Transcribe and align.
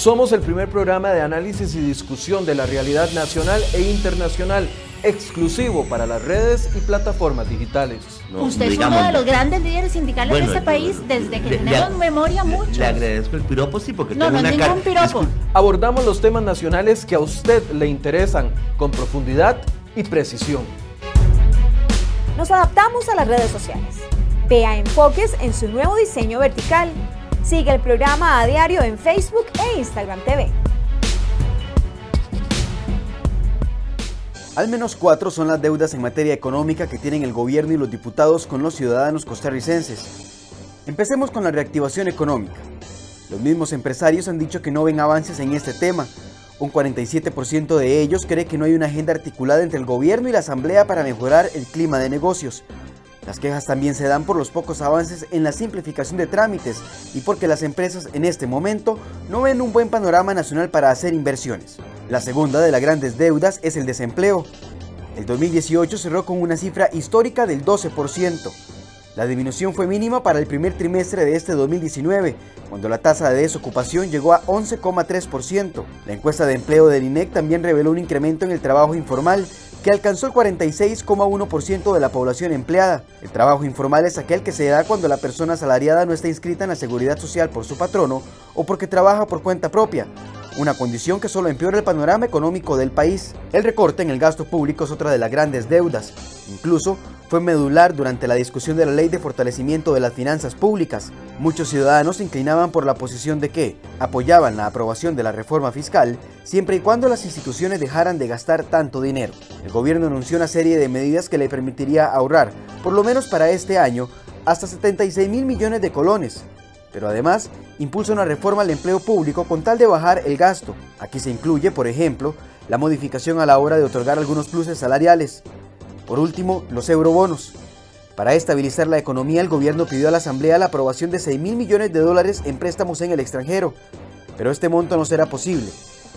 Somos 0.00 0.32
el 0.32 0.40
primer 0.40 0.70
programa 0.70 1.10
de 1.10 1.20
análisis 1.20 1.74
y 1.74 1.78
discusión 1.78 2.46
de 2.46 2.54
la 2.54 2.64
realidad 2.64 3.10
nacional 3.10 3.62
e 3.74 3.82
internacional, 3.82 4.66
exclusivo 5.02 5.84
para 5.84 6.06
las 6.06 6.24
redes 6.24 6.70
y 6.74 6.80
plataformas 6.80 7.50
digitales. 7.50 7.98
Usted 8.34 8.72
es 8.72 8.78
uno 8.78 9.02
de 9.02 9.12
los 9.12 9.26
grandes 9.26 9.60
líderes 9.60 9.92
sindicales 9.92 10.38
de 10.38 10.44
este 10.46 10.62
país 10.62 11.06
desde 11.06 11.42
que 11.42 11.58
tenemos 11.58 11.98
memoria 11.98 12.44
mucho. 12.44 12.80
Le 12.80 12.86
agradezco 12.86 13.36
el 13.36 13.42
piropo, 13.42 13.78
sí, 13.78 13.92
porque 13.92 14.14
no, 14.14 14.28
tengo 14.28 14.36
no 14.36 14.40
una 14.40 14.48
es 14.48 14.56
ningún 14.56 14.80
piropo. 14.80 15.26
Abordamos 15.52 16.06
los 16.06 16.22
temas 16.22 16.44
nacionales 16.44 17.04
que 17.04 17.16
a 17.16 17.20
usted 17.20 17.62
le 17.72 17.86
interesan 17.86 18.54
con 18.78 18.90
profundidad 18.90 19.60
y 19.94 20.02
precisión. 20.02 20.62
Nos 22.38 22.50
adaptamos 22.50 23.06
a 23.10 23.16
las 23.16 23.28
redes 23.28 23.50
sociales. 23.50 23.96
Vea 24.48 24.78
enfoques 24.78 25.36
en 25.42 25.52
su 25.52 25.68
nuevo 25.68 25.94
diseño 25.96 26.38
vertical 26.38 26.88
Sigue 27.44 27.74
el 27.74 27.80
programa 27.80 28.40
a 28.40 28.46
diario 28.46 28.82
en 28.82 28.98
Facebook 28.98 29.46
e 29.58 29.78
Instagram 29.78 30.20
TV. 30.20 30.48
Al 34.56 34.68
menos 34.68 34.94
cuatro 34.94 35.30
son 35.30 35.48
las 35.48 35.60
deudas 35.60 35.94
en 35.94 36.02
materia 36.02 36.34
económica 36.34 36.86
que 36.86 36.98
tienen 36.98 37.22
el 37.22 37.32
gobierno 37.32 37.72
y 37.72 37.76
los 37.78 37.90
diputados 37.90 38.46
con 38.46 38.62
los 38.62 38.74
ciudadanos 38.74 39.24
costarricenses. 39.24 40.50
Empecemos 40.86 41.30
con 41.30 41.42
la 41.42 41.50
reactivación 41.50 42.08
económica. 42.08 42.60
Los 43.30 43.40
mismos 43.40 43.72
empresarios 43.72 44.28
han 44.28 44.38
dicho 44.38 44.60
que 44.60 44.70
no 44.70 44.84
ven 44.84 45.00
avances 45.00 45.40
en 45.40 45.54
este 45.54 45.72
tema. 45.72 46.06
Un 46.58 46.70
47% 46.70 47.76
de 47.78 48.02
ellos 48.02 48.26
cree 48.28 48.44
que 48.44 48.58
no 48.58 48.66
hay 48.66 48.74
una 48.74 48.86
agenda 48.86 49.14
articulada 49.14 49.62
entre 49.62 49.78
el 49.78 49.86
gobierno 49.86 50.28
y 50.28 50.32
la 50.32 50.40
asamblea 50.40 50.86
para 50.86 51.04
mejorar 51.04 51.48
el 51.54 51.64
clima 51.64 51.98
de 51.98 52.10
negocios. 52.10 52.64
Las 53.26 53.38
quejas 53.38 53.66
también 53.66 53.94
se 53.94 54.08
dan 54.08 54.24
por 54.24 54.36
los 54.36 54.50
pocos 54.50 54.80
avances 54.80 55.26
en 55.30 55.42
la 55.42 55.52
simplificación 55.52 56.16
de 56.16 56.26
trámites 56.26 56.78
y 57.14 57.20
porque 57.20 57.48
las 57.48 57.62
empresas 57.62 58.08
en 58.12 58.24
este 58.24 58.46
momento 58.46 58.98
no 59.28 59.42
ven 59.42 59.60
un 59.60 59.72
buen 59.72 59.88
panorama 59.88 60.34
nacional 60.34 60.70
para 60.70 60.90
hacer 60.90 61.12
inversiones. 61.12 61.76
La 62.08 62.20
segunda 62.20 62.60
de 62.60 62.72
las 62.72 62.80
grandes 62.80 63.18
deudas 63.18 63.60
es 63.62 63.76
el 63.76 63.86
desempleo. 63.86 64.44
El 65.16 65.26
2018 65.26 65.98
cerró 65.98 66.24
con 66.24 66.40
una 66.40 66.56
cifra 66.56 66.88
histórica 66.92 67.46
del 67.46 67.64
12%. 67.64 68.50
La 69.16 69.26
disminución 69.26 69.74
fue 69.74 69.86
mínima 69.86 70.22
para 70.22 70.38
el 70.38 70.46
primer 70.46 70.72
trimestre 70.72 71.24
de 71.24 71.36
este 71.36 71.52
2019, 71.52 72.36
cuando 72.68 72.88
la 72.88 72.98
tasa 72.98 73.30
de 73.30 73.42
desocupación 73.42 74.10
llegó 74.10 74.32
a 74.32 74.42
11,3%. 74.46 75.84
La 76.06 76.12
encuesta 76.12 76.46
de 76.46 76.54
empleo 76.54 76.86
del 76.86 77.04
INEC 77.04 77.32
también 77.32 77.62
reveló 77.62 77.90
un 77.90 77.98
incremento 77.98 78.44
en 78.44 78.52
el 78.52 78.60
trabajo 78.60 78.94
informal, 78.94 79.46
que 79.82 79.90
alcanzó 79.90 80.26
el 80.26 80.32
46,1% 80.32 81.94
de 81.94 82.00
la 82.00 82.10
población 82.10 82.52
empleada. 82.52 83.04
El 83.22 83.30
trabajo 83.30 83.64
informal 83.64 84.04
es 84.04 84.18
aquel 84.18 84.42
que 84.42 84.52
se 84.52 84.66
da 84.66 84.84
cuando 84.84 85.08
la 85.08 85.16
persona 85.16 85.54
asalariada 85.54 86.04
no 86.04 86.12
está 86.12 86.28
inscrita 86.28 86.64
en 86.64 86.70
la 86.70 86.76
seguridad 86.76 87.18
social 87.18 87.48
por 87.48 87.64
su 87.64 87.78
patrono 87.78 88.22
o 88.54 88.64
porque 88.64 88.86
trabaja 88.86 89.26
por 89.26 89.42
cuenta 89.42 89.70
propia, 89.70 90.06
una 90.58 90.74
condición 90.74 91.20
que 91.20 91.28
solo 91.28 91.48
empeora 91.48 91.78
el 91.78 91.84
panorama 91.84 92.26
económico 92.26 92.76
del 92.76 92.90
país. 92.90 93.34
El 93.52 93.64
recorte 93.64 94.02
en 94.02 94.10
el 94.10 94.18
gasto 94.18 94.44
público 94.44 94.84
es 94.84 94.90
otra 94.90 95.10
de 95.10 95.18
las 95.18 95.30
grandes 95.30 95.68
deudas. 95.68 96.12
Incluso 96.50 96.98
fue 97.28 97.40
medular 97.40 97.94
durante 97.94 98.26
la 98.26 98.34
discusión 98.34 98.76
de 98.76 98.86
la 98.86 98.92
ley 98.92 99.08
de 99.08 99.20
fortalecimiento 99.20 99.94
de 99.94 100.00
las 100.00 100.12
finanzas 100.12 100.56
públicas. 100.56 101.12
Muchos 101.38 101.68
ciudadanos 101.68 102.16
se 102.16 102.24
inclinaban 102.24 102.72
por 102.72 102.84
la 102.84 102.94
posición 102.94 103.38
de 103.38 103.50
que 103.50 103.76
apoyaban 104.00 104.56
la 104.56 104.66
aprobación 104.66 105.14
de 105.14 105.22
la 105.22 105.30
reforma 105.30 105.70
fiscal 105.70 106.18
siempre 106.42 106.76
y 106.76 106.80
cuando 106.80 107.08
las 107.08 107.24
instituciones 107.24 107.78
dejaran 107.78 108.18
de 108.18 108.26
gastar 108.26 108.64
tanto 108.64 109.00
dinero. 109.00 109.32
El 109.64 109.70
gobierno 109.70 110.08
anunció 110.08 110.38
una 110.38 110.48
serie 110.48 110.76
de 110.76 110.88
medidas 110.88 111.28
que 111.28 111.38
le 111.38 111.48
permitiría 111.48 112.06
ahorrar, 112.06 112.50
por 112.82 112.92
lo 112.92 113.04
menos 113.04 113.28
para 113.28 113.50
este 113.50 113.78
año, 113.78 114.08
hasta 114.44 114.66
76 114.66 115.28
mil 115.28 115.44
millones 115.44 115.80
de 115.80 115.92
colones, 115.92 116.42
pero 116.92 117.08
además 117.08 117.50
impulsa 117.78 118.12
una 118.12 118.24
reforma 118.24 118.62
al 118.62 118.70
empleo 118.70 119.00
público 119.00 119.44
con 119.44 119.62
tal 119.62 119.78
de 119.78 119.86
bajar 119.86 120.22
el 120.26 120.36
gasto. 120.36 120.74
Aquí 120.98 121.20
se 121.20 121.30
incluye, 121.30 121.70
por 121.70 121.86
ejemplo, 121.86 122.34
la 122.68 122.78
modificación 122.78 123.40
a 123.40 123.46
la 123.46 123.58
hora 123.58 123.76
de 123.76 123.84
otorgar 123.84 124.18
algunos 124.18 124.48
pluses 124.48 124.78
salariales, 124.78 125.42
por 126.06 126.18
último, 126.18 126.64
los 126.70 126.88
eurobonos. 126.88 127.52
Para 128.16 128.34
estabilizar 128.34 128.86
la 128.86 128.98
economía, 128.98 129.40
el 129.40 129.48
gobierno 129.48 129.86
pidió 129.86 130.08
a 130.08 130.10
la 130.10 130.18
Asamblea 130.18 130.58
la 130.58 130.66
aprobación 130.66 131.10
de 131.10 131.18
6 131.18 131.40
mil 131.40 131.56
millones 131.56 131.92
de 131.92 132.00
dólares 132.00 132.42
en 132.44 132.58
préstamos 132.58 133.00
en 133.00 133.12
el 133.12 133.20
extranjero, 133.20 133.74
pero 134.36 134.50
este 134.50 134.68
monto 134.68 134.96
no 134.96 135.04
será 135.04 135.26
posible. 135.26 135.70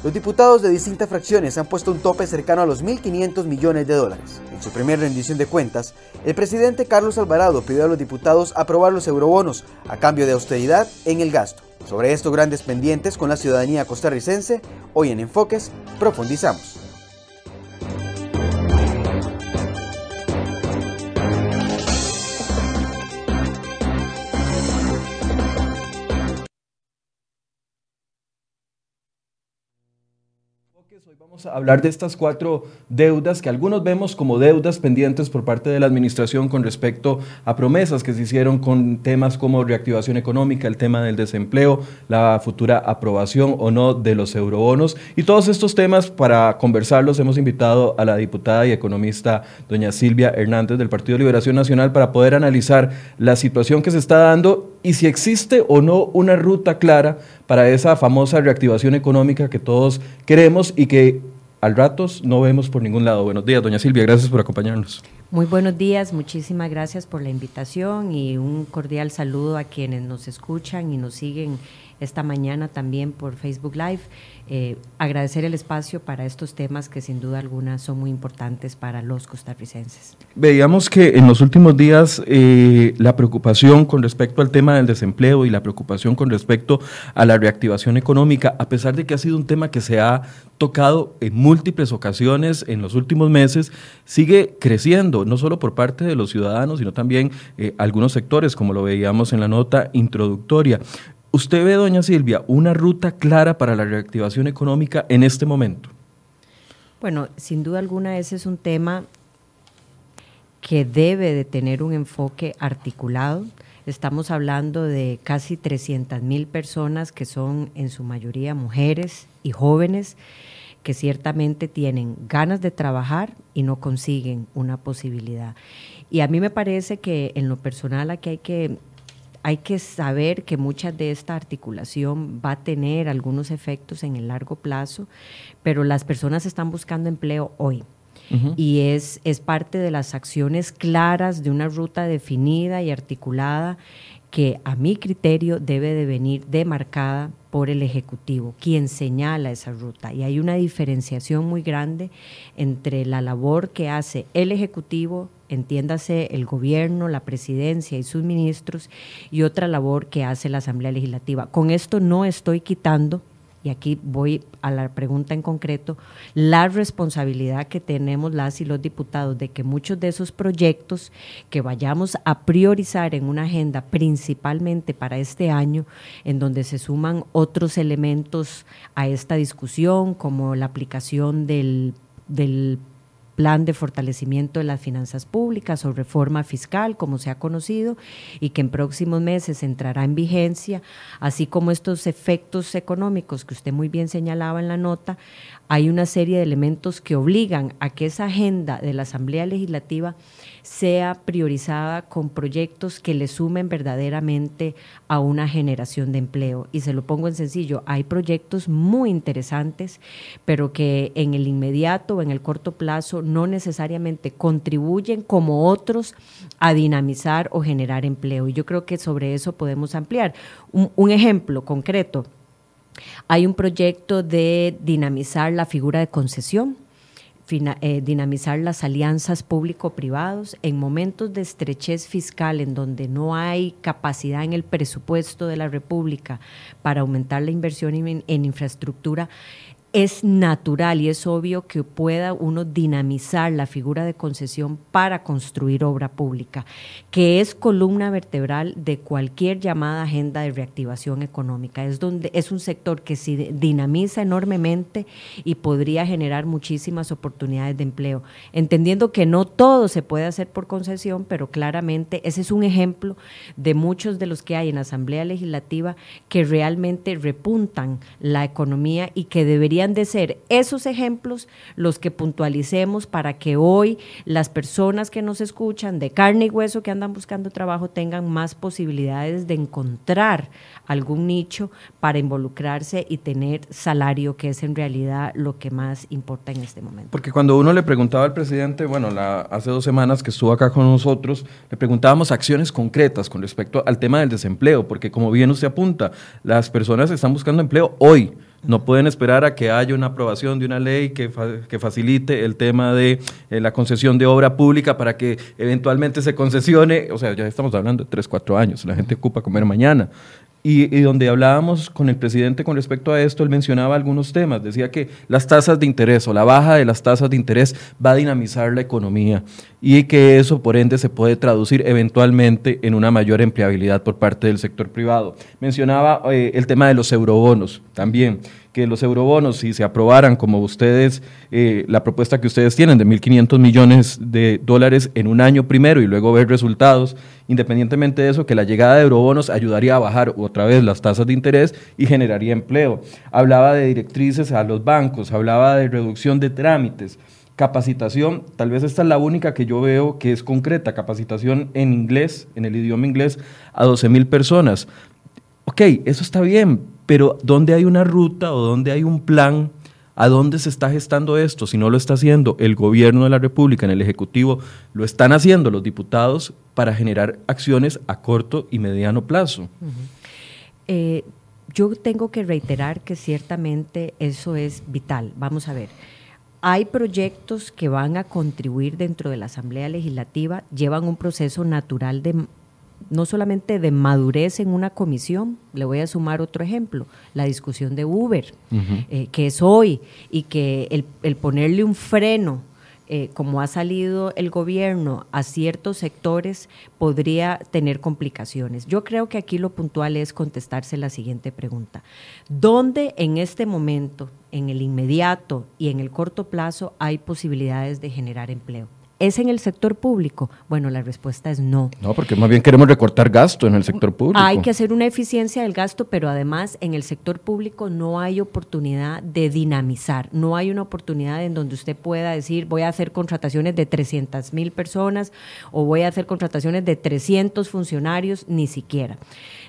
Los 0.04 0.14
diputados 0.14 0.62
de 0.62 0.70
distintas 0.70 1.08
fracciones 1.08 1.58
han 1.58 1.66
puesto 1.66 1.90
un 1.90 2.00
tope 2.00 2.28
cercano 2.28 2.62
a 2.62 2.66
los 2.66 2.84
1.500 2.84 3.46
millones 3.46 3.88
de 3.88 3.96
dólares. 3.96 4.42
En 4.54 4.62
su 4.62 4.70
primera 4.70 5.02
rendición 5.02 5.38
de 5.38 5.46
cuentas, 5.46 5.94
el 6.26 6.36
presidente 6.36 6.86
Carlos 6.86 7.18
Alvarado 7.18 7.62
pidió 7.62 7.86
a 7.86 7.88
los 7.88 7.98
diputados 7.98 8.52
aprobar 8.58 8.92
los 8.92 9.08
eurobonos 9.08 9.64
a 9.88 9.96
cambio 9.96 10.26
de 10.26 10.34
austeridad 10.34 10.90
en 11.06 11.22
el 11.22 11.32
gasto. 11.32 11.64
Sobre 11.88 12.12
estos 12.12 12.34
grandes 12.34 12.64
pendientes 12.64 13.18
con 13.18 13.30
la 13.30 13.38
ciudadanía 13.38 13.86
costarricense, 13.86 14.62
hoy 14.94 15.12
en 15.12 15.22
Enfoques 15.22 15.72
profundizamos. 16.00 16.93
Vamos 31.20 31.46
a 31.46 31.56
hablar 31.56 31.84
de 31.84 31.90
estas 31.90 32.18
cuatro 32.18 32.64
deudas 32.90 33.42
que 33.42 33.50
algunos 33.50 33.84
vemos 33.84 34.16
como 34.16 34.40
deudas 34.40 34.80
pendientes 34.80 35.30
por 35.30 35.46
parte 35.46 35.70
de 35.70 35.80
la 35.80 35.86
administración 35.86 36.50
con 36.50 36.64
respecto 36.64 37.20
a 37.46 37.56
promesas 37.56 38.02
que 38.02 38.14
se 38.14 38.24
hicieron 38.24 38.58
con 38.58 38.98
temas 39.04 39.38
como 39.38 39.64
reactivación 39.64 40.18
económica, 40.18 40.68
el 40.68 40.78
tema 40.78 41.04
del 41.04 41.16
desempleo, 41.16 41.82
la 42.08 42.42
futura 42.44 42.80
aprobación 42.80 43.56
o 43.60 43.70
no 43.70 43.94
de 43.94 44.16
los 44.16 44.36
eurobonos. 44.36 44.98
Y 45.16 45.22
todos 45.22 45.50
estos 45.50 45.76
temas, 45.76 46.10
para 46.10 46.58
conversarlos, 46.58 47.20
hemos 47.20 47.38
invitado 47.38 47.94
a 48.00 48.06
la 48.06 48.16
diputada 48.16 48.66
y 48.66 48.72
economista 48.72 49.44
doña 49.70 49.92
Silvia 49.92 50.34
Hernández 50.36 50.80
del 50.80 50.90
Partido 50.90 51.20
Liberación 51.20 51.56
Nacional 51.56 51.92
para 51.92 52.12
poder 52.12 52.34
analizar 52.34 52.90
la 53.20 53.36
situación 53.36 53.84
que 53.84 53.92
se 53.92 54.00
está 54.00 54.18
dando 54.18 54.73
y 54.84 54.94
si 54.94 55.08
existe 55.08 55.64
o 55.68 55.82
no 55.82 56.06
una 56.06 56.36
ruta 56.36 56.78
clara 56.78 57.18
para 57.48 57.70
esa 57.70 57.96
famosa 57.96 58.42
reactivación 58.42 58.94
económica 58.94 59.50
que 59.50 59.60
todos 59.60 60.02
queremos 60.26 60.74
y 60.76 60.86
que 60.86 61.22
al 61.62 61.78
ratos 61.78 62.24
no 62.26 62.42
vemos 62.42 62.70
por 62.70 62.82
ningún 62.82 63.06
lado. 63.06 63.24
Buenos 63.24 63.46
días, 63.46 63.64
doña 63.64 63.80
Silvia, 63.80 64.04
gracias 64.04 64.30
por 64.30 64.42
acompañarnos. 64.42 65.02
Muy 65.32 65.46
buenos 65.46 65.78
días, 65.78 66.12
muchísimas 66.12 66.70
gracias 66.70 67.08
por 67.08 67.22
la 67.22 67.30
invitación 67.30 68.12
y 68.12 68.38
un 68.38 68.66
cordial 68.66 69.12
saludo 69.12 69.58
a 69.58 69.64
quienes 69.64 70.02
nos 70.02 70.28
escuchan 70.28 70.92
y 70.92 70.98
nos 70.98 71.16
siguen 71.16 71.58
esta 72.00 72.24
mañana 72.24 72.68
también 72.68 73.12
por 73.12 73.36
Facebook 73.36 73.76
Live. 73.76 74.02
Eh, 74.50 74.78
agradecer 74.98 75.46
el 75.46 75.54
espacio 75.54 76.02
para 76.02 76.26
estos 76.26 76.54
temas 76.54 76.90
que 76.90 77.02
sin 77.02 77.20
duda 77.20 77.40
alguna 77.40 77.78
son 77.78 78.00
muy 78.00 78.10
importantes 78.10 78.76
para 78.76 79.02
los 79.02 79.26
costarricenses. 79.26 80.18
Veíamos 80.36 80.90
que 80.90 81.18
en 81.18 81.28
los 81.28 81.40
últimos 81.42 81.78
días 81.78 82.22
eh, 82.26 82.94
la 82.98 83.16
preocupación 83.16 83.86
con 83.86 84.04
respecto 84.04 84.42
al 84.42 84.52
tema 84.52 84.76
del 84.76 84.86
desempleo 84.86 85.46
y 85.46 85.50
la 85.50 85.64
preocupación 85.64 86.16
con 86.16 86.30
respecto 86.30 86.80
a 87.16 87.26
la 87.26 87.38
reactivación 87.38 87.98
económica, 87.98 88.56
a 88.60 88.68
pesar 88.68 88.96
de 88.96 89.06
que 89.06 89.14
ha 89.14 89.18
sido 89.18 89.38
un 89.38 89.46
tema 89.46 89.72
que 89.72 89.82
se 89.82 90.00
ha 90.00 90.24
tocado 90.58 91.16
en 91.22 91.36
múltiples 91.36 91.92
ocasiones 91.92 92.66
en 92.68 92.82
los 92.82 92.96
últimos 92.96 93.30
meses, 93.30 93.72
sigue 94.06 94.56
creciendo, 94.60 95.26
no 95.26 95.38
solo 95.38 95.60
por 95.60 95.74
parte 95.74 96.06
de 96.06 96.16
los 96.16 96.32
ciudadanos, 96.32 96.80
sino 96.80 96.94
también 96.94 97.32
eh, 97.58 97.74
algunos 97.78 98.12
sectores, 98.12 98.56
como 98.56 98.74
lo 98.74 98.84
veíamos 98.84 99.34
en 99.34 99.40
la 99.40 99.48
nota 99.48 99.90
introductoria. 99.94 100.80
¿Usted 101.36 101.66
ve, 101.66 101.74
doña 101.74 102.04
Silvia, 102.04 102.44
una 102.46 102.76
ruta 102.76 103.14
clara 103.14 103.58
para 103.58 103.76
la 103.76 103.86
reactivación 103.86 104.46
económica 104.46 105.08
en 105.10 105.24
este 105.24 105.48
momento? 105.48 105.90
Bueno, 107.02 107.28
sin 107.38 107.64
duda 107.64 107.80
alguna 107.80 108.20
ese 108.20 108.36
es 108.36 108.46
un 108.46 108.56
tema 108.56 109.06
que 110.62 110.86
debe 110.86 111.34
de 111.34 111.44
tener 111.44 111.82
un 111.82 111.92
enfoque 111.92 112.54
articulado. 112.60 113.46
Estamos 113.88 114.30
hablando 114.30 114.84
de 114.84 115.20
casi 115.24 115.58
300 115.58 116.22
mil 116.22 116.46
personas 116.46 117.12
que 117.12 117.26
son 117.26 117.72
en 117.74 117.90
su 117.90 118.04
mayoría 118.04 118.54
mujeres 118.54 119.26
y 119.42 119.54
jóvenes 119.54 120.18
que 120.84 120.94
ciertamente 120.94 121.68
tienen 121.68 122.16
ganas 122.30 122.62
de 122.62 122.70
trabajar 122.70 123.34
y 123.56 123.64
no 123.64 123.78
consiguen 123.78 124.46
una 124.54 124.78
posibilidad. 124.78 125.56
Y 126.12 126.20
a 126.20 126.28
mí 126.28 126.40
me 126.40 126.52
parece 126.52 126.98
que 126.98 127.32
en 127.34 127.50
lo 127.50 127.58
personal 127.58 128.12
aquí 128.12 128.30
hay 128.30 128.38
que 128.38 128.78
hay 129.44 129.58
que 129.58 129.78
saber 129.78 130.44
que 130.44 130.56
mucha 130.56 130.92
de 130.92 131.12
esta 131.12 131.36
articulación 131.36 132.42
va 132.44 132.52
a 132.52 132.64
tener 132.64 133.10
algunos 133.10 133.52
efectos 133.52 134.04
en 134.04 134.16
el 134.16 134.30
largo 134.30 134.56
plazo, 134.56 135.08
pero 135.62 135.84
las 135.84 136.06
personas 136.06 136.46
están 136.46 136.72
buscando 136.72 137.10
empleo 137.10 137.52
hoy. 137.58 137.84
Y 138.56 138.80
es, 138.80 139.20
es 139.26 139.42
parte 139.42 139.78
de 139.78 139.92
las 139.92 140.16
acciones 140.16 140.72
claras 140.72 141.44
de 141.44 141.52
una 141.52 141.68
ruta 141.68 142.08
definida 142.08 142.82
y 142.82 142.90
articulada 142.90 143.78
que 144.32 144.60
a 144.64 144.76
mi 144.76 144.96
criterio 144.96 145.60
debe 145.60 145.94
de 145.94 146.08
venir 146.08 146.48
demarcada 146.48 147.30
por 147.52 147.70
el 147.70 147.84
Ejecutivo, 147.84 148.56
quien 148.60 148.88
señala 148.88 149.52
esa 149.52 149.72
ruta. 149.72 150.12
Y 150.12 150.24
hay 150.24 150.40
una 150.40 150.56
diferenciación 150.56 151.46
muy 151.46 151.62
grande 151.62 152.10
entre 152.58 153.06
la 153.06 153.22
labor 153.22 153.70
que 153.70 153.90
hace 153.90 154.26
el 154.34 154.52
Ejecutivo 154.52 155.30
entiéndase 155.54 156.28
el 156.32 156.46
gobierno, 156.46 157.08
la 157.08 157.22
presidencia 157.22 157.98
y 157.98 158.04
sus 158.04 158.24
ministros, 158.24 158.90
y 159.32 159.44
otra 159.44 159.68
labor 159.68 160.08
que 160.08 160.24
hace 160.24 160.50
la 160.50 160.60
Asamblea 160.60 160.92
Legislativa. 160.92 161.48
Con 161.48 161.72
esto 161.72 162.00
no 162.00 162.26
estoy 162.26 162.62
quitando 162.62 163.22
y 163.64 163.70
aquí 163.70 163.98
voy 164.04 164.44
a 164.62 164.72
la 164.72 164.94
pregunta 164.94 165.34
en 165.34 165.42
concreto, 165.42 165.98
la 166.34 166.68
responsabilidad 166.68 167.68
que 167.68 167.80
tenemos 167.80 168.34
las 168.34 168.60
y 168.60 168.66
los 168.66 168.82
diputados 168.82 169.38
de 169.38 169.48
que 169.48 169.64
muchos 169.64 170.00
de 170.00 170.10
esos 170.10 170.34
proyectos 170.34 171.14
que 171.50 171.62
vayamos 171.62 172.18
a 172.26 172.42
priorizar 172.42 173.16
en 173.16 173.24
una 173.24 173.44
agenda 173.44 173.86
principalmente 173.86 174.94
para 174.94 175.18
este 175.18 175.50
año, 175.50 175.86
en 176.26 176.40
donde 176.40 176.66
se 176.66 176.78
suman 176.78 177.24
otros 177.32 177.78
elementos 177.78 178.66
a 178.96 179.08
esta 179.08 179.36
discusión, 179.36 180.14
como 180.14 180.56
la 180.56 180.66
aplicación 180.66 181.48
del, 181.48 181.94
del 182.28 182.80
plan 183.36 183.66
de 183.66 183.74
fortalecimiento 183.74 184.60
de 184.60 184.66
las 184.66 184.82
finanzas 184.82 185.26
públicas 185.26 185.86
o 185.86 185.94
reforma 185.94 186.44
fiscal, 186.44 186.98
como 186.98 187.18
se 187.18 187.30
ha 187.30 187.40
conocido, 187.40 187.98
y 188.40 188.50
que 188.50 188.62
en 188.62 188.70
próximos 188.70 189.22
meses 189.22 189.64
entrará 189.64 190.04
en 190.04 190.16
vigencia, 190.16 190.82
así 191.20 191.48
como 191.48 191.72
estos 191.72 192.08
efectos 192.08 192.76
económicos 192.76 193.46
que 193.46 193.54
usted 193.54 193.74
muy 193.74 193.90
bien 193.90 194.08
señalaba 194.08 194.60
en 194.60 194.68
la 194.68 194.78
nota, 194.78 195.18
hay 195.74 195.90
una 195.90 196.06
serie 196.06 196.38
de 196.38 196.44
elementos 196.44 197.02
que 197.02 197.16
obligan 197.16 197.74
a 197.80 197.90
que 197.90 198.06
esa 198.06 198.26
agenda 198.26 198.78
de 198.78 198.94
la 198.94 199.02
Asamblea 199.02 199.48
Legislativa 199.48 200.16
sea 200.62 201.16
priorizada 201.26 202.04
con 202.04 202.30
proyectos 202.30 203.00
que 203.00 203.16
le 203.16 203.28
sumen 203.28 203.70
verdaderamente 203.70 204.76
a 205.08 205.20
una 205.20 205.48
generación 205.48 206.12
de 206.12 206.20
empleo. 206.20 206.68
Y 206.72 206.82
se 206.82 206.94
lo 206.94 207.02
pongo 207.02 207.28
en 207.28 207.34
sencillo, 207.34 207.82
hay 207.88 208.04
proyectos 208.04 208.70
muy 208.70 209.10
interesantes, 209.10 210.00
pero 210.46 210.74
que 210.74 211.12
en 211.16 211.34
el 211.34 211.48
inmediato 211.48 212.18
o 212.18 212.22
en 212.22 212.30
el 212.30 212.44
corto 212.44 212.74
plazo 212.74 213.24
no 213.24 213.48
necesariamente 213.48 214.30
contribuyen 214.30 215.24
como 215.24 215.68
otros 215.68 216.14
a 216.60 216.76
dinamizar 216.76 217.50
o 217.52 217.64
generar 217.64 218.06
empleo. 218.06 218.48
Y 218.48 218.54
yo 218.54 218.68
creo 218.68 218.86
que 218.86 219.00
sobre 219.00 219.34
eso 219.34 219.54
podemos 219.54 219.96
ampliar. 219.96 220.36
Un, 220.72 221.10
ejemplo 221.10 221.66
concreto. 221.66 222.28
Hay 223.28 223.46
un 223.46 223.54
proyecto 223.54 224.24
de 224.24 224.78
dinamizar 224.82 225.52
la 225.52 225.66
figura 225.66 226.00
de 226.00 226.08
concesión 226.08 226.78
eh, 227.50 228.02
dinamizar 228.02 228.58
las 228.58 228.84
alianzas 228.84 229.44
público-privados 229.44 230.58
en 230.64 230.80
momentos 230.80 231.34
de 231.34 231.42
estrechez 231.42 232.08
fiscal 232.08 232.62
en 232.62 232.74
donde 232.74 233.08
no 233.08 233.36
hay 233.36 233.76
capacidad 233.82 234.44
en 234.44 234.54
el 234.54 234.64
presupuesto 234.64 235.46
de 235.46 235.58
la 235.58 235.68
República 235.68 236.40
para 236.82 237.02
aumentar 237.02 237.44
la 237.44 237.52
inversión 237.52 237.94
en 237.96 238.46
infraestructura 238.46 239.30
es 239.94 240.24
natural 240.24 241.02
y 241.02 241.10
es 241.10 241.28
obvio 241.28 241.68
que 241.68 241.84
pueda 241.84 242.34
uno 242.34 242.66
dinamizar 242.66 243.52
la 243.52 243.68
figura 243.68 244.04
de 244.06 244.16
concesión 244.16 244.80
para 244.92 245.22
construir 245.22 245.84
obra 245.84 246.10
pública, 246.10 246.66
que 247.12 247.40
es 247.40 247.54
columna 247.54 248.10
vertebral 248.10 248.74
de 248.76 248.98
cualquier 248.98 249.60
llamada 249.60 250.02
agenda 250.02 250.42
de 250.42 250.52
reactivación 250.52 251.22
económica. 251.22 251.86
Es, 251.86 252.00
donde, 252.00 252.32
es 252.34 252.52
un 252.52 252.60
sector 252.60 253.04
que 253.04 253.16
se 253.16 253.54
dinamiza 253.54 254.24
enormemente 254.24 255.06
y 255.44 255.56
podría 255.56 256.08
generar 256.08 256.48
muchísimas 256.48 257.12
oportunidades 257.12 257.78
de 257.78 257.84
empleo, 257.84 258.24
entendiendo 258.52 259.12
que 259.12 259.28
no 259.28 259.46
todo 259.46 259.88
se 259.90 260.02
puede 260.02 260.26
hacer 260.26 260.50
por 260.50 260.66
concesión, 260.66 261.24
pero 261.24 261.52
claramente 261.52 262.28
ese 262.28 262.42
es 262.42 262.52
un 262.52 262.64
ejemplo 262.64 263.16
de 263.58 263.76
muchos 263.76 264.18
de 264.18 264.26
los 264.26 264.42
que 264.42 264.56
hay 264.56 264.70
en 264.70 264.76
la 264.76 264.82
Asamblea 264.82 265.24
Legislativa 265.24 265.96
que 266.30 266.44
realmente 266.44 267.14
repuntan 267.14 268.00
la 268.20 268.44
economía 268.44 269.12
y 269.14 269.26
que 269.26 269.46
de 269.88 270.06
ser 270.06 270.38
esos 270.50 270.86
ejemplos 270.86 271.48
los 271.76 272.00
que 272.00 272.12
puntualicemos 272.12 273.08
para 273.08 273.34
que 273.34 273.58
hoy 273.58 273.98
las 274.26 274.50
personas 274.50 275.10
que 275.10 275.22
nos 275.22 275.42
escuchan 275.42 276.00
de 276.00 276.12
carne 276.12 276.46
y 276.46 276.50
hueso 276.50 276.84
que 276.84 276.92
andan 276.92 277.14
buscando 277.14 277.50
trabajo 277.50 277.90
tengan 277.90 278.30
más 278.30 278.56
posibilidades 278.56 279.48
de 279.48 279.56
encontrar 279.56 280.50
algún 280.88 281.28
nicho 281.28 281.72
para 282.00 282.20
involucrarse 282.20 283.06
y 283.10 283.18
tener 283.18 283.62
salario, 283.70 284.38
que 284.38 284.50
es 284.50 284.64
en 284.64 284.76
realidad 284.76 285.32
lo 285.36 285.60
que 285.60 285.72
más 285.72 286.08
importa 286.10 286.52
en 286.52 286.62
este 286.62 286.82
momento. 286.82 287.10
Porque 287.12 287.32
cuando 287.32 287.58
uno 287.58 287.74
le 287.74 287.84
preguntaba 287.84 288.26
al 288.26 288.34
presidente, 288.34 288.86
bueno, 288.86 289.12
la, 289.12 289.42
hace 289.42 289.70
dos 289.70 289.84
semanas 289.84 290.24
que 290.24 290.30
estuvo 290.30 290.52
acá 290.52 290.72
con 290.72 290.86
nosotros, 290.86 291.46
le 291.70 291.78
preguntábamos 291.78 292.32
acciones 292.32 292.72
concretas 292.72 293.30
con 293.30 293.42
respecto 293.42 293.84
al 293.86 294.00
tema 294.00 294.20
del 294.20 294.30
desempleo, 294.30 294.88
porque 294.88 295.12
como 295.12 295.32
bien 295.32 295.50
usted 295.52 295.68
apunta, 295.68 296.12
las 296.44 296.70
personas 296.70 297.12
están 297.12 297.34
buscando 297.34 297.62
empleo 297.62 297.96
hoy. 298.00 298.34
No 298.66 298.86
pueden 298.86 299.08
esperar 299.08 299.44
a 299.44 299.56
que 299.56 299.72
haya 299.72 299.94
una 299.94 300.08
aprobación 300.08 300.60
de 300.60 300.66
una 300.66 300.80
ley 300.80 301.10
que, 301.10 301.30
que 301.68 301.80
facilite 301.80 302.46
el 302.46 302.56
tema 302.56 302.94
de 302.94 303.20
eh, 303.50 303.60
la 303.60 303.74
concesión 303.74 304.18
de 304.18 304.26
obra 304.26 304.56
pública 304.56 304.98
para 304.98 305.18
que 305.18 305.38
eventualmente 305.58 306.22
se 306.22 306.34
concesione. 306.34 307.10
O 307.12 307.18
sea, 307.18 307.34
ya 307.34 307.46
estamos 307.46 307.76
hablando 307.76 308.04
de 308.06 308.10
tres, 308.10 308.28
cuatro 308.28 308.58
años. 308.58 308.86
La 308.86 308.96
gente 308.96 309.16
ocupa 309.16 309.42
comer 309.42 309.66
mañana. 309.66 310.10
Y, 310.66 310.88
donde 311.02 311.28
hablábamos 311.28 311.90
con 311.90 312.08
el 312.08 312.16
presidente 312.16 312.64
con 312.64 312.78
respecto 312.78 313.12
a 313.12 313.22
esto, 313.22 313.44
él 313.44 313.50
mencionaba 313.50 313.96
algunos 313.96 314.32
temas. 314.32 314.64
Decía 314.64 314.92
que 314.92 315.10
las 315.28 315.46
tasas 315.46 315.78
de 315.78 315.86
interés 315.86 316.26
o 316.26 316.34
la 316.34 316.46
baja 316.46 316.76
de 316.76 316.86
las 316.86 317.04
tasas 317.04 317.30
de 317.30 317.36
interés 317.36 317.76
va 318.04 318.12
a 318.12 318.16
dinamizar 318.16 318.72
la 318.72 318.80
economía 318.80 319.44
y 319.82 320.04
que 320.04 320.40
eso, 320.40 320.62
por 320.62 320.78
ende, 320.78 320.98
se 320.98 321.10
puede 321.10 321.36
traducir 321.36 321.84
eventualmente 321.86 322.80
en 322.82 322.94
una 322.94 323.12
mayor 323.12 323.42
empleabilidad 323.42 324.04
por 324.04 324.16
parte 324.16 324.48
del 324.48 324.58
sector 324.58 324.88
privado. 324.88 325.36
Mencionaba 325.60 326.22
eh, 326.32 326.52
el 326.54 326.66
tema 326.66 326.88
de 326.88 326.94
los 326.94 327.12
eurobonos 327.12 327.82
también 327.94 328.40
que 328.74 328.88
los 328.88 329.04
eurobonos, 329.04 329.58
si 329.58 329.72
se 329.72 329.84
aprobaran 329.84 330.36
como 330.36 330.60
ustedes, 330.60 331.22
eh, 331.52 331.86
la 331.88 332.04
propuesta 332.04 332.42
que 332.42 332.48
ustedes 332.48 332.76
tienen 332.76 332.98
de 332.98 333.06
1.500 333.06 333.60
millones 333.60 334.18
de 334.20 334.60
dólares 334.64 335.12
en 335.14 335.28
un 335.28 335.42
año 335.42 335.68
primero 335.68 336.02
y 336.02 336.08
luego 336.08 336.34
ver 336.34 336.50
resultados, 336.50 337.16
independientemente 337.48 338.24
de 338.24 338.30
eso, 338.30 338.48
que 338.48 338.56
la 338.56 338.64
llegada 338.64 338.96
de 338.96 339.04
eurobonos 339.04 339.52
ayudaría 339.52 339.96
a 339.96 340.00
bajar 340.00 340.34
otra 340.38 340.66
vez 340.66 340.84
las 340.84 341.02
tasas 341.02 341.28
de 341.28 341.34
interés 341.34 341.76
y 341.98 342.08
generaría 342.08 342.52
empleo. 342.52 343.02
Hablaba 343.32 343.76
de 343.76 343.86
directrices 343.86 344.52
a 344.52 344.64
los 344.64 344.84
bancos, 344.84 345.32
hablaba 345.32 345.76
de 345.78 345.88
reducción 345.88 346.40
de 346.40 346.50
trámites. 346.50 347.20
Capacitación, 347.56 348.44
tal 348.56 348.72
vez 348.72 348.82
esta 348.82 349.04
es 349.04 349.08
la 349.08 349.20
única 349.20 349.54
que 349.54 349.68
yo 349.68 349.82
veo 349.82 350.18
que 350.18 350.32
es 350.32 350.42
concreta, 350.42 350.96
capacitación 350.96 351.70
en 351.76 351.94
inglés, 351.94 352.48
en 352.56 352.66
el 352.66 352.76
idioma 352.76 353.06
inglés, 353.06 353.38
a 353.72 353.86
12 353.86 354.10
mil 354.10 354.26
personas. 354.26 354.88
Ok, 355.66 355.82
eso 356.06 356.24
está 356.24 356.42
bien, 356.42 356.82
pero 357.06 357.38
¿dónde 357.44 357.74
hay 357.74 357.86
una 357.86 358.04
ruta 358.04 358.54
o 358.54 358.62
dónde 358.62 358.92
hay 358.92 359.04
un 359.04 359.22
plan? 359.22 359.72
¿A 360.16 360.28
dónde 360.28 360.60
se 360.60 360.70
está 360.70 360.92
gestando 360.92 361.38
esto? 361.38 361.66
Si 361.66 361.78
no 361.78 361.90
lo 361.90 361.98
está 361.98 362.14
haciendo 362.14 362.56
el 362.60 362.76
gobierno 362.76 363.24
de 363.24 363.32
la 363.32 363.40
República, 363.40 363.86
en 363.86 363.92
el 363.92 364.02
Ejecutivo, 364.02 364.60
lo 364.94 365.04
están 365.04 365.32
haciendo 365.32 365.72
los 365.72 365.82
diputados 365.82 366.54
para 366.76 366.94
generar 366.94 367.40
acciones 367.48 368.00
a 368.06 368.22
corto 368.22 368.68
y 368.70 368.78
mediano 368.78 369.26
plazo. 369.26 369.70
Eh, 370.88 371.24
yo 371.74 371.96
tengo 371.96 372.30
que 372.30 372.44
reiterar 372.44 373.02
que 373.02 373.16
ciertamente 373.16 374.14
eso 374.20 374.56
es 374.56 374.84
vital. 374.86 375.34
Vamos 375.36 375.68
a 375.68 375.74
ver. 375.74 375.90
Hay 376.62 376.86
proyectos 376.86 377.72
que 377.72 377.90
van 377.90 378.16
a 378.16 378.24
contribuir 378.24 378.98
dentro 378.98 379.30
de 379.30 379.38
la 379.38 379.48
Asamblea 379.48 379.90
Legislativa, 379.90 380.64
llevan 380.74 381.06
un 381.06 381.18
proceso 381.18 381.66
natural 381.66 382.22
de 382.22 382.46
no 383.10 383.26
solamente 383.26 383.80
de 383.80 383.92
madurez 383.92 384.60
en 384.60 384.70
una 384.70 384.90
comisión, 384.90 385.58
le 385.74 385.86
voy 385.86 386.00
a 386.00 386.08
sumar 386.08 386.42
otro 386.42 386.64
ejemplo, 386.64 387.06
la 387.34 387.46
discusión 387.46 387.96
de 387.96 388.06
Uber, 388.06 388.54
eh, 389.10 389.28
que 389.32 389.48
es 389.48 389.62
hoy, 389.62 390.02
y 390.32 390.44
que 390.44 390.88
el, 391.22 391.36
ponerle 391.36 391.84
un 391.84 391.96
freno, 391.96 392.62
eh, 393.08 393.30
como 393.34 393.62
ha 393.62 393.68
salido 393.68 394.34
el 394.36 394.50
gobierno 394.50 395.28
a 395.32 395.44
ciertos 395.44 395.98
sectores, 395.98 396.70
podría 396.98 397.60
tener 397.70 398.00
complicaciones. 398.00 398.88
Yo 398.88 399.04
creo 399.04 399.28
que 399.30 399.38
aquí 399.38 399.58
lo 399.58 399.70
puntual 399.70 400.18
es 400.18 400.34
contestarse 400.34 400.98
la 400.98 401.10
siguiente 401.10 401.52
pregunta. 401.52 402.04
¿Dónde 402.50 403.14
en 403.18 403.38
este 403.38 403.66
momento, 403.66 404.30
en 404.52 404.70
el 404.70 404.82
inmediato 404.82 405.66
y 405.78 405.90
en 405.90 406.00
el 406.00 406.10
corto 406.10 406.50
plazo, 406.50 406.94
hay 406.98 407.18
posibilidades 407.18 408.02
de 408.02 408.10
generar 408.10 408.50
empleo? 408.50 408.88
¿Es 409.24 409.40
en 409.40 409.48
el 409.48 409.60
sector 409.60 409.96
público? 409.96 410.50
Bueno, 410.68 410.90
la 410.90 411.02
respuesta 411.02 411.50
es 411.50 411.58
no. 411.58 411.92
No, 412.02 412.14
porque 412.14 412.36
más 412.36 412.50
bien 412.50 412.62
queremos 412.62 412.90
recortar 412.90 413.30
gasto 413.30 413.68
en 413.68 413.76
el 413.76 413.86
sector 413.86 414.14
público. 414.14 414.38
Hay 414.38 414.60
que 414.60 414.70
hacer 414.70 414.92
una 414.92 415.06
eficiencia 415.06 415.62
del 415.62 415.72
gasto, 415.72 416.10
pero 416.10 416.28
además 416.28 416.78
en 416.82 416.94
el 416.94 417.04
sector 417.04 417.40
público 417.40 417.90
no 417.90 418.20
hay 418.20 418.42
oportunidad 418.42 419.24
de 419.24 419.50
dinamizar, 419.50 420.28
no 420.34 420.58
hay 420.58 420.72
una 420.72 420.82
oportunidad 420.82 421.42
en 421.42 421.54
donde 421.54 421.76
usted 421.76 421.96
pueda 421.96 422.32
decir 422.32 422.66
voy 422.66 422.82
a 422.82 422.90
hacer 422.90 423.14
contrataciones 423.14 423.78
de 423.78 423.86
300 423.86 424.52
mil 424.52 424.74
personas 424.74 425.32
o 425.72 425.86
voy 425.86 426.02
a 426.02 426.10
hacer 426.10 426.26
contrataciones 426.26 426.84
de 426.84 426.98
300 426.98 427.70
funcionarios, 427.70 428.44
ni 428.50 428.68
siquiera. 428.68 429.18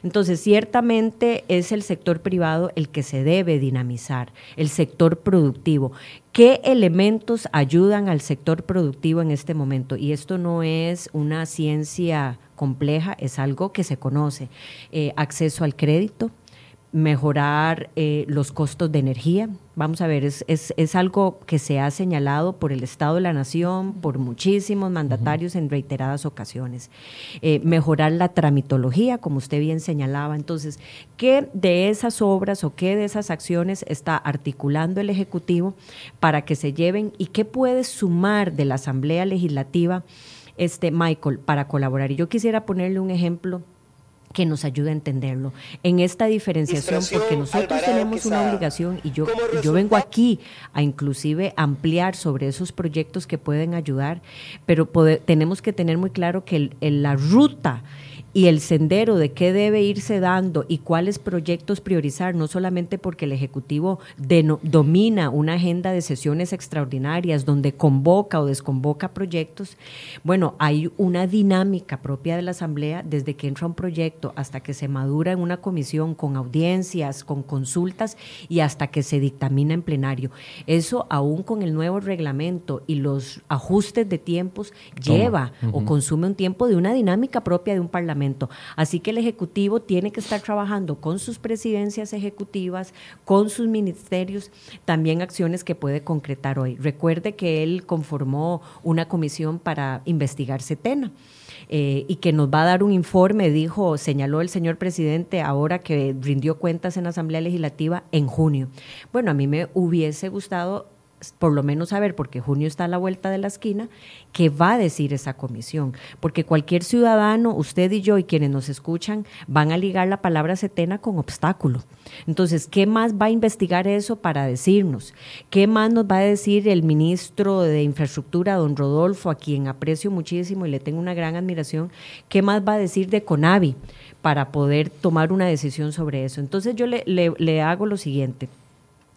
Entonces, 0.02 0.40
ciertamente 0.40 1.44
es 1.46 1.70
el 1.70 1.82
sector 1.82 2.22
privado 2.22 2.72
el 2.74 2.88
que 2.88 3.04
se 3.04 3.22
debe 3.22 3.60
dinamizar, 3.60 4.32
el 4.56 4.68
sector 4.68 5.20
productivo. 5.20 5.92
¿Qué 6.34 6.60
elementos 6.64 7.46
ayudan 7.52 8.08
al 8.08 8.20
sector 8.20 8.64
productivo 8.64 9.22
en 9.22 9.30
este 9.30 9.54
momento? 9.54 9.94
Y 9.94 10.10
esto 10.10 10.36
no 10.36 10.64
es 10.64 11.08
una 11.12 11.46
ciencia 11.46 12.40
compleja, 12.56 13.14
es 13.20 13.38
algo 13.38 13.72
que 13.72 13.84
se 13.84 13.98
conoce. 13.98 14.48
Eh, 14.90 15.12
acceso 15.14 15.62
al 15.62 15.76
crédito, 15.76 16.32
mejorar 16.94 17.90
eh, 17.96 18.24
los 18.28 18.52
costos 18.52 18.92
de 18.92 19.00
energía. 19.00 19.48
Vamos 19.74 20.00
a 20.00 20.06
ver, 20.06 20.24
es, 20.24 20.44
es, 20.46 20.94
algo 20.94 21.40
que 21.44 21.58
se 21.58 21.80
ha 21.80 21.90
señalado 21.90 22.52
por 22.52 22.70
el 22.70 22.84
Estado 22.84 23.16
de 23.16 23.20
la 23.20 23.32
Nación, 23.32 23.94
por 23.94 24.18
muchísimos 24.18 24.92
mandatarios 24.92 25.56
en 25.56 25.68
reiteradas 25.68 26.24
ocasiones. 26.24 26.92
Eh, 27.42 27.60
mejorar 27.64 28.12
la 28.12 28.28
tramitología, 28.28 29.18
como 29.18 29.38
usted 29.38 29.58
bien 29.58 29.80
señalaba. 29.80 30.36
Entonces, 30.36 30.78
¿qué 31.16 31.48
de 31.52 31.88
esas 31.88 32.22
obras 32.22 32.62
o 32.62 32.76
qué 32.76 32.94
de 32.94 33.06
esas 33.06 33.28
acciones 33.28 33.84
está 33.88 34.16
articulando 34.16 35.00
el 35.00 35.10
Ejecutivo 35.10 35.74
para 36.20 36.44
que 36.44 36.54
se 36.54 36.74
lleven 36.74 37.12
y 37.18 37.26
qué 37.26 37.44
puede 37.44 37.82
sumar 37.82 38.52
de 38.52 38.66
la 38.66 38.76
Asamblea 38.76 39.26
Legislativa, 39.26 40.04
este, 40.56 40.92
Michael, 40.92 41.40
para 41.40 41.66
colaborar? 41.66 42.12
Y 42.12 42.16
yo 42.16 42.28
quisiera 42.28 42.64
ponerle 42.64 43.00
un 43.00 43.10
ejemplo 43.10 43.62
que 44.34 44.44
nos 44.44 44.66
ayude 44.66 44.90
a 44.90 44.92
entenderlo. 44.92 45.54
En 45.82 46.00
esta 46.00 46.26
diferenciación, 46.26 47.02
porque 47.10 47.36
nosotros 47.36 47.80
tenemos 47.82 48.26
una 48.26 48.50
obligación 48.50 49.00
y 49.02 49.12
yo, 49.12 49.26
yo 49.62 49.72
vengo 49.72 49.96
aquí 49.96 50.40
a 50.74 50.82
inclusive 50.82 51.54
ampliar 51.56 52.16
sobre 52.16 52.48
esos 52.48 52.72
proyectos 52.72 53.26
que 53.26 53.38
pueden 53.38 53.72
ayudar, 53.72 54.20
pero 54.66 54.86
tenemos 55.24 55.62
que 55.62 55.72
tener 55.72 55.96
muy 55.96 56.10
claro 56.10 56.44
que 56.44 56.70
la 56.80 57.16
ruta 57.16 57.82
y 58.34 58.48
el 58.48 58.60
sendero 58.60 59.16
de 59.16 59.30
qué 59.30 59.52
debe 59.52 59.82
irse 59.82 60.18
dando 60.18 60.66
y 60.66 60.78
cuáles 60.78 61.20
proyectos 61.20 61.80
priorizar, 61.80 62.34
no 62.34 62.48
solamente 62.48 62.98
porque 62.98 63.26
el 63.26 63.32
Ejecutivo 63.32 64.00
domina 64.62 65.30
una 65.30 65.54
agenda 65.54 65.92
de 65.92 66.02
sesiones 66.02 66.52
extraordinarias 66.52 67.44
donde 67.44 67.74
convoca 67.74 68.40
o 68.40 68.46
desconvoca 68.46 69.14
proyectos, 69.14 69.76
bueno, 70.24 70.56
hay 70.58 70.90
una 70.96 71.28
dinámica 71.28 72.02
propia 72.02 72.34
de 72.34 72.42
la 72.42 72.50
Asamblea 72.50 73.04
desde 73.08 73.34
que 73.34 73.46
entra 73.46 73.68
un 73.68 73.74
proyecto 73.74 74.32
hasta 74.34 74.58
que 74.58 74.74
se 74.74 74.88
madura 74.88 75.30
en 75.30 75.38
una 75.38 75.58
comisión 75.58 76.16
con 76.16 76.36
audiencias, 76.36 77.22
con 77.22 77.44
consultas 77.44 78.16
y 78.48 78.60
hasta 78.60 78.88
que 78.88 79.04
se 79.04 79.20
dictamina 79.20 79.74
en 79.74 79.82
plenario. 79.82 80.32
Eso 80.66 81.06
aún 81.08 81.44
con 81.44 81.62
el 81.62 81.72
nuevo 81.72 82.00
reglamento 82.00 82.82
y 82.88 82.96
los 82.96 83.42
ajustes 83.48 84.08
de 84.08 84.18
tiempos 84.18 84.72
lleva 85.00 85.52
o 85.70 85.84
consume 85.84 86.26
un 86.26 86.34
tiempo 86.34 86.66
de 86.66 86.74
una 86.74 86.92
dinámica 86.92 87.44
propia 87.44 87.74
de 87.74 87.80
un 87.80 87.88
parlamento 87.88 88.23
Así 88.76 89.00
que 89.00 89.10
el 89.10 89.18
Ejecutivo 89.18 89.80
tiene 89.80 90.10
que 90.10 90.20
estar 90.20 90.40
trabajando 90.40 91.00
con 91.00 91.18
sus 91.18 91.38
presidencias 91.38 92.12
ejecutivas, 92.12 92.94
con 93.24 93.50
sus 93.50 93.68
ministerios, 93.68 94.50
también 94.84 95.22
acciones 95.22 95.64
que 95.64 95.74
puede 95.74 96.02
concretar 96.02 96.58
hoy. 96.58 96.76
Recuerde 96.76 97.34
que 97.34 97.62
él 97.62 97.84
conformó 97.86 98.62
una 98.82 99.08
comisión 99.08 99.58
para 99.58 100.02
investigar 100.04 100.62
Setena. 100.62 101.12
Eh, 101.68 102.04
y 102.08 102.16
que 102.16 102.32
nos 102.32 102.48
va 102.48 102.62
a 102.62 102.66
dar 102.66 102.82
un 102.82 102.92
informe, 102.92 103.50
dijo, 103.50 103.96
señaló 103.96 104.40
el 104.42 104.48
señor 104.50 104.76
presidente 104.76 105.40
ahora 105.40 105.78
que 105.78 106.14
rindió 106.20 106.58
cuentas 106.58 106.96
en 106.96 107.04
la 107.04 107.10
Asamblea 107.10 107.40
Legislativa 107.40 108.04
en 108.12 108.26
junio. 108.26 108.68
Bueno, 109.12 109.30
a 109.30 109.34
mí 109.34 109.46
me 109.46 109.68
hubiese 109.72 110.28
gustado 110.28 110.93
por 111.32 111.52
lo 111.52 111.62
menos 111.62 111.90
saber, 111.90 112.14
porque 112.14 112.40
junio 112.40 112.66
está 112.66 112.84
a 112.84 112.88
la 112.88 112.98
vuelta 112.98 113.30
de 113.30 113.38
la 113.38 113.46
esquina, 113.46 113.88
qué 114.32 114.48
va 114.48 114.72
a 114.72 114.78
decir 114.78 115.12
esa 115.12 115.34
comisión. 115.34 115.94
Porque 116.20 116.44
cualquier 116.44 116.84
ciudadano, 116.84 117.54
usted 117.54 117.90
y 117.92 118.02
yo 118.02 118.18
y 118.18 118.24
quienes 118.24 118.50
nos 118.50 118.68
escuchan, 118.68 119.26
van 119.46 119.72
a 119.72 119.78
ligar 119.78 120.08
la 120.08 120.22
palabra 120.22 120.56
setena 120.56 120.98
con 120.98 121.18
obstáculo. 121.18 121.82
Entonces, 122.26 122.66
¿qué 122.66 122.86
más 122.86 123.14
va 123.14 123.26
a 123.26 123.30
investigar 123.30 123.86
eso 123.86 124.16
para 124.16 124.46
decirnos? 124.46 125.14
¿Qué 125.50 125.66
más 125.66 125.92
nos 125.92 126.04
va 126.06 126.18
a 126.18 126.20
decir 126.20 126.68
el 126.68 126.82
ministro 126.82 127.62
de 127.62 127.82
Infraestructura, 127.82 128.56
don 128.56 128.76
Rodolfo, 128.76 129.30
a 129.30 129.36
quien 129.36 129.68
aprecio 129.68 130.10
muchísimo 130.10 130.66
y 130.66 130.70
le 130.70 130.80
tengo 130.80 130.98
una 130.98 131.14
gran 131.14 131.36
admiración? 131.36 131.90
¿Qué 132.28 132.42
más 132.42 132.62
va 132.66 132.74
a 132.74 132.78
decir 132.78 133.08
de 133.08 133.24
CONAVI 133.24 133.76
para 134.22 134.52
poder 134.52 134.90
tomar 134.90 135.32
una 135.32 135.46
decisión 135.46 135.92
sobre 135.92 136.24
eso? 136.24 136.40
Entonces, 136.40 136.74
yo 136.76 136.86
le, 136.86 137.04
le 137.06 137.62
hago 137.62 137.86
lo 137.86 137.96
siguiente 137.96 138.48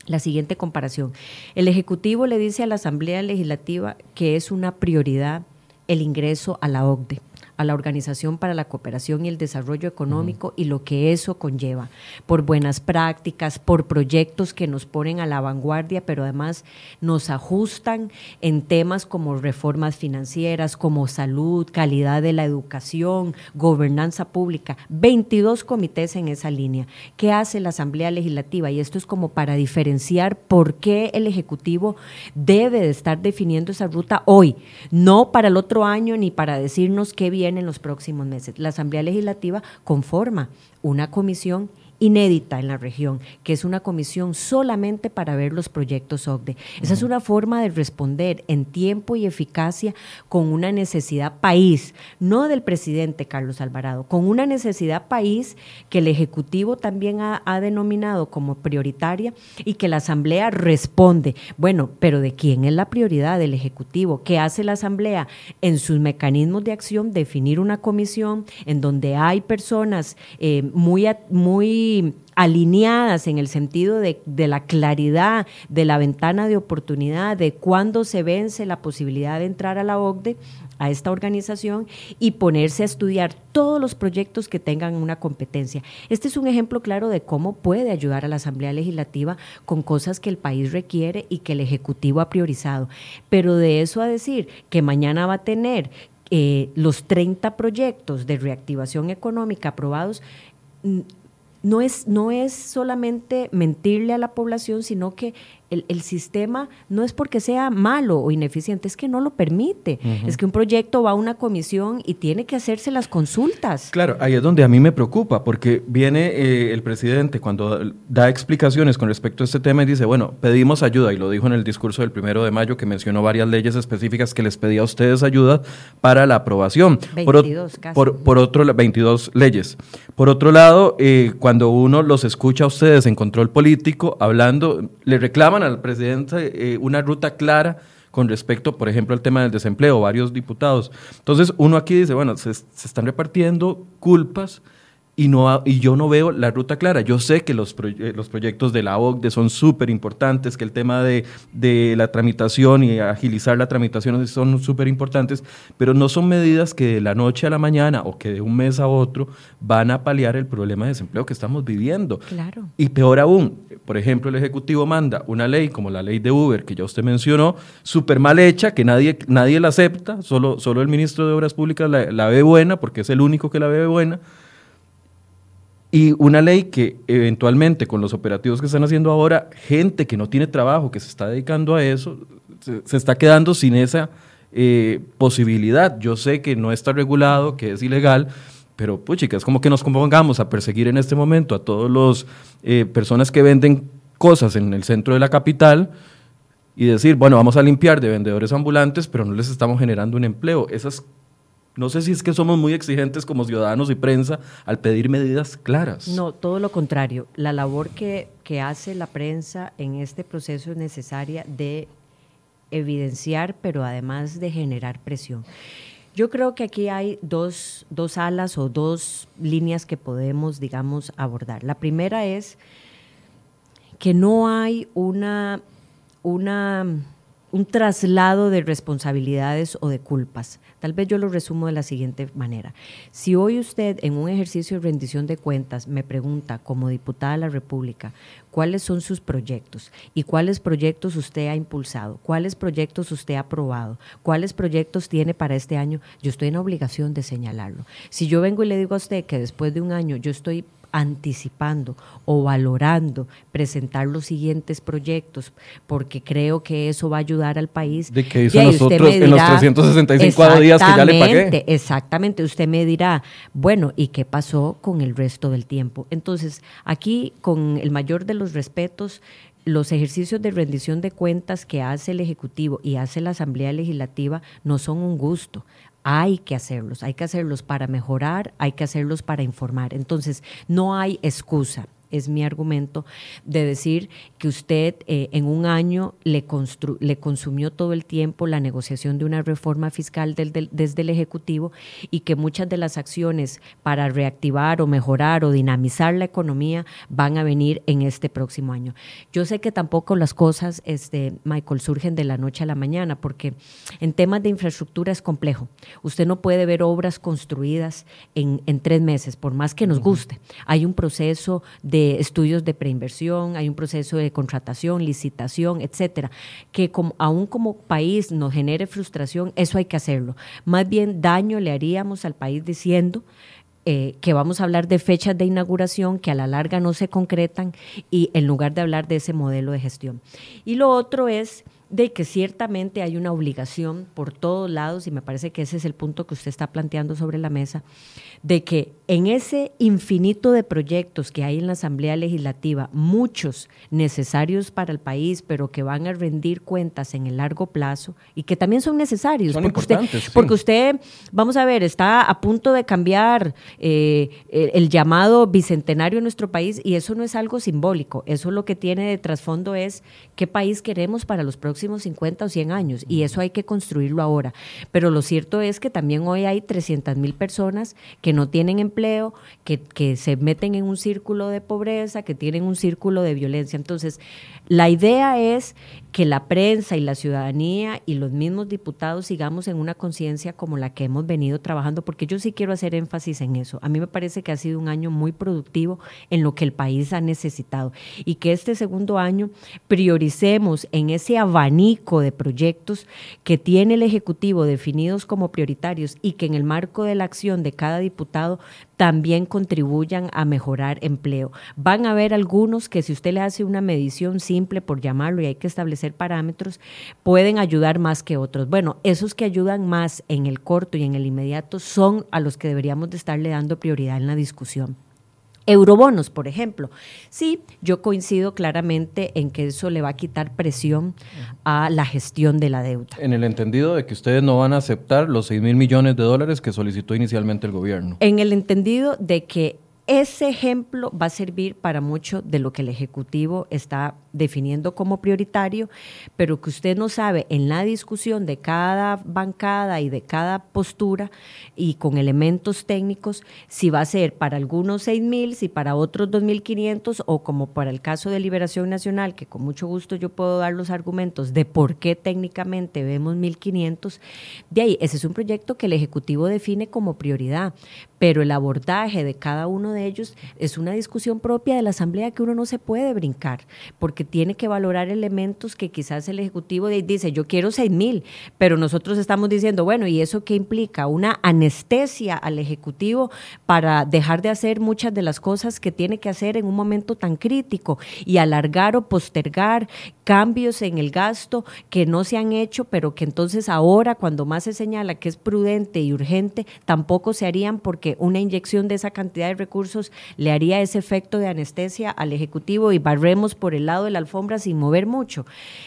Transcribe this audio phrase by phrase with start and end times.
[0.08, 1.14] la siguiente comparación.
[1.56, 5.44] El Ejecutivo le dice a la Asamblea Legislativa que es una prioridad
[5.88, 7.22] el ingreso a la OCDE
[7.58, 11.90] a la Organización para la Cooperación y el Desarrollo Económico y lo que eso conlleva,
[12.26, 16.66] por buenas prácticas, por proyectos que nos ponen a la vanguardia, pero además
[17.02, 18.12] nos ajustan
[18.42, 26.16] en temas como reformas financieras, como salud, calidad de la educación, gobernanza pública, 22 comités
[26.16, 26.88] en esa línea.
[27.18, 28.70] ¿Qué hace la Asamblea Legislativa?
[28.70, 31.96] Y esto es como para diferenciar por qué el Ejecutivo
[32.36, 34.56] debe de estar definiendo esa ruta hoy,
[34.92, 38.58] no para el otro año ni para decirnos qué bien en los próximos meses.
[38.58, 40.50] La Asamblea Legislativa conforma
[40.82, 46.28] una comisión inédita en la región, que es una comisión solamente para ver los proyectos
[46.28, 46.56] OCDE.
[46.82, 49.96] Esa es una forma de responder en tiempo y eficacia
[50.30, 55.58] con una necesidad país, no del presidente Carlos Alvarado, con una necesidad país
[55.90, 59.34] que el Ejecutivo también ha, ha denominado como prioritaria
[59.66, 61.36] y que la Asamblea responde.
[61.58, 64.24] Bueno, pero ¿de quién es la prioridad del Ejecutivo?
[64.24, 65.28] ¿Qué hace la Asamblea
[65.62, 67.12] en sus mecanismos de acción?
[67.12, 71.87] Definir una comisión en donde hay personas eh, muy, muy
[72.36, 78.22] alineadas en el sentido de, la claridad de la ventana de oportunidad, de cuándo se
[78.22, 80.38] vence la posibilidad de entrar a la OCDE,
[80.80, 81.88] a esta organización
[82.20, 85.82] y ponerse a estudiar todos los proyectos que tengan una competencia.
[86.10, 90.20] Este es un ejemplo claro de cómo puede ayudar a la Asamblea Legislativa con cosas
[90.20, 92.88] que el país requiere y que el Ejecutivo ha priorizado.
[93.30, 95.90] Pero de eso a decir que mañana va a tener
[96.30, 100.22] eh, los 30 proyectos de reactivación económica aprobados,
[101.64, 105.34] no es, no es solamente mentirle a la población, sino que
[105.70, 110.00] el, sistema no es porque sea malo o ineficiente, es que no lo permite.
[110.26, 113.90] Es que un proyecto va a una comisión y tiene que hacerse las consultas.
[113.92, 118.30] Claro, ahí es donde a mí me preocupa, porque viene eh, el presidente cuando da
[118.30, 121.54] explicaciones con respecto a este tema y dice, bueno, pedimos ayuda, y lo dijo en
[121.54, 124.86] el discurso del primero de mayo, que mencionó varias leyes específicas que les pedía a
[124.86, 125.62] ustedes ayuda
[126.00, 127.00] para la aprobación.
[127.16, 129.78] 22 por, por, otro, 22 leyes.
[130.16, 135.18] Por otro lado, eh, cuando uno los escucha a ustedes en control político hablando, le
[135.64, 137.78] al presidente eh, una ruta clara
[138.12, 140.92] con respecto, por ejemplo, al tema del desempleo, varios diputados.
[141.20, 144.62] Entonces, uno aquí dice, bueno, se están repartiendo culpas
[145.20, 147.02] y, no, y yo no veo la ruta clara.
[147.02, 150.72] Yo sé que los, eh, los proyectos de la OCDE son súper importantes, que el
[150.72, 155.44] tema de, de, la tramitación y agilizar la tramitación son súper importantes,
[155.76, 158.56] pero no son medidas que de la noche a la mañana o que de un
[158.56, 159.28] mes a otro
[159.60, 162.20] van a paliar el problema de desempleo que estamos viviendo.
[162.20, 162.70] Claro.
[162.78, 166.64] Y peor aún, por ejemplo, el Ejecutivo manda una ley como la ley de Uber,
[166.64, 170.88] que ya usted mencionó, súper mal hecha, que nadie, nadie la acepta, solo, solo el
[170.88, 173.88] ministro de Obras Públicas la, la ve buena, porque es el único que la ve
[173.88, 174.20] buena
[175.90, 180.28] Y una ley que eventualmente con los operativos que están haciendo ahora, gente que no
[180.28, 182.20] tiene trabajo, que se está dedicando a eso,
[182.60, 184.10] se, está quedando sin esa
[184.52, 185.98] eh, posibilidad.
[186.00, 188.28] Yo sé que no está regulado, que es ilegal,
[188.76, 192.28] pero pues chicas, como que nos compongamos a perseguir en este momento a todos los
[192.64, 195.92] eh, personas que venden cosas en el centro de la capital
[196.76, 200.26] y decir, bueno, vamos a limpiar de vendedores ambulantes, pero no les estamos generando un
[200.26, 200.68] empleo.
[200.70, 201.04] Esas
[201.78, 205.58] no sé si es que somos muy exigentes como ciudadanos y prensa al pedir medidas
[205.58, 206.08] claras.
[206.08, 207.28] No, todo lo contrario.
[207.36, 211.88] La labor que, que hace la prensa en este proceso es necesaria de
[212.72, 215.46] evidenciar, pero además de generar presión.
[216.16, 221.64] Yo creo que aquí hay dos, dos alas o dos líneas que podemos, digamos, abordar.
[221.64, 222.58] La primera es
[224.00, 225.62] que no hay una,
[226.24, 226.86] una,
[227.58, 230.60] un traslado de responsabilidades o de culpas.
[230.80, 232.76] Tal vez yo lo resumo de la siguiente manera.
[233.10, 237.40] Si hoy usted en un ejercicio de rendición de cuentas me pregunta como diputada de
[237.40, 238.14] la República
[238.52, 243.98] cuáles son sus proyectos y cuáles proyectos usted ha impulsado, cuáles proyectos usted ha aprobado,
[244.22, 247.88] cuáles proyectos tiene para este año, yo estoy en obligación de señalarlo.
[248.12, 250.64] Si yo vengo y le digo a usted que después de un año yo estoy
[250.92, 255.54] anticipando o valorando presentar los siguientes proyectos,
[255.86, 258.12] porque creo que eso va a ayudar al país.
[258.12, 261.64] De que hizo nosotros en los 365 días que ya le pagué.
[261.68, 266.08] Exactamente, usted me dirá, bueno, ¿y qué pasó con el resto del tiempo?
[266.10, 269.22] Entonces, aquí, con el mayor de los respetos,
[269.68, 274.42] los ejercicios de rendición de cuentas que hace el Ejecutivo y hace la Asamblea Legislativa
[274.64, 275.66] no son un gusto
[276.10, 279.94] hay que hacerlos, hay que hacerlos para mejorar, hay que hacerlos para informar.
[279.94, 283.06] Entonces, no hay excusa es mi argumento,
[283.46, 286.46] de decir que usted eh, en un año le,
[287.00, 291.72] le consumió todo el tiempo la negociación de una reforma fiscal desde el Ejecutivo
[292.12, 297.38] y que muchas de las acciones para reactivar o mejorar o dinamizar la economía van
[297.38, 298.94] a venir en este próximo año.
[299.34, 303.20] Yo sé que tampoco las cosas, este, Michael, surgen de la noche a la mañana,
[303.20, 303.54] porque
[304.00, 305.68] en temas de infraestructura es complejo.
[306.04, 310.40] Usted no puede ver obras construidas en, en tres meses, por más que nos guste.
[310.66, 316.32] Hay un proceso de estudios de preinversión, hay un proceso de contratación, licitación, etcétera,
[316.72, 320.36] que como, aún como país nos genere frustración, eso hay que hacerlo.
[320.66, 323.24] Más bien daño le haríamos al país diciendo
[323.86, 327.08] eh, que vamos a hablar de fechas de inauguración que a la larga no se
[327.08, 327.72] concretan
[328.12, 330.20] y en lugar de hablar de ese modelo de gestión.
[330.66, 335.22] Y lo otro es de que ciertamente hay una obligación por todos lados, y me
[335.22, 337.84] parece que ese es el punto que usted está planteando sobre la mesa,
[338.44, 344.70] de que en ese infinito de proyectos que hay en la Asamblea Legislativa, muchos necesarios
[344.70, 348.58] para el país, pero que van a rendir cuentas en el largo plazo y que
[348.58, 349.54] también son necesarios.
[349.54, 350.00] porque, usted,
[350.34, 351.00] porque usted,
[351.32, 356.82] vamos a ver, está a punto de cambiar eh, el, llamado bicentenario en nuestro país
[356.84, 360.04] y eso no es algo simbólico, eso lo que tiene de trasfondo es
[360.36, 364.22] qué país queremos para los próximos 50 o 100 años y eso hay que construirlo
[364.22, 364.54] ahora.
[364.92, 369.34] Pero lo cierto es que también hoy hay 300 mil personas que no tienen empleo,
[369.64, 373.78] que, que se meten en un círculo de pobreza, que tienen un círculo de violencia.
[373.78, 374.20] Entonces,
[374.68, 375.76] la idea es
[376.18, 380.76] que la prensa y la ciudadanía y los mismos diputados sigamos en una conciencia como
[380.76, 383.78] la que hemos venido trabajando, porque yo sí quiero hacer énfasis en eso.
[383.84, 386.00] A mí me parece que ha sido un año muy productivo
[386.32, 387.94] en lo que el país ha necesitado
[388.26, 389.52] y que este segundo año
[389.88, 393.06] prioricemos en ese abanico de proyectos
[393.44, 397.62] que tiene el Ejecutivo definidos como prioritarios y que en el marco de la acción
[397.62, 398.58] de cada diputado
[398.98, 401.52] también contribuyan a mejorar empleo.
[401.76, 405.46] Van a haber algunos que si usted le hace una medición simple, por llamarlo, y
[405.46, 406.80] hay que establecer parámetros,
[407.24, 408.68] pueden ayudar más que otros.
[408.70, 412.58] Bueno, esos que ayudan más en el corto y en el inmediato son a los
[412.58, 415.07] que deberíamos de estarle dando prioridad en la discusión.
[415.68, 416.90] Eurobonos, por ejemplo.
[417.30, 421.14] Sí, yo coincido claramente en que eso le va a quitar presión
[421.64, 423.18] a la gestión de la deuda.
[423.20, 426.24] En el entendido de que ustedes no van a aceptar los 6 mil millones de
[426.24, 428.18] dólares que solicitó inicialmente el gobierno.
[428.22, 432.82] En el entendido de que ese ejemplo va a servir para mucho de lo que
[432.82, 435.90] el Ejecutivo está definiendo como prioritario,
[436.38, 441.30] pero que usted no sabe en la discusión de cada bancada y de cada postura
[441.76, 446.30] y con elementos técnicos si va a ser para algunos 6 mil, si para otros
[446.30, 450.60] 2.500 o como para el caso de Liberación Nacional, que con mucho gusto yo puedo
[450.60, 454.20] dar los argumentos de por qué técnicamente vemos 1.500.
[454.70, 457.74] De ahí, ese es un proyecto que el Ejecutivo define como prioridad,
[458.20, 461.90] pero el abordaje de cada uno de de ellos es una discusión propia de la
[461.90, 463.62] Asamblea que uno no se puede brincar,
[464.00, 468.24] porque tiene que valorar elementos que quizás el Ejecutivo dice, yo quiero seis mil,
[468.58, 471.08] pero nosotros estamos diciendo, bueno, ¿y eso qué implica?
[471.08, 473.32] Una anestesia al Ejecutivo
[473.66, 477.16] para dejar de hacer muchas de las cosas que tiene que hacer en un momento
[477.16, 479.88] tan crítico y alargar o postergar
[480.24, 484.66] cambios en el gasto que no se han hecho, pero que entonces ahora, cuando más
[484.66, 489.12] se señala que es prudente y urgente, tampoco se harían porque una inyección de esa
[489.12, 489.87] cantidad de recursos
[490.38, 494.20] le haría ese efecto de anestesia al Ejecutivo y barremos por el lado de la
[494.20, 495.46] alfombra sin mover mucho.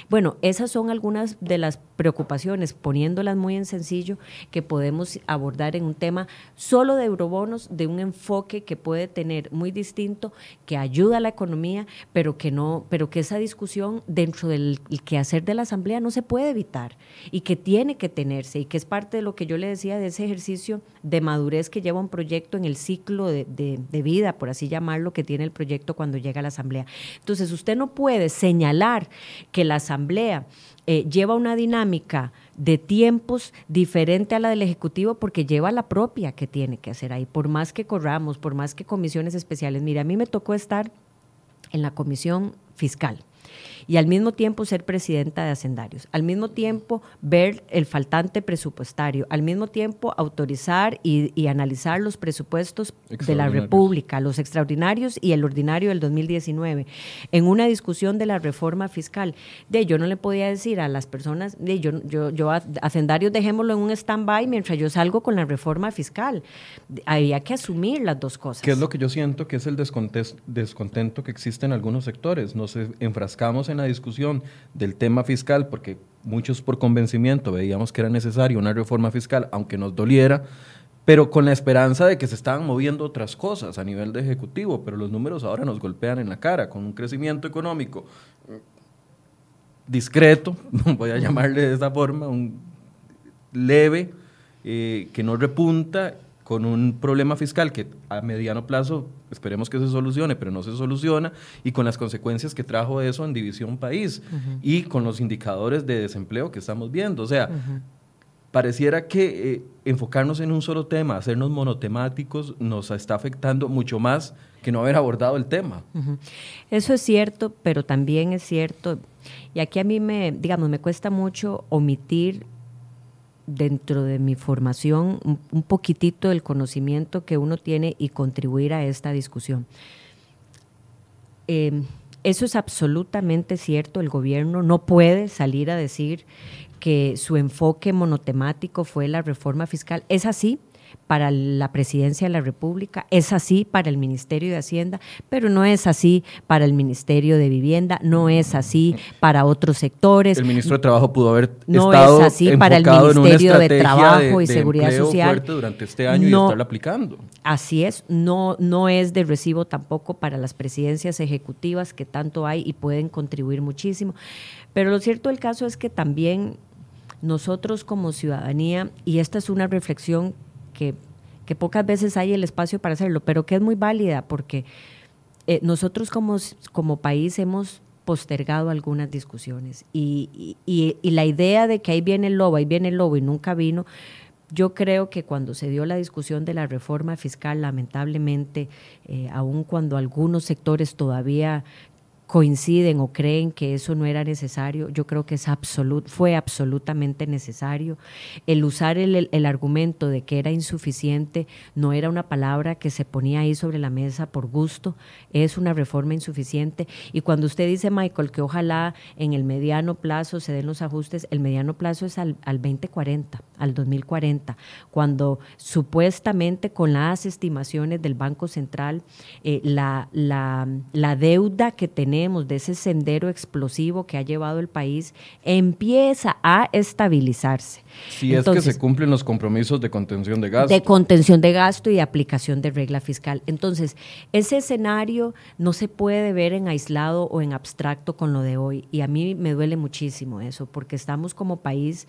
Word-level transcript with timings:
Bueno, 0.08 0.36
esas 0.42 0.70
son 0.70 0.90
algunas 0.90 1.36
de 1.40 1.58
las 1.58 1.78
preocupaciones, 1.96 2.72
poniéndolas 2.72 3.36
muy 3.36 3.56
en 3.56 3.66
sencillo, 3.66 4.18
que 4.50 4.62
podemos 4.62 5.20
abordar 5.26 5.76
en 5.76 5.84
un 5.84 5.94
tema 5.94 6.28
solo 6.54 6.96
de 6.96 7.04
eurobonos, 7.04 7.68
de 7.70 7.86
un 7.86 8.00
enfoque 8.00 8.64
que 8.64 8.76
puede 8.76 9.06
tener 9.06 9.52
muy 9.52 9.70
distinto, 9.70 10.32
que 10.64 10.76
ayuda 10.76 11.18
a 11.18 11.20
la 11.20 11.28
economía, 11.28 11.86
pero 12.12 12.38
que 12.38 12.50
no, 12.50 12.86
pero 12.88 13.10
que 13.10 13.20
esa 13.20 13.38
discusión 13.38 14.02
dentro 14.06 14.48
del 14.48 14.80
quehacer 15.04 15.44
de 15.44 15.54
la 15.54 15.62
Asamblea 15.62 16.00
no 16.00 16.10
se 16.10 16.22
puede 16.22 16.50
evitar 16.50 16.96
y 17.30 17.42
que 17.42 17.56
tiene 17.56 17.96
que 17.96 18.08
tenerse 18.08 18.60
y 18.60 18.64
que 18.64 18.76
es 18.76 18.84
parte 18.84 19.18
de 19.18 19.22
lo 19.22 19.34
que 19.34 19.46
yo 19.46 19.58
le 19.58 19.66
decía 19.66 19.98
de 19.98 20.06
ese 20.06 20.24
ejercicio 20.24 20.80
de 21.02 21.20
madurez 21.20 21.70
que 21.70 21.82
lleva 21.82 22.00
un 22.00 22.08
proyecto 22.08 22.56
en 22.56 22.64
el 22.64 22.76
ciclo 22.76 23.26
de, 23.26 23.44
de 23.44 23.78
vida, 23.90 24.35
por 24.35 24.48
así 24.48 24.68
llamarlo, 24.68 25.12
que 25.12 25.24
tiene 25.24 25.44
el 25.44 25.50
proyecto 25.50 25.94
cuando 25.94 26.18
llega 26.18 26.38
a 26.38 26.42
la 26.42 26.48
Asamblea. 26.48 26.87
Entonces, 27.18 27.53
usted 27.53 27.76
no 27.76 27.88
puede 27.88 28.29
señalar 28.29 29.09
que 29.53 29.64
la 29.64 29.76
Asamblea 29.76 30.46
eh, 30.87 31.05
lleva 31.11 31.35
una 31.35 31.57
dinámica 31.57 32.33
de 32.57 32.79
tiempos 32.79 33.53
diferente 33.68 34.35
a 34.35 34.38
la 34.38 34.48
del 34.48 34.62
Ejecutivo 34.62 35.14
porque 35.14 35.46
lleva 35.46 35.72
la 35.72 35.88
propia 35.88 36.33
que 36.33 36.46
tiene 36.46 36.79
que 36.79 36.90
hacer 36.90 37.12
ahí, 37.12 37.26
por 37.26 37.48
más 37.48 37.72
que 37.72 37.85
corramos, 37.85 38.38
por 38.38 38.55
más 38.55 38.74
que 38.74 38.85
comisiones 38.85 39.35
especiales. 39.35 39.83
Mire, 39.83 40.00
a 40.00 40.05
mí 40.05 40.16
me 40.16 40.26
tocó 40.26 40.55
estar 40.55 40.90
en 41.72 41.83
la 41.83 41.90
comisión 41.92 42.55
fiscal 42.74 43.24
y 43.86 43.96
al 43.96 44.06
mismo 44.06 44.32
tiempo 44.32 44.64
ser 44.64 44.84
presidenta 44.84 45.44
de 45.44 45.50
Hacendarios, 45.50 46.08
al 46.12 46.22
mismo 46.22 46.50
tiempo 46.50 47.02
ver 47.20 47.64
el 47.70 47.86
faltante 47.86 48.42
presupuestario, 48.42 49.26
al 49.30 49.42
mismo 49.42 49.66
tiempo 49.66 50.14
autorizar 50.16 51.00
y, 51.02 51.30
analizar 51.46 52.00
los 52.00 52.16
presupuestos 52.16 52.94
de 53.08 53.34
la 53.34 53.48
República, 53.48 54.20
los 54.20 54.38
extraordinarios 54.38 55.18
y 55.20 55.32
el 55.32 55.44
ordinario 55.44 55.88
del 55.88 55.98
2019, 55.98 56.86
en 57.32 57.46
una 57.46 57.66
discusión 57.66 58.18
de 58.18 58.26
la 58.26 58.38
reforma 58.38 58.88
fiscal. 58.88 59.34
De 59.68 59.84
yo 59.84 59.98
no 59.98 60.06
le 60.06 60.16
podía 60.16 60.46
decir 60.46 60.80
a 60.80 60.88
las 60.88 61.06
personas, 61.06 61.56
de 61.58 61.80
yo, 61.80 61.92
yo, 62.04 62.30
yo 62.30 62.50
Hacendarios 62.82 63.32
dejémoslo 63.32 63.72
en 63.72 63.78
un 63.80 63.90
stand-by 63.90 64.46
mientras 64.46 64.78
yo 64.78 64.88
salgo 64.90 65.22
con 65.22 65.34
la 65.34 65.44
reforma 65.44 65.90
fiscal. 65.90 66.42
Había 67.04 67.40
que 67.40 67.54
asumir 67.54 68.02
las 68.02 68.20
dos 68.20 68.38
cosas. 68.38 68.62
¿Qué 68.62 68.70
es 68.70 68.78
lo 68.78 68.88
que 68.88 68.98
yo 68.98 69.08
siento 69.08 69.48
que 69.48 69.56
es 69.56 69.66
el 69.66 69.76
descontento 69.76 71.24
que 71.24 71.30
existe 71.30 71.66
en 71.66 71.72
algunos 71.72 72.04
sectores? 72.04 72.54
Nos 72.54 72.76
enfrascamos 73.00 73.68
en 73.68 73.79
la 73.80 73.86
discusión 73.86 74.42
del 74.74 74.94
tema 74.94 75.24
fiscal, 75.24 75.68
porque 75.68 75.96
muchos 76.22 76.62
por 76.62 76.78
convencimiento 76.78 77.52
veíamos 77.52 77.92
que 77.92 78.02
era 78.02 78.10
necesario 78.10 78.58
una 78.58 78.72
reforma 78.72 79.10
fiscal, 79.10 79.48
aunque 79.52 79.78
nos 79.78 79.94
doliera, 79.94 80.44
pero 81.04 81.30
con 81.30 81.44
la 81.44 81.52
esperanza 81.52 82.06
de 82.06 82.18
que 82.18 82.26
se 82.26 82.34
estaban 82.34 82.66
moviendo 82.66 83.04
otras 83.04 83.36
cosas 83.36 83.78
a 83.78 83.84
nivel 83.84 84.12
de 84.12 84.20
ejecutivo, 84.20 84.84
pero 84.84 84.96
los 84.96 85.10
números 85.10 85.44
ahora 85.44 85.64
nos 85.64 85.80
golpean 85.80 86.18
en 86.18 86.28
la 86.28 86.38
cara, 86.38 86.68
con 86.68 86.84
un 86.84 86.92
crecimiento 86.92 87.48
económico 87.48 88.04
discreto, 89.90 90.56
voy 90.96 91.10
a 91.10 91.18
llamarle 91.18 91.62
de 91.62 91.74
esa 91.74 91.90
forma, 91.90 92.28
un 92.28 92.60
leve, 93.52 94.12
eh, 94.62 95.08
que 95.12 95.22
no 95.22 95.36
repunta 95.36 96.14
con 96.44 96.64
un 96.64 96.98
problema 97.00 97.36
fiscal 97.36 97.72
que 97.72 97.86
a 98.08 98.20
mediano 98.20 98.66
plazo 98.66 99.08
esperemos 99.30 99.70
que 99.70 99.78
se 99.78 99.88
solucione, 99.88 100.36
pero 100.36 100.50
no 100.50 100.62
se 100.62 100.76
soluciona, 100.76 101.32
y 101.64 101.72
con 101.72 101.84
las 101.84 101.98
consecuencias 101.98 102.54
que 102.54 102.64
trajo 102.64 103.00
eso 103.00 103.24
en 103.24 103.32
división 103.32 103.78
país 103.78 104.22
y 104.62 104.82
con 104.82 105.04
los 105.04 105.20
indicadores 105.20 105.86
de 105.86 106.00
desempleo 106.00 106.50
que 106.50 106.58
estamos 106.58 106.90
viendo. 106.90 107.22
O 107.22 107.26
sea, 107.26 107.48
pareciera 108.50 109.06
que 109.06 109.52
eh, 109.52 109.62
enfocarnos 109.84 110.40
en 110.40 110.50
un 110.52 110.62
solo 110.62 110.86
tema, 110.86 111.16
hacernos 111.16 111.50
monotemáticos, 111.50 112.54
nos 112.58 112.90
está 112.90 113.14
afectando 113.14 113.68
mucho 113.68 113.98
más 113.98 114.34
que 114.62 114.72
no 114.72 114.80
haber 114.80 114.96
abordado 114.96 115.36
el 115.36 115.46
tema. 115.46 115.82
Eso 116.70 116.94
es 116.94 117.00
cierto, 117.00 117.54
pero 117.62 117.84
también 117.84 118.32
es 118.32 118.42
cierto, 118.42 118.98
y 119.54 119.60
aquí 119.60 119.78
a 119.78 119.84
mí 119.84 120.00
me, 120.00 120.32
digamos, 120.32 120.68
me 120.68 120.80
cuesta 120.80 121.10
mucho 121.10 121.64
omitir 121.68 122.44
dentro 123.54 124.02
de 124.02 124.18
mi 124.18 124.34
formación 124.34 125.20
un, 125.24 125.62
poquitito 125.62 126.28
del 126.28 126.42
conocimiento 126.42 127.24
que 127.24 127.38
uno 127.38 127.56
tiene 127.56 127.96
y 127.98 128.10
contribuir 128.10 128.72
a 128.72 128.84
esta 128.84 129.12
discusión. 129.12 129.66
Em, 131.46 131.84
eso 132.22 132.44
es 132.44 132.54
absolutamente 132.54 133.56
cierto. 133.56 134.00
El 134.00 134.08
gobierno 134.08 134.62
no 134.62 134.84
puede 134.84 135.28
salir 135.28 135.70
a 135.70 135.76
decir 135.76 136.24
que 136.78 137.16
su 137.16 137.36
enfoque 137.36 137.92
monotemático 137.92 138.84
fue 138.84 139.08
la 139.08 139.22
reforma 139.22 139.66
fiscal. 139.66 140.04
Es 140.08 140.26
así, 140.26 140.58
para 141.10 141.32
la 141.32 141.72
presidencia 141.72 142.28
de 142.28 142.32
la 142.32 142.40
República, 142.40 143.04
es 143.10 143.32
así 143.32 143.64
para 143.68 143.88
el 143.90 143.96
Ministerio 143.96 144.52
de 144.52 144.58
Hacienda, 144.58 145.00
pero 145.28 145.48
no 145.48 145.64
es 145.64 145.88
así 145.88 146.22
para 146.46 146.64
el 146.64 146.72
Ministerio 146.72 147.36
de 147.36 147.48
Vivienda, 147.48 147.98
no 148.04 148.28
es 148.28 148.54
así 148.54 148.94
para 149.18 149.44
otros 149.44 149.78
sectores. 149.78 150.38
El 150.38 150.44
ministro 150.44 150.76
de 150.76 150.82
Trabajo 150.82 151.12
pudo 151.12 151.30
haber 151.30 151.50
no 151.66 151.92
es 151.92 152.24
así 152.24 152.56
para 152.56 152.76
el 152.76 152.84
Ministerio 152.84 153.58
de 153.58 153.80
Trabajo 153.80 154.40
y 154.40 154.46
Seguridad 154.46 154.96
Social 154.96 155.42
durante 155.44 155.84
este 155.84 156.06
año 156.06 156.28
y 156.28 156.32
estarlo 156.32 156.62
aplicando. 156.62 157.18
Así 157.42 157.82
es, 157.82 158.04
no 158.06 158.54
no 158.60 158.88
es 158.88 159.12
de 159.12 159.24
recibo 159.24 159.64
tampoco 159.64 160.14
para 160.14 160.38
las 160.38 160.54
presidencias 160.54 161.18
ejecutivas 161.18 161.92
que 161.92 162.04
tanto 162.04 162.46
hay 162.46 162.62
y 162.64 162.74
pueden 162.74 163.08
contribuir 163.08 163.62
muchísimo. 163.62 164.14
Pero 164.72 164.90
lo 164.90 165.00
cierto 165.00 165.28
del 165.28 165.40
caso 165.40 165.66
es 165.66 165.76
que 165.76 165.90
también 165.90 166.56
nosotros 167.20 167.82
como 167.82 168.12
ciudadanía, 168.12 168.90
y 169.04 169.18
esta 169.18 169.38
es 169.38 169.50
una 169.50 169.66
reflexión 169.66 170.34
que, 170.80 170.94
pocas 171.56 171.84
veces 171.84 172.16
hay 172.16 172.32
el 172.32 172.44
espacio 172.44 172.78
para 172.78 172.92
hacerlo, 172.92 173.18
pero 173.20 173.44
que 173.44 173.56
es 173.56 173.60
muy 173.60 173.74
válida 173.74 174.22
porque 174.22 174.64
eh, 175.48 175.58
nosotros 175.62 176.08
como, 176.08 176.36
como 176.70 176.98
país 176.98 177.40
hemos 177.40 177.82
postergado 178.04 178.70
algunas 178.70 179.10
discusiones 179.10 179.84
y, 179.92 180.56
la 181.02 181.24
idea 181.24 181.66
de 181.66 181.82
que 181.82 181.90
ahí 181.90 182.00
viene 182.00 182.28
el 182.28 182.34
lobo, 182.34 182.54
ahí 182.54 182.66
viene 182.66 182.88
el 182.88 182.94
lobo 182.94 183.16
y 183.16 183.20
nunca 183.20 183.54
vino, 183.54 183.84
yo 184.52 184.74
creo 184.74 185.10
que 185.10 185.24
cuando 185.24 185.54
se 185.54 185.68
dio 185.70 185.86
la 185.86 185.96
discusión 185.96 186.44
de 186.44 186.54
la 186.54 186.68
reforma 186.68 187.16
fiscal, 187.16 187.62
lamentablemente, 187.62 188.68
eh, 189.06 189.28
aun 189.32 189.64
cuando 189.64 189.96
algunos 189.96 190.44
sectores 190.44 190.94
todavía 190.94 191.64
coinciden 192.30 193.00
o 193.00 193.08
creen 193.08 193.50
que 193.50 193.74
eso 193.74 193.96
no 193.96 194.06
era 194.06 194.22
necesario, 194.22 194.88
yo 194.90 195.04
creo 195.04 195.26
que 195.26 195.34
es 195.34 195.48
absolut, 195.48 196.06
fue 196.06 196.36
absolutamente 196.36 197.26
necesario. 197.26 197.98
El 198.46 198.62
usar 198.62 198.98
el, 198.98 199.28
el, 199.32 199.46
argumento 199.46 200.06
de 200.06 200.22
que 200.22 200.38
era 200.38 200.52
insuficiente 200.52 201.48
no 201.74 201.92
era 201.92 202.08
una 202.08 202.28
palabra 202.28 202.76
que 202.76 202.90
se 202.90 203.04
ponía 203.04 203.40
ahí 203.40 203.56
sobre 203.56 203.80
la 203.80 203.90
mesa 203.90 204.26
por 204.26 204.46
gusto, 204.46 204.94
es 205.32 205.58
una 205.58 205.74
reforma 205.74 206.14
insuficiente. 206.14 206.86
Y 207.12 207.22
cuando 207.22 207.46
usted 207.46 207.66
dice, 207.66 207.90
Michael, 207.90 208.30
que 208.30 208.42
ojalá 208.42 208.94
en 209.16 209.32
el 209.32 209.42
mediano 209.42 209.96
plazo 209.96 210.38
se 210.38 210.52
den 210.52 210.66
los 210.66 210.82
ajustes, 210.82 211.26
el 211.32 211.40
mediano 211.40 211.74
plazo 211.74 212.06
es 212.06 212.16
al, 212.16 212.36
al 212.44 212.62
2040, 212.62 213.42
al 213.58 213.74
2040, 213.74 214.56
cuando 214.92 215.40
supuestamente 215.56 216.70
con 216.70 216.92
las 216.92 217.26
estimaciones 217.26 218.00
del 218.00 218.14
Banco 218.14 218.46
Central, 218.46 219.02
eh, 219.42 219.60
la, 219.64 220.08
la, 220.12 220.68
la 220.92 221.16
deuda 221.16 221.72
que 221.72 221.88
tenemos 221.88 222.19
de 222.28 222.56
ese 222.56 222.74
sendero 222.74 223.28
explosivo 223.28 224.06
que 224.06 224.18
ha 224.18 224.22
llevado 224.22 224.59
el 224.59 224.68
país, 224.68 225.14
empieza 225.42 226.37
a 226.42 226.68
estabilizarse. 226.72 227.83
Si 228.09 228.35
es 228.35 228.44
que 228.44 228.61
se 228.61 228.78
cumplen 228.78 229.11
los 229.11 229.24
compromisos 229.24 229.80
de 229.80 229.90
contención 229.90 230.40
de 230.40 230.50
gasto. 230.50 230.72
De 230.72 230.83
contención 230.83 231.40
de 231.40 231.52
gasto 231.52 231.90
y 231.90 231.94
de 231.94 232.00
aplicación 232.02 232.61
de 232.61 232.70
regla 232.70 233.00
fiscal. 233.00 233.42
Entonces, 233.46 233.96
ese 234.33 234.59
escenario 234.59 235.35
no 235.59 235.72
se 235.72 235.88
puede 235.88 236.33
ver 236.33 236.52
en 236.52 236.68
aislado 236.68 237.24
o 237.24 237.40
en 237.40 237.52
abstracto 237.52 238.16
con 238.16 238.33
lo 238.33 238.42
de 238.42 238.56
hoy. 238.56 238.87
Y 238.90 239.00
a 239.00 239.06
mí 239.06 239.35
me 239.35 239.54
duele 239.54 239.76
muchísimo 239.76 240.40
eso, 240.40 240.66
porque 240.66 240.96
estamos 240.96 241.35
como 241.35 241.62
país 241.62 242.06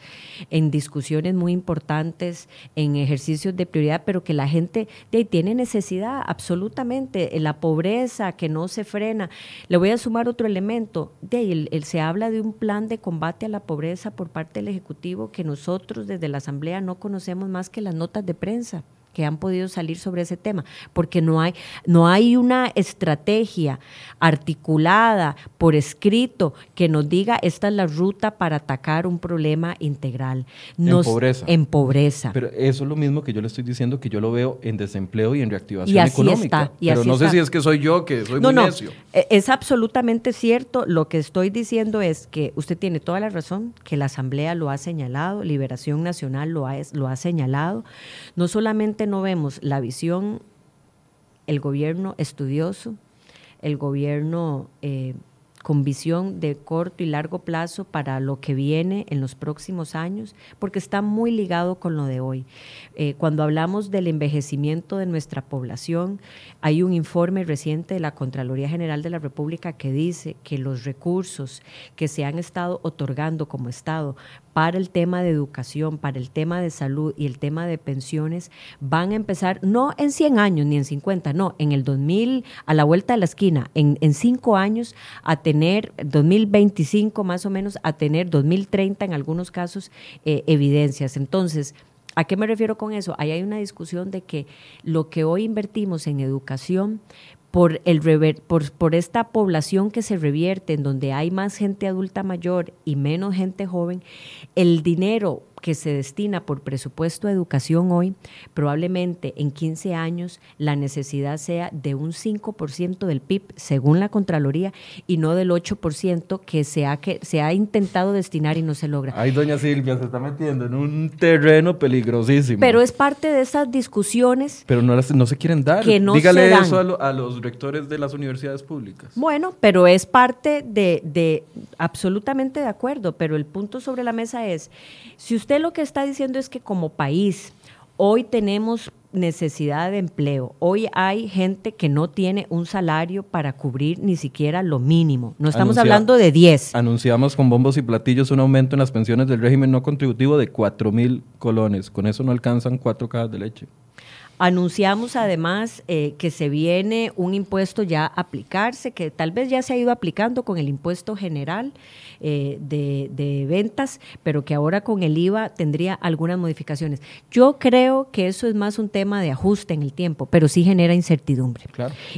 en 0.50 0.72
discusiones 0.72 1.34
muy 1.34 1.54
importantes, 1.54 2.50
en 2.76 2.96
ejercicios 2.98 3.56
de 3.56 3.66
prioridad, 3.66 4.04
pero 4.06 4.24
que 4.24 4.34
la 4.34 4.48
gente 4.48 4.88
de 5.12 5.20
ahí 5.20 5.26
tiene 5.26 5.56
necesidad 5.56 6.22
absolutamente. 6.26 7.32
La 7.40 7.60
pobreza 7.60 8.34
que 8.34 8.50
no 8.50 8.68
se 8.68 8.84
frena. 8.84 9.30
Le 9.68 9.78
voy 9.78 9.92
a 9.92 9.98
sumar 10.02 10.28
otro 10.28 10.48
elemento. 10.48 11.14
De 11.22 11.38
ahí, 11.38 11.68
se 11.84 12.02
habla 12.02 12.30
de 12.32 12.42
un 12.42 12.54
plan 12.54 12.88
de 12.88 13.00
combate 13.00 13.46
a 13.46 13.50
la 13.50 13.62
pobreza 13.62 14.12
por 14.12 14.30
parte 14.30 14.60
del 14.60 14.68
Ejecutivo 14.68 15.32
que 15.32 15.44
nosotros 15.44 16.08
desde 16.08 16.28
la 16.28 16.40
Asamblea 16.40 16.82
no 16.82 17.00
conocemos 17.00 17.48
más 17.48 17.70
que 17.70 17.82
las 17.82 17.96
notas 17.96 18.26
de 18.26 18.34
prensa 18.34 18.84
que 19.14 19.26
han 19.26 19.38
podido 19.38 19.68
salir 19.68 19.98
sobre 19.98 20.22
ese 20.22 20.38
tema, 20.38 20.64
porque 20.94 21.22
no 21.22 21.42
hay, 21.42 21.54
no 21.86 22.08
hay 22.08 22.36
una 22.36 22.72
estrategia 22.76 23.80
articulada 24.20 25.36
por 25.58 25.76
escrito 25.76 26.54
que 26.76 26.88
nos 26.88 27.10
diga 27.10 27.40
esta 27.42 27.68
es 27.68 27.74
la 27.74 27.88
ruta 27.88 28.38
para 28.38 28.58
atacar 28.58 29.08
un 29.08 29.20
problema 29.20 29.76
integral. 29.80 30.46
en 30.78 31.04
pobreza. 31.04 31.46
En 31.48 31.66
pobreza. 31.66 32.32
Pero 32.34 32.48
eso 32.48 32.84
es 32.84 32.90
lo 32.90 32.96
mismo 32.96 33.24
que 33.24 33.34
yo 33.34 33.42
le 33.42 33.48
estoy 33.48 33.64
diciendo, 33.64 34.00
que 34.00 34.10
yo 34.10 34.22
lo 34.22 34.32
veo 34.32 34.60
en 34.62 34.78
desempleo 34.78 35.36
y 35.36 35.42
en 35.42 35.50
reactivación 35.50 36.08
económica. 36.08 36.72
Pero 36.80 37.04
no 37.04 37.18
sé 37.18 37.30
si 37.30 37.40
es 37.40 37.50
que 37.50 37.62
soy 37.62 37.80
yo, 37.80 38.06
que 38.06 38.26
soy 38.26 38.40
muy 38.40 38.54
necio. 38.54 38.92
E, 39.14 39.28
es 39.30 39.50
absolutamente 39.50 40.34
cierto. 40.34 40.86
Lo 40.88 41.08
que 41.08 41.18
estoy 41.18 41.50
diciendo 41.50 42.02
es 42.02 42.28
que 42.28 42.54
usted 42.56 42.78
tiene 42.78 43.00
toda 43.00 43.20
la 43.20 43.30
razón, 43.30 43.74
que 43.84 43.98
la 43.98 44.06
Asamblea 44.06 44.56
lo 44.56 44.70
ha 44.70 44.78
señalado, 44.78 45.44
Liberación 45.44 46.04
Nacional 46.04 46.50
lo 46.50 46.68
ha, 46.68 46.76
lo 46.94 47.08
ha 47.08 47.16
señalado. 47.16 47.84
No 48.36 48.48
solamente 48.48 49.01
no 49.08 49.22
vemos 49.22 49.60
la 49.62 49.80
visión, 49.80 50.42
el 51.48 51.60
gobierno 51.60 52.16
estudioso, 52.18 52.96
el 53.62 53.78
gobierno 53.78 54.70
eh, 54.82 55.16
con 55.64 55.84
visión 55.84 56.40
de 56.40 56.56
corto 56.56 57.04
y 57.04 57.08
largo 57.08 57.40
plazo 57.40 57.84
para 57.84 58.20
lo 58.20 58.40
que 58.40 58.54
viene 58.54 59.06
en 59.10 59.22
los 59.22 59.36
próximos 59.36 59.96
años, 59.96 60.36
porque 60.60 60.80
está 60.80 61.02
muy 61.02 61.32
ligado 61.32 61.76
con 61.76 61.96
lo 61.96 62.06
de 62.06 62.20
hoy. 62.20 62.46
Eh, 62.96 63.16
cuando 63.18 63.44
hablamos 63.44 63.92
del 63.92 64.08
envejecimiento 64.08 64.98
de 64.98 65.06
nuestra 65.06 65.42
población, 65.42 66.20
hay 66.62 66.84
un 66.84 66.94
informe 66.94 67.44
reciente 67.44 67.94
de 67.94 68.00
la 68.00 68.16
Contraloría 68.16 68.70
General 68.70 69.02
de 69.02 69.10
la 69.10 69.20
República 69.20 69.74
que 69.74 69.92
dice 69.92 70.36
que 70.44 70.58
los 70.58 70.84
recursos 70.84 71.62
que 71.96 72.08
se 72.08 72.26
han 72.26 72.40
estado 72.40 72.80
otorgando 72.84 73.48
como 73.48 73.70
Estado 73.70 74.16
para 74.54 74.78
el 74.78 74.90
tema 74.90 75.24
de 75.24 75.30
educación, 75.30 75.98
para 75.98 76.20
el 76.20 76.30
tema 76.30 76.62
de 76.62 76.70
salud 76.70 77.14
y 77.18 77.26
el 77.26 77.40
tema 77.40 77.66
de 77.66 77.78
pensiones 77.78 78.52
van 78.80 79.12
a 79.12 79.16
empezar 79.16 79.60
no 79.62 79.94
en 79.98 80.12
100 80.12 80.40
años 80.40 80.66
ni 80.66 80.78
en 80.78 80.86
50, 80.86 81.34
no, 81.34 81.56
en 81.58 81.72
el 81.72 81.84
2000, 81.84 82.44
a 82.66 82.74
la 82.74 82.84
vuelta 82.84 83.14
de 83.14 83.20
la 83.20 83.26
esquina, 83.26 83.72
en, 83.76 83.98
en 84.02 84.14
cinco 84.14 84.58
años 84.58 84.96
a 85.24 85.38
tener, 85.38 85.51
2025 85.54 87.24
más 87.24 87.46
o 87.46 87.50
menos, 87.50 87.78
a 87.84 87.94
tener 87.94 88.30
2030 88.30 89.06
en 89.06 89.14
algunos 89.14 89.52
casos 89.52 89.92
eh, 90.26 90.44
evidencias. 90.48 91.18
Entonces, 91.18 91.76
¿A 92.14 92.26
qué 92.26 92.36
me 92.36 92.46
refiero 92.46 92.78
con 92.78 92.92
eso? 92.92 93.16
Ahí 93.18 93.32
hay 93.32 93.42
una 93.42 93.58
discusión 93.58 94.12
de 94.12 94.22
que 94.22 94.46
lo 94.84 95.10
que 95.10 95.24
hoy 95.24 95.46
invertimos 95.46 96.08
en 96.08 96.20
educación 96.20 97.00
por, 97.52 97.82
el 97.86 98.02
por, 98.48 98.72
por, 98.72 98.96
esta 98.96 99.30
población 99.30 99.92
que 99.92 100.02
se 100.02 100.18
revierte, 100.18 100.74
en 100.74 100.84
donde 100.84 101.14
hay 101.14 101.32
más 101.32 101.56
gente 101.56 101.88
adulta 101.88 102.24
mayor 102.24 102.74
y 102.84 102.96
menos 102.96 103.36
gente 103.36 103.66
joven, 103.66 104.04
el 104.56 104.84
dinero 104.84 105.44
que 105.62 105.76
se 105.76 105.94
destina 105.94 106.46
por 106.46 106.62
presupuesto 106.62 107.28
a 107.28 107.32
educación 107.32 107.92
hoy, 107.92 108.14
probablemente 108.54 109.34
en 109.38 109.52
15 109.52 109.94
años 109.96 110.40
la 110.58 110.76
necesidad 110.76 111.38
sea 111.38 111.70
de 111.72 111.96
un 111.96 112.12
5% 112.12 113.06
del 113.06 113.22
PIB, 113.22 113.44
según 113.56 114.00
la 114.00 114.10
Contraloría, 114.10 114.74
y 115.08 115.18
no 115.18 115.36
del 115.36 115.52
8% 115.52 116.42
que 116.46 116.64
se, 116.64 116.86
ha, 116.86 116.98
que 116.98 117.20
se 117.22 117.42
ha 117.42 117.54
intentado 117.54 118.14
destinar 118.14 118.58
y 118.58 118.62
no 118.62 118.74
se 118.74 118.88
logra. 118.88 119.14
Ay, 119.16 119.32
doña 119.32 119.58
Silvia, 119.58 119.98
se 119.98 120.06
está 120.06 120.20
metiendo 120.20 120.66
en 120.66 120.74
un 120.74 121.10
terreno 121.10 121.78
peligrosísimo. 121.78 122.60
Pero 122.60 122.82
es 122.82 122.92
parte 122.92 123.32
de 123.32 123.42
esas 123.42 123.72
discusiones. 123.72 124.64
Pero 124.66 124.82
no, 124.82 124.96
no 124.96 125.26
se 125.26 125.38
quieren 125.38 125.64
dar. 125.64 125.84
Que 125.84 126.00
no 126.00 126.14
Dígale 126.14 126.54
eso 126.54 126.80
a, 127.00 127.14
los 127.14 127.42
rectores 127.42 127.90
de 127.90 127.98
las 127.98 128.14
universidades 128.14 128.64
públicas. 128.64 129.12
Bueno, 129.16 129.54
pero 129.60 129.88
es 129.88 130.06
parte 130.06 130.64
de, 130.66 131.02
de, 131.04 131.44
absolutamente 131.78 132.60
de 132.60 132.68
acuerdo, 132.68 133.14
pero 133.14 133.36
el 133.36 133.46
punto 133.46 133.80
sobre 133.80 134.04
la 134.04 134.14
mesa 134.14 134.48
es, 134.48 134.72
si 135.18 135.36
usted 135.36 135.51
lo 135.60 135.74
que 135.74 135.82
está 135.82 136.06
diciendo 136.06 136.40
es 136.40 136.50
que 136.50 136.60
como 136.60 136.90
país 136.90 137.54
hoy 137.98 138.24
tenemos 138.24 138.92
necesidad 139.14 139.92
de 139.92 139.98
empleo. 139.98 140.56
Hoy 140.60 140.88
hay 140.94 141.28
gente 141.28 141.74
que 141.74 141.90
no 141.90 142.10
tiene 142.10 142.48
un 142.50 142.66
salario 142.66 143.24
para 143.24 143.54
cubrir 143.54 144.00
ni 144.00 144.16
siquiera 144.16 144.64
lo 144.64 144.80
mínimo. 144.80 145.36
No 145.38 145.50
estamos 145.50 145.78
hablando 145.78 146.16
de 146.16 146.32
10. 146.32 146.76
Anunciamos 146.76 147.36
con 147.36 147.50
bombos 147.50 147.78
y 147.78 147.82
platillos 147.82 148.32
un 148.32 148.40
aumento 148.40 148.76
en 148.76 148.80
las 148.80 148.92
pensiones 148.92 149.28
del 149.28 149.42
régimen 149.42 149.72
no 149.72 149.84
contributivo 149.84 150.38
de 150.38 150.48
4 150.48 150.92
mil 150.92 151.24
colones. 151.40 151.92
Con 151.92 152.08
eso 152.08 152.24
no 152.24 152.32
alcanzan 152.32 152.78
cuatro 152.78 153.10
cajas 153.10 153.32
de 153.32 153.40
leche. 153.40 153.68
Anunciamos 154.44 155.16
además 155.16 155.84
eh, 155.88 156.16
que 156.18 156.32
se 156.32 156.50
viene 156.50 157.14
un 157.16 157.36
impuesto 157.36 157.84
ya 157.84 158.06
a 158.06 158.22
aplicarse, 158.22 158.90
que 158.90 159.12
tal 159.12 159.30
vez 159.30 159.52
ya 159.52 159.62
se 159.62 159.74
ha 159.74 159.78
ido 159.78 159.92
aplicando 159.92 160.42
con 160.42 160.58
el 160.58 160.68
impuesto 160.68 161.16
general 161.16 161.74
eh, 162.22 162.58
de, 162.60 163.46
ventas, 163.48 164.00
pero 164.24 164.44
que 164.44 164.56
ahora 164.56 164.82
con 164.82 165.04
el 165.04 165.16
IVA 165.16 165.50
tendría 165.50 165.94
algunas 165.94 166.40
modificaciones. 166.40 167.04
Yo 167.30 167.60
creo 167.60 168.10
que 168.12 168.26
eso 168.26 168.48
es 168.48 168.56
más 168.56 168.80
un 168.80 168.90
tema 168.90 169.22
de 169.22 169.30
ajuste 169.30 169.76
en 169.76 169.84
el 169.84 169.94
tiempo, 169.94 170.26
pero 170.26 170.48
sí 170.48 170.64
genera 170.64 170.96
incertidumbre. 170.96 171.66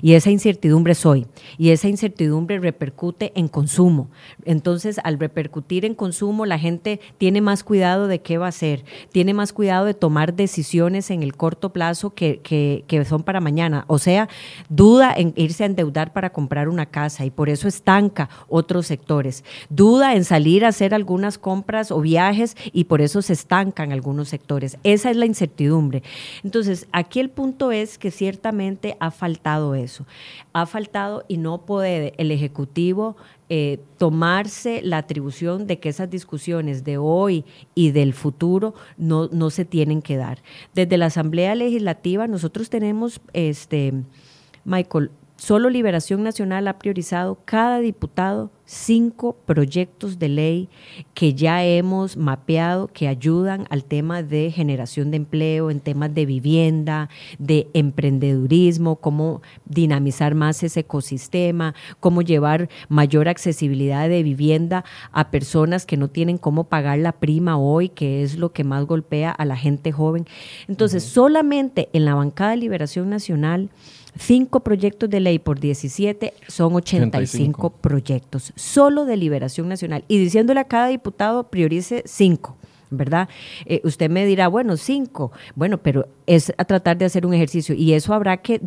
Y 0.02 0.14
esa 0.14 0.32
incertidumbre 0.32 0.94
es 0.94 1.06
hoy. 1.06 1.26
Y 1.58 1.72
esa 1.72 1.90
incertidumbre 1.90 2.58
repercute 2.60 3.34
en 3.36 3.50
consumo. 3.50 4.10
Entonces, 4.46 4.98
al 5.04 5.20
repercutir 5.20 5.84
en 5.84 5.94
consumo, 5.94 6.46
la 6.46 6.58
gente 6.58 7.02
tiene 7.18 7.42
más 7.42 7.66
cuidado 7.66 8.08
de 8.08 8.22
qué 8.22 8.38
va 8.38 8.46
a 8.46 8.50
hacer, 8.50 8.86
tiene 9.12 9.34
más 9.34 9.52
cuidado 9.52 9.86
de 9.86 9.94
tomar 9.94 10.36
decisiones 10.36 11.12
en 11.12 11.22
el 11.22 11.36
corto 11.36 11.74
plazo 11.74 12.13
que, 12.14 13.06
son 13.08 13.24
para 13.24 13.40
mañana. 13.40 13.86
O 13.88 14.00
sea, 14.00 14.30
duda 14.70 15.14
en 15.16 15.34
irse 15.36 15.64
a 15.64 15.68
endeudar 15.68 16.14
para 16.14 16.32
comprar 16.32 16.70
una 16.70 16.86
casa 16.86 17.26
y 17.26 17.30
por 17.30 17.50
eso 17.50 17.68
estanca 17.68 18.30
otros 18.48 18.88
sectores. 18.88 19.44
Duda 19.70 20.16
en 20.16 20.24
salir 20.24 20.66
a 20.66 20.70
hacer 20.70 20.94
algunas 20.94 21.38
compras 21.38 21.92
o 21.92 22.00
viajes 22.02 22.56
y 22.72 22.86
por 22.86 23.02
eso 23.02 23.22
se 23.22 23.34
estancan 23.34 23.92
algunos 23.92 24.30
sectores. 24.30 24.78
Esa 24.84 25.12
es 25.12 25.18
la 25.18 25.26
incertidumbre. 25.26 26.04
Entonces, 26.44 26.88
aquí 26.92 27.20
el 27.20 27.30
punto 27.30 27.72
es 27.72 27.98
que 27.98 28.12
ciertamente 28.12 28.98
ha 29.00 29.12
faltado 29.12 29.76
eso. 29.76 30.06
Ha 30.54 30.66
faltado 30.66 31.26
y 31.28 31.38
no 31.38 31.66
puede 31.66 32.14
el 32.18 32.32
Ejecutivo 32.32 33.16
eh, 33.56 33.78
tomarse 34.00 34.82
la 34.82 34.98
atribución 34.98 35.68
de 35.68 35.78
que 35.78 35.90
esas 35.90 36.10
discusiones 36.10 36.84
de 36.84 36.98
hoy 36.98 37.46
y 37.76 37.92
del 37.92 38.14
futuro 38.14 38.74
no, 38.98 39.28
no 39.28 39.52
se 39.52 39.64
tienen 39.64 40.02
que 40.02 40.18
dar. 40.18 40.40
Desde 40.74 40.98
la 40.98 41.06
Asamblea 41.06 41.54
Legislativa 41.54 42.26
nosotros 42.28 42.72
tenemos, 42.72 43.22
este, 43.32 43.94
Michael, 44.66 45.12
Solo 45.44 45.70
Liberación 45.70 46.24
Nacional 46.24 46.70
ha 46.70 46.80
priorizado 46.80 47.38
cada 47.44 47.80
diputado 47.80 48.50
cinco 48.64 49.36
proyectos 49.46 50.18
de 50.18 50.30
ley 50.30 50.70
que 51.14 51.34
ya 51.34 51.66
hemos 51.66 52.16
mapeado 52.16 52.88
que 52.88 53.10
ayudan 53.10 53.68
al 53.70 53.84
tema 53.84 54.24
de 54.24 54.52
generación 54.52 55.12
de 55.12 55.18
empleo, 55.18 55.70
en 55.70 55.82
temas 55.82 56.14
de 56.14 56.26
vivienda, 56.26 57.10
de 57.40 57.68
emprendedurismo, 57.74 58.96
cómo 58.96 59.42
dinamizar 59.66 60.34
más 60.34 60.64
ese 60.64 60.80
ecosistema, 60.80 61.76
cómo 62.00 62.22
llevar 62.22 62.70
mayor 62.88 63.28
accesibilidad 63.28 64.08
de 64.08 64.24
vivienda 64.24 64.86
a 65.12 65.30
personas 65.30 65.86
que 65.86 65.98
no 65.98 66.08
tienen 66.08 66.38
cómo 66.38 66.70
pagar 66.70 67.00
la 67.00 67.12
prima 67.12 67.58
hoy, 67.58 67.90
que 67.90 68.24
es 68.24 68.38
lo 68.38 68.54
que 68.54 68.64
más 68.64 68.86
golpea 68.86 69.32
a 69.32 69.44
la 69.44 69.58
gente 69.58 69.92
joven. 69.92 70.26
Entonces, 70.70 71.04
solamente 71.04 71.90
en 71.92 72.06
la 72.06 72.16
bancada 72.16 72.52
de 72.52 72.58
Liberación 72.58 73.10
Nacional, 73.10 73.70
Cinco 74.18 74.60
proyectos 74.60 75.10
de 75.10 75.20
ley 75.20 75.40
por 75.40 75.60
17 75.60 76.34
son 76.48 76.76
85, 76.76 77.72
proyectos, 77.72 78.54
solo 78.56 79.06
de 79.06 79.18
liberación 79.18 79.68
nacional. 79.68 80.06
Y 80.08 80.18
diciéndole 80.18 80.60
a 80.60 80.66
cada 80.66 80.88
diputado, 80.88 81.50
priorice 81.50 82.04
cinco. 82.06 82.58
¿Verdad? 82.96 83.30
Eh, 83.66 83.82
usted 83.84 84.10
me 84.10 84.26
dirá, 84.26 84.48
bueno, 84.48 84.78
cinco, 84.78 85.32
bueno, 85.56 85.78
pero 85.78 86.08
es 86.26 86.54
a 86.58 86.66
tratar 86.66 86.98
de 86.98 87.06
hacer 87.06 87.26
un 87.26 87.34
ejercicio 87.34 87.76
y 87.76 87.94
eso 87.94 88.14
habrá 88.14 88.38
que 88.38 88.62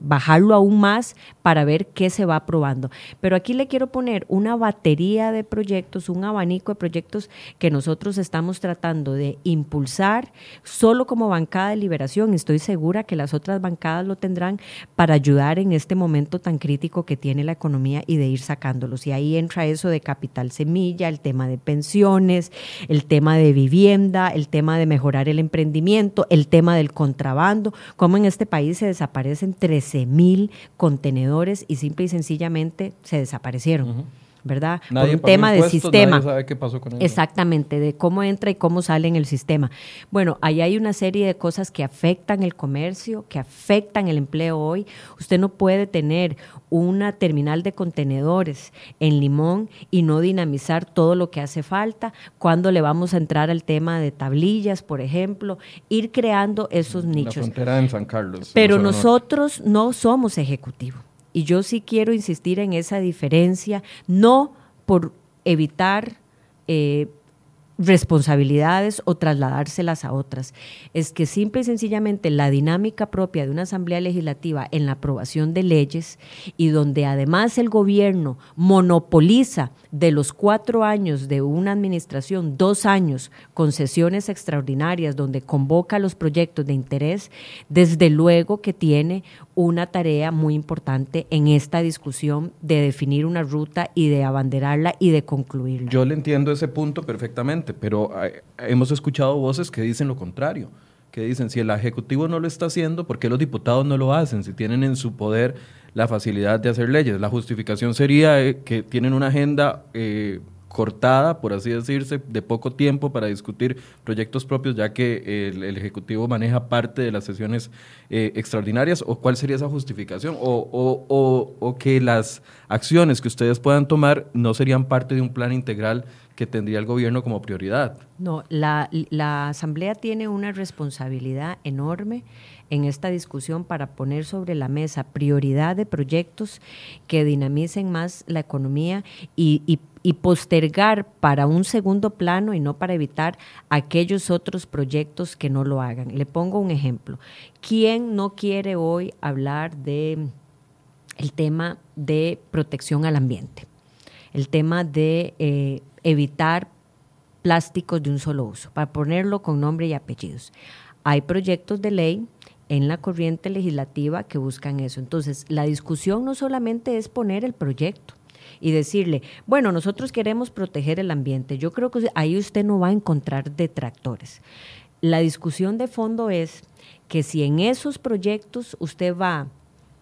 bajarlo 0.00 0.54
aún 0.54 0.80
más 0.80 1.16
para 1.42 1.64
ver 1.64 1.86
qué 1.88 2.10
se 2.10 2.24
va 2.24 2.36
aprobando. 2.36 2.90
Pero 3.20 3.36
aquí 3.36 3.54
le 3.54 3.66
quiero 3.66 3.88
poner 3.88 4.24
una 4.28 4.56
batería 4.56 5.32
de 5.32 5.44
proyectos, 5.44 6.08
un 6.08 6.24
abanico 6.24 6.72
de 6.72 6.76
proyectos 6.76 7.30
que 7.58 7.70
nosotros 7.70 8.18
estamos 8.18 8.60
tratando 8.60 9.12
de 9.12 9.38
impulsar 9.44 10.32
solo 10.62 11.06
como 11.06 11.28
bancada 11.28 11.70
de 11.70 11.76
liberación. 11.76 12.34
Estoy 12.34 12.58
segura 12.58 13.04
que 13.04 13.16
las 13.16 13.34
otras 13.34 13.60
bancadas 13.60 14.06
lo 14.06 14.16
tendrán 14.16 14.60
para 14.96 15.14
ayudar 15.14 15.58
en 15.58 15.72
este 15.72 15.94
momento 15.94 16.38
tan 16.38 16.58
crítico 16.58 17.04
que 17.04 17.16
tiene 17.16 17.44
la 17.44 17.52
economía 17.52 18.02
y 18.06 18.16
de 18.16 18.26
ir 18.26 18.40
sacándolos. 18.40 19.06
Y 19.06 19.12
ahí 19.12 19.36
entra 19.36 19.66
eso 19.66 19.88
de 19.88 20.00
capital 20.00 20.50
semilla, 20.50 21.08
el 21.08 21.20
tema 21.20 21.48
de 21.48 21.58
pensiones, 21.58 22.52
el 22.88 23.04
tema 23.04 23.36
de 23.36 23.52
vivienda, 23.52 23.69
el 23.70 24.48
tema 24.48 24.78
de 24.78 24.86
mejorar 24.86 25.28
el 25.28 25.38
emprendimiento, 25.38 26.26
el 26.30 26.48
tema 26.48 26.76
del 26.76 26.92
contrabando, 26.92 27.72
como 27.96 28.16
en 28.16 28.24
este 28.24 28.46
país 28.46 28.78
se 28.78 28.86
desaparecen 28.86 29.54
13 29.54 30.06
mil 30.06 30.50
contenedores 30.76 31.64
y 31.68 31.76
simple 31.76 32.06
y 32.06 32.08
sencillamente 32.08 32.92
se 33.02 33.18
desaparecieron. 33.18 34.04
¿Verdad? 34.44 34.80
Por 34.88 35.08
un 35.08 35.18
tema 35.20 35.52
de 35.52 35.62
sistema. 35.68 36.22
sabe 36.22 36.46
qué 36.46 36.56
pasó 36.56 36.80
con 36.80 37.00
Exactamente, 37.00 37.80
de 37.80 37.96
cómo 37.96 38.22
entra 38.22 38.50
y 38.50 38.54
cómo 38.54 38.82
sale 38.82 39.08
en 39.08 39.16
el 39.16 39.26
sistema. 39.26 39.70
Bueno, 40.10 40.38
ahí 40.40 40.60
hay 40.60 40.76
una 40.76 40.92
serie 40.92 41.26
de 41.26 41.36
cosas 41.36 41.70
que 41.70 41.84
afectan 41.84 42.42
el 42.42 42.54
comercio, 42.54 43.24
que 43.28 43.38
afectan 43.38 44.08
el 44.08 44.18
empleo 44.18 44.58
hoy. 44.58 44.86
Usted 45.18 45.38
no 45.38 45.50
puede 45.50 45.86
tener 45.86 46.36
una 46.70 47.12
terminal 47.12 47.62
de 47.62 47.72
contenedores 47.72 48.72
en 49.00 49.20
Limón 49.20 49.68
y 49.90 50.02
no 50.02 50.20
dinamizar 50.20 50.84
todo 50.84 51.14
lo 51.14 51.30
que 51.30 51.40
hace 51.40 51.62
falta. 51.62 52.12
Cuando 52.38 52.70
le 52.70 52.80
vamos 52.80 53.14
a 53.14 53.16
entrar 53.16 53.50
al 53.50 53.64
tema 53.64 54.00
de 54.00 54.12
tablillas, 54.12 54.82
por 54.82 55.00
ejemplo, 55.00 55.58
ir 55.88 56.12
creando 56.12 56.68
esos 56.70 57.04
nichos. 57.04 57.36
La 57.36 57.42
frontera 57.42 57.78
en 57.78 57.88
San 57.88 58.04
Carlos. 58.04 58.50
Pero 58.54 58.78
nosotros 58.78 59.60
no 59.64 59.92
somos 59.92 60.38
ejecutivo. 60.38 60.98
Y 61.32 61.44
yo 61.44 61.62
sí 61.62 61.80
quiero 61.80 62.12
insistir 62.12 62.58
en 62.58 62.72
esa 62.72 63.00
diferencia, 63.00 63.82
no 64.06 64.52
por 64.86 65.12
evitar 65.44 66.16
eh, 66.66 67.08
responsabilidades 67.80 69.00
o 69.06 69.16
trasladárselas 69.16 70.04
a 70.04 70.12
otras. 70.12 70.54
Es 70.92 71.12
que 71.12 71.24
simple 71.24 71.62
y 71.62 71.64
sencillamente 71.64 72.30
la 72.30 72.50
dinámica 72.50 73.10
propia 73.10 73.46
de 73.46 73.50
una 73.50 73.62
asamblea 73.62 74.00
legislativa 74.00 74.68
en 74.70 74.84
la 74.84 74.92
aprobación 74.92 75.54
de 75.54 75.62
leyes 75.62 76.18
y 76.58 76.68
donde 76.68 77.06
además 77.06 77.56
el 77.56 77.70
gobierno 77.70 78.36
monopoliza 78.54 79.72
de 79.90 80.12
los 80.12 80.32
cuatro 80.32 80.84
años 80.84 81.26
de 81.26 81.40
una 81.40 81.72
administración, 81.72 82.58
dos 82.58 82.84
años 82.84 83.32
con 83.54 83.72
sesiones 83.72 84.28
extraordinarias 84.28 85.16
donde 85.16 85.40
convoca 85.40 85.98
los 85.98 86.14
proyectos 86.14 86.66
de 86.66 86.74
interés, 86.74 87.30
desde 87.70 88.10
luego 88.10 88.60
que 88.60 88.74
tiene 88.74 89.24
una 89.54 89.86
tarea 89.86 90.30
muy 90.30 90.54
importante 90.54 91.26
en 91.30 91.48
esta 91.48 91.80
discusión 91.80 92.52
de 92.60 92.80
definir 92.80 93.26
una 93.26 93.42
ruta 93.42 93.90
y 93.94 94.08
de 94.08 94.24
abanderarla 94.24 94.94
y 94.98 95.10
de 95.10 95.24
concluirla. 95.24 95.90
Yo 95.90 96.04
le 96.04 96.14
entiendo 96.14 96.52
ese 96.52 96.68
punto 96.68 97.02
perfectamente, 97.02 97.69
pero 97.74 98.10
eh, 98.24 98.42
hemos 98.58 98.90
escuchado 98.90 99.36
voces 99.36 99.70
que 99.70 99.82
dicen 99.82 100.08
lo 100.08 100.16
contrario, 100.16 100.70
que 101.10 101.22
dicen 101.22 101.50
si 101.50 101.60
el 101.60 101.70
Ejecutivo 101.70 102.28
no 102.28 102.40
lo 102.40 102.46
está 102.46 102.66
haciendo, 102.66 103.06
¿por 103.06 103.18
qué 103.18 103.28
los 103.28 103.38
diputados 103.38 103.84
no 103.84 103.96
lo 103.96 104.14
hacen? 104.14 104.44
Si 104.44 104.52
tienen 104.52 104.84
en 104.84 104.96
su 104.96 105.16
poder 105.16 105.56
la 105.94 106.06
facilidad 106.08 106.60
de 106.60 106.68
hacer 106.68 106.88
leyes. 106.88 107.20
La 107.20 107.28
justificación 107.28 107.94
sería 107.94 108.40
eh, 108.42 108.60
que 108.64 108.82
tienen 108.82 109.12
una 109.12 109.28
agenda 109.28 109.84
eh, 109.92 110.40
cortada, 110.70 111.40
por 111.40 111.52
así 111.52 111.68
decirse, 111.70 112.22
de 112.28 112.42
poco 112.42 112.70
tiempo 112.70 113.10
para 113.10 113.26
discutir 113.26 113.76
proyectos 114.04 114.44
propios, 114.44 114.76
ya 114.76 114.92
que 114.92 115.48
el, 115.48 115.76
Ejecutivo 115.76 116.28
maneja 116.28 116.68
parte 116.68 117.02
de 117.02 117.10
las 117.10 117.24
sesiones 117.24 117.72
eh, 118.08 118.32
extraordinarias, 118.36 119.02
o 119.04 119.18
cuál 119.18 119.36
sería 119.36 119.56
esa 119.56 119.68
justificación, 119.68 120.36
o, 120.38 121.56
o, 121.60 121.78
que 121.78 122.00
las 122.00 122.42
acciones 122.68 123.20
que 123.20 123.26
ustedes 123.26 123.58
puedan 123.58 123.88
tomar 123.88 124.28
no 124.32 124.54
serían 124.54 124.84
parte 124.84 125.16
de 125.16 125.20
un 125.20 125.32
plan 125.32 125.52
integral 125.52 126.04
que 126.36 126.46
tendría 126.46 126.78
el 126.78 126.86
gobierno 126.86 127.24
como 127.24 127.42
prioridad. 127.42 127.98
No, 128.18 128.44
la, 128.48 128.88
la 128.92 129.48
Asamblea 129.48 129.96
tiene 129.96 130.28
una 130.28 130.52
responsabilidad 130.52 131.58
enorme 131.64 132.22
en 132.70 132.84
esta 132.84 133.10
discusión 133.10 133.64
para 133.64 133.88
poner 133.96 134.24
sobre 134.24 134.54
la 134.54 134.68
mesa 134.68 135.02
prioridad 135.02 135.74
de 135.74 135.84
proyectos 135.84 136.60
que 137.08 137.24
dinamicen 137.24 137.90
más 137.90 138.24
la 138.28 138.40
economía 138.40 139.04
y, 140.02 140.14
postergar 140.14 141.06
para 141.20 141.46
un 141.46 141.64
segundo 141.64 142.10
plano 142.10 142.54
y 142.54 142.60
no 142.60 142.78
para 142.78 142.94
evitar 142.94 143.38
aquellos 143.68 144.30
otros 144.30 144.66
proyectos 144.66 145.36
que 145.36 145.50
no 145.50 145.64
lo 145.64 145.82
hagan. 145.82 146.16
Le 146.16 146.26
pongo 146.26 146.58
un 146.58 146.70
ejemplo. 146.70 147.18
¿Quién 147.60 148.14
no 148.16 148.34
quiere 148.34 148.76
hoy 148.76 149.12
hablar 149.20 149.76
de 149.76 150.28
el 151.16 151.32
tema 151.32 151.78
de 151.96 152.40
protección 152.50 153.04
al 153.04 153.16
ambiente? 153.16 153.66
El 154.32 154.48
tema 154.48 154.84
de 154.84 155.34
eh, 155.38 155.82
evitar 156.02 156.68
plásticos 157.42 158.02
de 158.02 158.10
un 158.10 158.18
solo 158.18 158.44
uso, 158.44 158.70
para 158.72 158.92
ponerlo 158.92 159.42
con 159.42 159.60
nombre 159.60 159.86
y 159.86 159.94
apellidos. 159.94 160.52
Hay 161.04 161.22
proyectos 161.22 161.80
de 161.80 161.90
ley 161.90 162.26
en 162.68 162.86
la 162.86 162.98
corriente 162.98 163.50
legislativa 163.50 164.22
que 164.22 164.38
buscan 164.38 164.80
eso. 164.80 165.00
Entonces, 165.00 165.44
la 165.48 165.64
discusión 165.64 166.24
no 166.24 166.34
solamente 166.34 166.96
es 166.98 167.08
poner 167.08 167.44
el 167.44 167.52
proyecto 167.52 168.14
y 168.60 168.72
decirle, 168.72 169.22
bueno, 169.46 169.72
nosotros 169.72 170.12
queremos 170.12 170.50
proteger 170.50 171.00
el 171.00 171.10
ambiente. 171.10 171.58
Yo 171.58 171.72
creo 171.72 171.90
que 171.90 172.08
ahí 172.14 172.36
usted 172.36 172.64
no 172.64 172.78
va 172.78 172.88
a 172.88 172.92
encontrar 172.92 173.56
detractores. 173.56 174.42
La 175.00 175.20
discusión 175.20 175.78
de 175.78 175.88
fondo 175.88 176.30
es 176.30 176.62
que 177.08 177.22
si 177.22 177.42
en 177.42 177.58
esos 177.58 177.98
proyectos 177.98 178.76
usted 178.78 179.16
va 179.16 179.48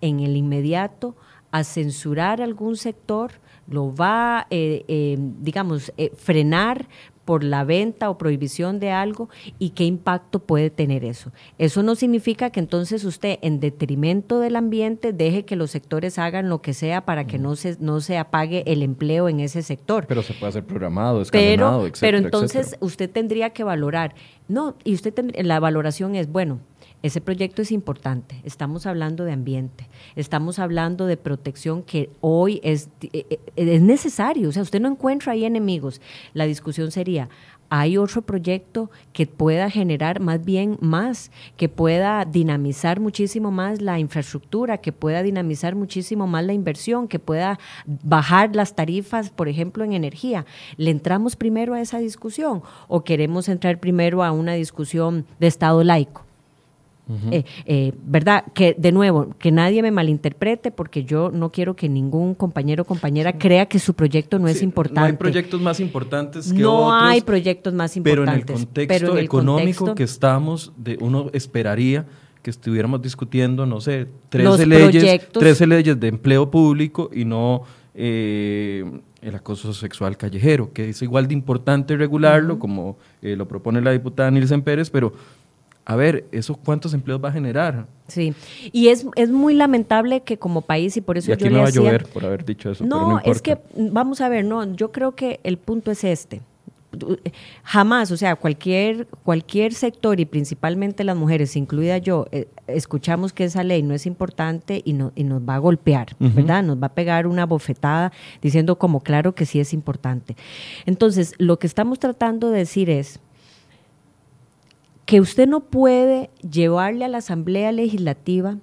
en 0.01 0.21
el 0.21 0.37
inmediato 0.37 1.15
a 1.51 1.65
censurar 1.65 2.43
algún 2.43 2.77
sector, 2.77 3.33
lo 3.71 3.95
va, 3.95 4.47
eh, 4.51 4.85
eh, 4.89 5.17
digamos, 5.19 5.93
eh, 5.97 6.11
frenar 6.17 6.89
por 7.25 7.45
la 7.45 7.63
venta 7.63 8.09
o 8.09 8.17
prohibición 8.17 8.81
de 8.81 8.91
algo 8.91 9.29
y 9.59 9.71
qué 9.71 9.85
impacto 9.85 10.39
puede 10.39 10.71
tener 10.71 11.05
eso. 11.05 11.31
Eso 11.59 11.83
no 11.83 11.95
significa 11.95 12.49
que 12.49 12.59
entonces 12.59 13.05
usted, 13.05 13.39
en 13.43 13.61
detrimento 13.61 14.41
del 14.41 14.57
ambiente, 14.57 15.13
deje 15.13 15.45
que 15.45 15.55
los 15.55 15.71
sectores 15.71 16.19
hagan 16.19 16.49
lo 16.49 16.63
que 16.63 16.73
sea 16.73 17.05
para 17.05 17.27
que 17.27 17.39
no 17.39 17.55
se, 17.55 17.77
no 17.81 18.01
se 18.01 18.17
apague 18.17 18.63
el 18.67 18.83
empleo 18.83 19.29
en 19.29 19.41
ese 19.41 19.63
sector. 19.63 20.07
Pero 20.07 20.23
se 20.23 20.33
puede 20.33 20.49
hacer 20.49 20.65
programado, 20.65 21.21
escalonado, 21.21 21.83
pero, 21.83 21.93
Pero 22.01 22.17
entonces 22.17 22.77
usted 22.81 23.11
tendría 23.11 23.51
que 23.51 23.63
valorar. 23.63 24.15
No, 24.49 24.77
y 24.83 24.95
usted 24.95 25.13
la 25.43 25.61
valoración 25.61 26.15
es, 26.15 26.33
bueno, 26.33 26.61
ese 27.03 27.21
proyecto 27.21 27.63
es 27.63 27.73
importante. 27.73 28.41
Estamos 28.45 28.87
hablando 28.87 29.25
de 29.25 29.33
ambiente, 29.33 29.89
estamos 30.17 30.59
hablando 30.59 31.07
de 31.07 31.17
protección 31.17 31.83
que 31.83 32.11
hoy 32.21 32.61
es, 32.65 32.89
eh, 33.03 33.27
eh, 33.31 33.39
es 33.57 33.83
necesario. 33.83 34.49
O 34.49 34.53
sea, 34.53 34.63
usted 34.63 34.81
no 34.81 34.89
encuentra 34.89 35.33
ahí 35.33 35.45
enemigos. 35.45 36.01
La 36.35 36.45
discusión 36.45 36.91
sería, 36.91 37.29
hay 37.71 37.99
otro 37.99 38.23
proyecto 38.23 38.91
que 39.13 39.27
pueda 39.27 39.71
generar 39.71 40.21
más 40.21 40.45
bien 40.45 40.79
más, 40.81 41.31
que 41.57 41.69
pueda 41.69 42.25
dinamizar 42.25 42.99
muchísimo 42.99 43.51
más 43.51 43.81
la 43.83 43.99
infraestructura, 43.99 44.79
que 44.79 44.93
pueda 44.93 45.23
dinamizar 45.23 45.75
muchísimo 45.75 46.27
más 46.27 46.45
la 46.45 46.55
inversión, 46.55 47.09
que 47.09 47.19
pueda 47.19 47.59
bajar 47.87 48.57
las 48.57 48.75
tarifas, 48.75 49.31
por 49.31 49.49
ejemplo, 49.49 49.85
en 49.85 49.93
energía. 49.93 50.47
¿Le 50.77 50.91
entramos 50.91 51.37
primero 51.37 51.75
a 51.75 51.81
esa 51.81 51.99
discusión 51.99 52.63
o 52.89 53.05
queremos 53.05 53.49
entrar 53.49 53.79
primero 53.79 54.25
a 54.25 54.33
una 54.33 54.55
discusión 54.55 55.27
de 55.39 55.47
Estado 55.47 55.85
laico? 55.85 56.28
Eh, 57.31 57.45
eh, 57.65 57.93
¿Verdad? 58.05 58.45
Que 58.53 58.75
de 58.77 58.93
nuevo, 58.93 59.35
que 59.39 59.51
nadie 59.51 59.83
me 59.83 59.91
malinterprete 59.91 60.71
porque 60.71 61.05
yo 61.05 61.31
no 61.31 61.51
quiero 61.51 61.75
que 61.75 61.89
ningún 61.89 62.35
compañero 62.35 62.83
o 62.83 62.87
compañera 62.87 63.39
crea 63.39 63.67
que 63.67 63.79
su 63.79 63.95
proyecto 63.95 64.39
no 64.39 64.49
es 64.49 64.63
importante. 64.63 65.01
No 65.01 65.07
hay 65.07 65.13
proyectos 65.15 65.61
más 65.61 65.81
importantes 65.81 66.53
que 66.53 66.59
no 66.59 66.87
otros. 66.87 66.87
No 66.87 67.07
hay 67.07 67.21
proyectos 67.23 67.73
más 67.73 67.97
importantes. 67.97 68.45
Pero 68.45 68.53
en 68.53 68.59
el 68.59 68.65
contexto 68.67 69.19
económico 69.19 69.95
que 69.95 70.03
estamos, 70.03 70.73
de, 70.77 70.99
uno 71.01 71.31
esperaría 71.33 72.07
que 72.43 72.51
estuviéramos 72.51 73.01
discutiendo, 73.01 73.65
no 73.65 73.81
sé, 73.81 74.07
13 74.29 74.67
leyes, 74.67 75.29
13 75.33 75.67
leyes 75.67 75.99
de 75.99 76.09
empleo 76.09 76.51
público 76.51 77.11
y 77.13 77.25
no 77.25 77.63
eh, 77.95 78.85
el 79.23 79.35
acoso 79.35 79.73
sexual 79.73 80.17
callejero, 80.17 80.73
que 80.73 80.91
es 80.91 81.03
igual 81.03 81.27
de 81.27 81.35
importante 81.35 81.97
regularlo, 81.97 82.59
como 82.59 82.99
lo 83.23 83.49
propone 83.49 83.81
la 83.81 83.91
diputada 83.93 84.31
Nilsen 84.31 84.63
Pérez, 84.63 84.91
pero 84.91 85.13
a 85.89 85.97
ver, 85.97 86.27
¿eso 86.33 86.55
cuántos 86.55 86.93
empleos 86.93 87.19
va 87.25 87.31
a 87.31 87.33
generar? 87.33 87.87
Sí, 88.09 88.35
y 88.73 88.89
es, 88.89 89.07
es 89.17 89.31
muy 89.31 89.55
lamentable 89.55 90.21
que 90.21 90.39
como 90.39 90.61
país, 90.61 90.95
y 90.99 91.01
por 91.01 91.17
eso 91.17 91.31
y 91.31 91.33
aquí 91.33 91.45
yo 91.45 91.51
no 91.51 91.63
va 91.63 91.69
a 91.69 91.71
llover 91.71 92.05
por 92.09 92.27
haber 92.27 92.45
dicho 92.45 92.71
eso. 92.71 92.85
No, 92.85 93.21
es 93.21 93.41
que, 93.41 93.57
vamos 93.75 94.21
a 94.21 94.29
ver, 94.29 94.45
no, 94.45 94.71
yo 94.75 94.93
creo 94.93 95.17
que 95.17 95.41
el 95.45 95.57
punto 95.57 95.91
es 95.91 96.05
este. 96.05 96.43
Jamás, 97.63 98.11
o 98.11 98.19
sea, 98.19 98.37
cualquier, 98.37 99.07
cualquier 99.23 99.73
sector 99.73 100.21
y 100.21 100.27
principalmente 100.27 101.05
las 101.05 101.17
mujeres, 101.17 101.57
incluida 101.57 101.97
yo, 101.97 102.27
eh, 102.33 102.49
escuchamos 102.67 103.33
que 103.33 103.45
esa 103.45 103.65
ley 103.65 103.83
no 103.83 103.95
es 103.95 104.05
importante 104.05 104.83
y, 104.85 104.93
no, 104.93 105.13
y 105.15 105.25
nos 105.25 105.41
va 105.41 105.55
a 105.55 105.59
golpear, 105.59 106.17
¿verdad? 106.19 106.63
Nos 106.63 106.77
va 106.77 106.89
a 106.89 106.95
pegar 106.95 107.27
una 107.27 107.47
bofetada 107.47 108.13
diciendo 108.43 108.77
como 108.77 109.01
claro 109.01 109.35
que 109.35 109.47
sí 109.47 109.59
es 109.59 109.73
importante. 109.73 110.37
Entonces, 110.85 111.35
lo 111.39 111.59
que 111.59 111.67
estamos 111.67 111.99
tratando 111.99 112.51
de 112.51 112.59
decir 112.59 112.91
es, 112.91 113.21
que 115.09 115.23
usted 115.23 115.49
no 115.49 115.61
puede 115.61 116.29
llevarle 116.43 117.07
a 117.07 117.09
la 117.09 117.19
Asamblea 117.19 117.73
Legislativa 117.73 118.59